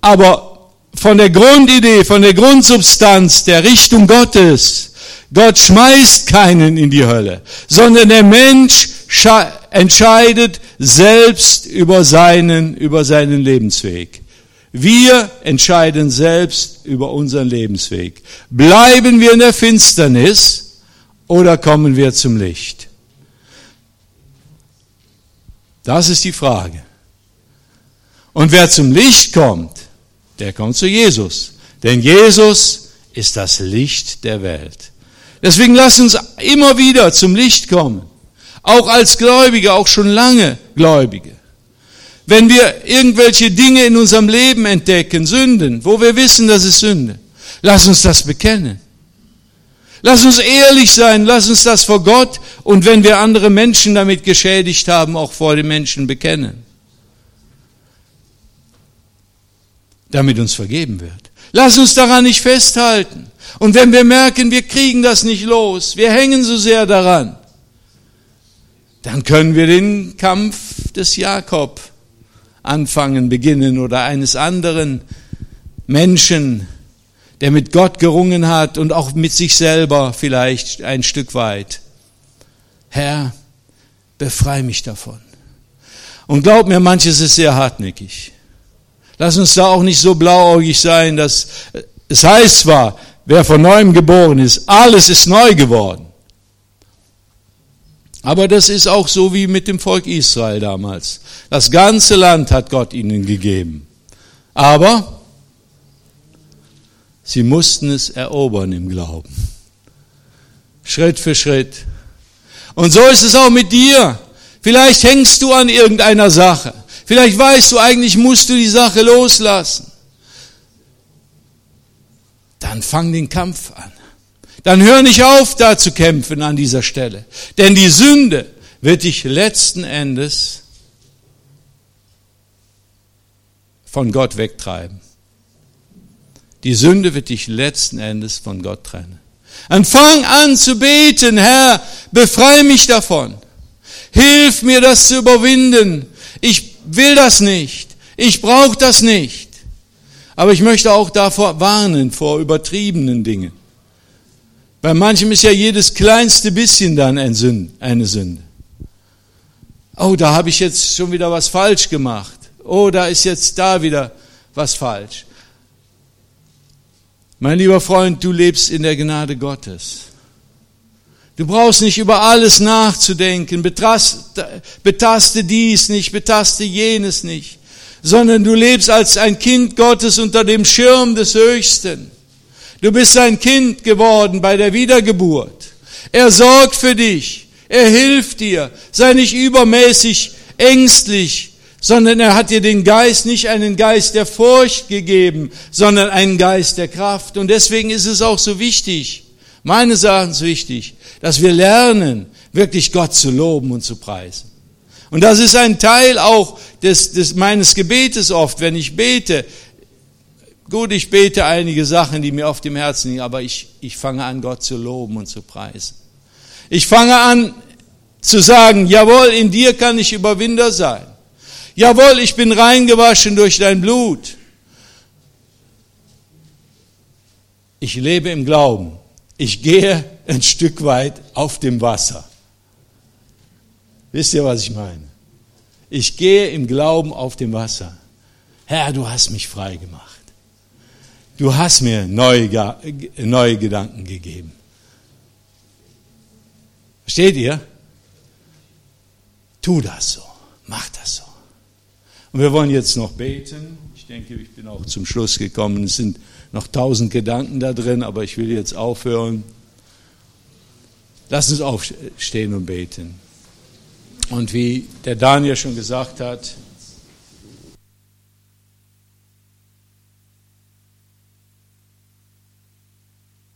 Aber 0.00 0.70
von 0.94 1.16
der 1.16 1.30
Grundidee, 1.30 2.04
von 2.04 2.22
der 2.22 2.34
Grundsubstanz 2.34 3.44
der 3.44 3.64
Richtung 3.64 4.06
Gottes, 4.06 4.91
Gott 5.32 5.58
schmeißt 5.58 6.26
keinen 6.26 6.76
in 6.76 6.90
die 6.90 7.04
Hölle, 7.04 7.42
sondern 7.68 8.08
der 8.08 8.22
Mensch 8.22 8.88
entscheidet 9.70 10.60
selbst 10.78 11.66
über 11.66 12.04
seinen, 12.04 12.76
über 12.76 13.04
seinen 13.04 13.42
Lebensweg. 13.42 14.22
Wir 14.72 15.30
entscheiden 15.44 16.10
selbst 16.10 16.84
über 16.84 17.12
unseren 17.12 17.48
Lebensweg. 17.48 18.22
Bleiben 18.50 19.20
wir 19.20 19.32
in 19.32 19.38
der 19.38 19.52
Finsternis 19.52 20.80
oder 21.28 21.58
kommen 21.58 21.94
wir 21.94 22.12
zum 22.12 22.38
Licht? 22.38 22.88
Das 25.84 26.08
ist 26.08 26.24
die 26.24 26.32
Frage. 26.32 26.82
Und 28.32 28.50
wer 28.52 28.70
zum 28.70 28.92
Licht 28.92 29.32
kommt, 29.32 29.76
der 30.38 30.52
kommt 30.52 30.76
zu 30.76 30.86
Jesus. 30.86 31.52
Denn 31.82 32.00
Jesus 32.00 32.88
ist 33.12 33.36
das 33.36 33.60
Licht 33.60 34.24
der 34.24 34.42
Welt. 34.42 34.91
Deswegen 35.42 35.74
lass 35.74 35.98
uns 35.98 36.16
immer 36.40 36.78
wieder 36.78 37.12
zum 37.12 37.34
Licht 37.34 37.68
kommen. 37.68 38.02
Auch 38.62 38.86
als 38.86 39.18
Gläubige, 39.18 39.72
auch 39.72 39.88
schon 39.88 40.06
lange 40.06 40.56
Gläubige. 40.76 41.32
Wenn 42.26 42.48
wir 42.48 42.86
irgendwelche 42.86 43.50
Dinge 43.50 43.84
in 43.84 43.96
unserem 43.96 44.28
Leben 44.28 44.64
entdecken, 44.66 45.26
Sünden, 45.26 45.84
wo 45.84 46.00
wir 46.00 46.14
wissen, 46.14 46.46
das 46.46 46.64
ist 46.64 46.78
Sünde, 46.78 47.18
lass 47.60 47.88
uns 47.88 48.02
das 48.02 48.22
bekennen. 48.22 48.80
Lass 50.02 50.24
uns 50.24 50.38
ehrlich 50.38 50.90
sein, 50.92 51.24
lass 51.24 51.48
uns 51.48 51.62
das 51.62 51.84
vor 51.84 52.02
Gott 52.02 52.40
und 52.64 52.84
wenn 52.84 53.04
wir 53.04 53.18
andere 53.18 53.50
Menschen 53.50 53.94
damit 53.94 54.24
geschädigt 54.24 54.88
haben, 54.88 55.16
auch 55.16 55.32
vor 55.32 55.54
den 55.56 55.68
Menschen 55.68 56.06
bekennen. 56.06 56.64
Damit 60.10 60.38
uns 60.38 60.54
vergeben 60.54 61.00
wird. 61.00 61.21
Lass 61.52 61.78
uns 61.78 61.94
daran 61.94 62.24
nicht 62.24 62.40
festhalten. 62.40 63.30
Und 63.58 63.74
wenn 63.74 63.92
wir 63.92 64.04
merken, 64.04 64.50
wir 64.50 64.62
kriegen 64.62 65.02
das 65.02 65.22
nicht 65.22 65.44
los, 65.44 65.96
wir 65.96 66.10
hängen 66.12 66.42
so 66.42 66.56
sehr 66.56 66.86
daran, 66.86 67.36
dann 69.02 69.24
können 69.24 69.54
wir 69.54 69.66
den 69.66 70.16
Kampf 70.16 70.92
des 70.92 71.16
Jakob 71.16 71.80
anfangen, 72.62 73.28
beginnen 73.28 73.78
oder 73.78 74.04
eines 74.04 74.36
anderen 74.36 75.02
Menschen, 75.86 76.66
der 77.40 77.50
mit 77.50 77.72
Gott 77.72 77.98
gerungen 77.98 78.46
hat 78.46 78.78
und 78.78 78.92
auch 78.92 79.14
mit 79.14 79.32
sich 79.32 79.56
selber 79.56 80.12
vielleicht 80.12 80.82
ein 80.82 81.02
Stück 81.02 81.34
weit. 81.34 81.80
Herr, 82.88 83.34
befreie 84.18 84.62
mich 84.62 84.82
davon. 84.82 85.20
Und 86.28 86.44
glaub 86.44 86.68
mir, 86.68 86.78
manches 86.78 87.20
ist 87.20 87.34
sehr 87.34 87.54
hartnäckig. 87.54 88.32
Lass 89.18 89.36
uns 89.36 89.54
da 89.54 89.66
auch 89.66 89.82
nicht 89.82 90.00
so 90.00 90.14
blauäugig 90.14 90.80
sein, 90.80 91.16
dass 91.16 91.46
es 92.08 92.24
heißt 92.24 92.60
zwar, 92.60 92.98
wer 93.24 93.44
von 93.44 93.62
neuem 93.62 93.92
geboren 93.92 94.38
ist, 94.38 94.68
alles 94.68 95.08
ist 95.08 95.26
neu 95.26 95.54
geworden. 95.54 96.06
Aber 98.22 98.46
das 98.46 98.68
ist 98.68 98.86
auch 98.86 99.08
so 99.08 99.34
wie 99.34 99.46
mit 99.46 99.66
dem 99.66 99.78
Volk 99.80 100.06
Israel 100.06 100.60
damals. 100.60 101.20
Das 101.50 101.70
ganze 101.70 102.14
Land 102.14 102.52
hat 102.52 102.70
Gott 102.70 102.92
ihnen 102.92 103.26
gegeben. 103.26 103.86
Aber 104.54 105.20
sie 107.24 107.42
mussten 107.42 107.90
es 107.90 108.10
erobern 108.10 108.72
im 108.72 108.88
Glauben. 108.88 109.34
Schritt 110.84 111.18
für 111.18 111.34
Schritt. 111.34 111.84
Und 112.74 112.92
so 112.92 113.00
ist 113.08 113.22
es 113.22 113.34
auch 113.34 113.50
mit 113.50 113.72
dir. 113.72 114.18
Vielleicht 114.60 115.02
hängst 115.02 115.42
du 115.42 115.52
an 115.52 115.68
irgendeiner 115.68 116.30
Sache. 116.30 116.72
Vielleicht 117.04 117.38
weißt 117.38 117.72
du, 117.72 117.78
eigentlich 117.78 118.16
musst 118.16 118.48
du 118.48 118.54
die 118.54 118.68
Sache 118.68 119.02
loslassen. 119.02 119.90
Dann 122.58 122.82
fang 122.82 123.12
den 123.12 123.28
Kampf 123.28 123.72
an. 123.72 123.92
Dann 124.62 124.82
hör 124.82 125.02
nicht 125.02 125.22
auf, 125.22 125.56
da 125.56 125.76
zu 125.76 125.90
kämpfen 125.90 126.42
an 126.42 126.56
dieser 126.56 126.82
Stelle. 126.82 127.24
Denn 127.58 127.74
die 127.74 127.88
Sünde 127.88 128.46
wird 128.80 129.02
dich 129.02 129.24
letzten 129.24 129.82
Endes 129.84 130.62
von 133.84 134.12
Gott 134.12 134.36
wegtreiben. 134.36 135.00
Die 136.62 136.74
Sünde 136.74 137.14
wird 137.14 137.28
dich 137.28 137.48
letzten 137.48 137.98
Endes 137.98 138.38
von 138.38 138.62
Gott 138.62 138.84
trennen. 138.84 139.18
Und 139.68 139.86
fang 139.86 140.24
an 140.24 140.56
zu 140.56 140.78
beten, 140.78 141.36
Herr, 141.36 141.82
befreie 142.12 142.64
mich 142.64 142.86
davon. 142.86 143.34
Hilf 144.12 144.62
mir, 144.62 144.80
das 144.80 145.08
zu 145.08 145.18
überwinden. 145.18 146.06
Ich 146.40 146.71
will 146.84 147.14
das 147.14 147.40
nicht. 147.40 147.96
Ich 148.16 148.40
brauche 148.40 148.76
das 148.76 149.02
nicht. 149.02 149.48
Aber 150.36 150.52
ich 150.52 150.60
möchte 150.60 150.92
auch 150.92 151.10
davor 151.10 151.60
warnen, 151.60 152.10
vor 152.10 152.38
übertriebenen 152.38 153.22
Dingen. 153.24 153.52
Bei 154.80 154.94
manchem 154.94 155.30
ist 155.30 155.42
ja 155.42 155.50
jedes 155.50 155.94
kleinste 155.94 156.50
bisschen 156.50 156.96
dann 156.96 157.18
eine 157.18 157.34
Sünde. 158.06 158.42
Oh, 159.96 160.16
da 160.16 160.32
habe 160.32 160.48
ich 160.48 160.58
jetzt 160.58 160.96
schon 160.96 161.12
wieder 161.12 161.30
was 161.30 161.48
falsch 161.48 161.88
gemacht. 161.88 162.38
Oh, 162.64 162.90
da 162.90 163.06
ist 163.06 163.24
jetzt 163.24 163.58
da 163.58 163.80
wieder 163.82 164.12
was 164.54 164.74
falsch. 164.74 165.26
Mein 167.38 167.58
lieber 167.58 167.80
Freund, 167.80 168.22
du 168.24 168.32
lebst 168.32 168.70
in 168.70 168.82
der 168.82 168.96
Gnade 168.96 169.36
Gottes. 169.36 170.11
Du 171.36 171.46
brauchst 171.46 171.80
nicht 171.80 171.98
über 171.98 172.20
alles 172.20 172.60
nachzudenken, 172.60 173.62
betaste, 173.62 174.62
betaste 174.82 175.44
dies 175.44 175.88
nicht, 175.88 176.12
betaste 176.12 176.64
jenes 176.64 177.24
nicht, 177.24 177.58
sondern 178.02 178.44
du 178.44 178.54
lebst 178.54 178.90
als 178.90 179.16
ein 179.16 179.38
Kind 179.38 179.74
Gottes 179.74 180.18
unter 180.18 180.44
dem 180.44 180.64
Schirm 180.64 181.14
des 181.14 181.34
Höchsten. 181.34 182.10
Du 182.82 182.92
bist 182.92 183.12
sein 183.12 183.40
Kind 183.40 183.82
geworden 183.82 184.40
bei 184.40 184.56
der 184.56 184.72
Wiedergeburt. 184.72 185.68
Er 186.10 186.30
sorgt 186.30 186.74
für 186.74 186.94
dich. 186.94 187.46
Er 187.68 187.88
hilft 187.88 188.40
dir. 188.40 188.70
Sei 188.90 189.14
nicht 189.14 189.32
übermäßig 189.32 190.32
ängstlich, 190.58 191.52
sondern 191.80 192.20
er 192.20 192.34
hat 192.34 192.50
dir 192.50 192.60
den 192.60 192.84
Geist, 192.84 193.24
nicht 193.24 193.48
einen 193.48 193.76
Geist 193.76 194.14
der 194.14 194.26
Furcht 194.26 194.88
gegeben, 194.88 195.50
sondern 195.70 196.10
einen 196.10 196.36
Geist 196.36 196.76
der 196.76 196.88
Kraft. 196.88 197.38
Und 197.38 197.48
deswegen 197.48 197.90
ist 197.90 198.04
es 198.04 198.20
auch 198.20 198.38
so 198.38 198.58
wichtig, 198.58 199.21
meines 199.62 200.04
Erachtens 200.04 200.40
wichtig, 200.40 200.94
dass 201.20 201.40
wir 201.40 201.52
lernen, 201.52 202.26
wirklich 202.52 202.92
Gott 202.92 203.14
zu 203.14 203.30
loben 203.30 203.70
und 203.70 203.82
zu 203.82 203.96
preisen. 203.96 204.50
Und 205.10 205.20
das 205.20 205.38
ist 205.38 205.56
ein 205.56 205.78
Teil 205.78 206.18
auch 206.18 206.58
des, 206.82 207.12
des 207.12 207.34
meines 207.34 207.74
Gebetes 207.74 208.30
oft, 208.30 208.60
wenn 208.60 208.74
ich 208.74 208.96
bete. 208.96 209.44
Gut, 210.70 210.90
ich 210.90 211.10
bete 211.10 211.44
einige 211.44 211.84
Sachen, 211.84 212.22
die 212.22 212.32
mir 212.32 212.48
auf 212.48 212.60
dem 212.60 212.76
Herzen 212.76 213.10
liegen, 213.10 213.20
aber 213.20 213.42
ich, 213.42 213.68
ich 213.80 213.96
fange 213.96 214.24
an, 214.24 214.40
Gott 214.40 214.62
zu 214.62 214.76
loben 214.76 215.18
und 215.18 215.26
zu 215.26 215.42
preisen. 215.42 215.96
Ich 216.70 216.86
fange 216.86 217.14
an 217.14 217.54
zu 218.22 218.40
sagen, 218.40 218.86
jawohl, 218.86 219.28
in 219.28 219.50
dir 219.50 219.76
kann 219.76 219.98
ich 219.98 220.12
Überwinder 220.12 220.72
sein. 220.72 221.04
Jawohl, 221.74 222.18
ich 222.20 222.34
bin 222.34 222.52
reingewaschen 222.52 223.36
durch 223.36 223.58
dein 223.58 223.80
Blut. 223.80 224.36
Ich 227.80 227.96
lebe 227.96 228.30
im 228.30 228.44
Glauben. 228.44 229.01
Ich 229.42 229.60
gehe 229.60 230.04
ein 230.28 230.40
Stück 230.40 230.84
weit 230.84 231.20
auf 231.34 231.58
dem 231.58 231.80
Wasser. 231.80 232.22
Wisst 234.12 234.34
ihr, 234.34 234.44
was 234.44 234.62
ich 234.62 234.70
meine? 234.70 235.02
Ich 235.90 236.16
gehe 236.16 236.50
im 236.50 236.68
Glauben 236.68 237.12
auf 237.12 237.34
dem 237.34 237.52
Wasser. 237.52 237.96
Herr, 238.66 238.92
du 238.92 239.08
hast 239.08 239.30
mich 239.30 239.48
frei 239.48 239.78
gemacht. 239.78 240.22
Du 241.38 241.56
hast 241.56 241.80
mir 241.80 242.06
neue, 242.06 242.76
neue 243.16 243.58
Gedanken 243.58 244.04
gegeben. 244.04 244.52
Versteht 247.02 247.34
ihr? 247.34 247.60
Tu 249.60 249.80
das 249.80 250.12
so. 250.12 250.22
Mach 250.68 250.88
das 250.90 251.16
so. 251.16 251.24
Und 252.30 252.38
wir 252.38 252.52
wollen 252.52 252.70
jetzt 252.70 252.96
noch 252.96 253.10
beten. 253.10 253.76
Ich 253.96 254.06
denke, 254.06 254.34
ich 254.34 254.52
bin 254.54 254.68
auch 254.68 254.86
zum 254.86 255.04
Schluss 255.04 255.36
gekommen. 255.36 255.82
Es 255.82 255.96
sind 255.96 256.20
noch 256.52 256.66
tausend 256.66 257.10
Gedanken 257.10 257.60
da 257.60 257.72
drin, 257.72 258.02
aber 258.02 258.22
ich 258.22 258.36
will 258.36 258.50
jetzt 258.50 258.76
aufhören. 258.76 259.42
Lass 261.30 261.50
uns 261.50 261.62
aufstehen 261.62 262.54
und 262.54 262.66
beten. 262.66 263.14
Und 264.30 264.52
wie 264.52 264.86
der 265.04 265.16
Daniel 265.16 265.56
schon 265.56 265.74
gesagt 265.74 266.20
hat, 266.20 266.54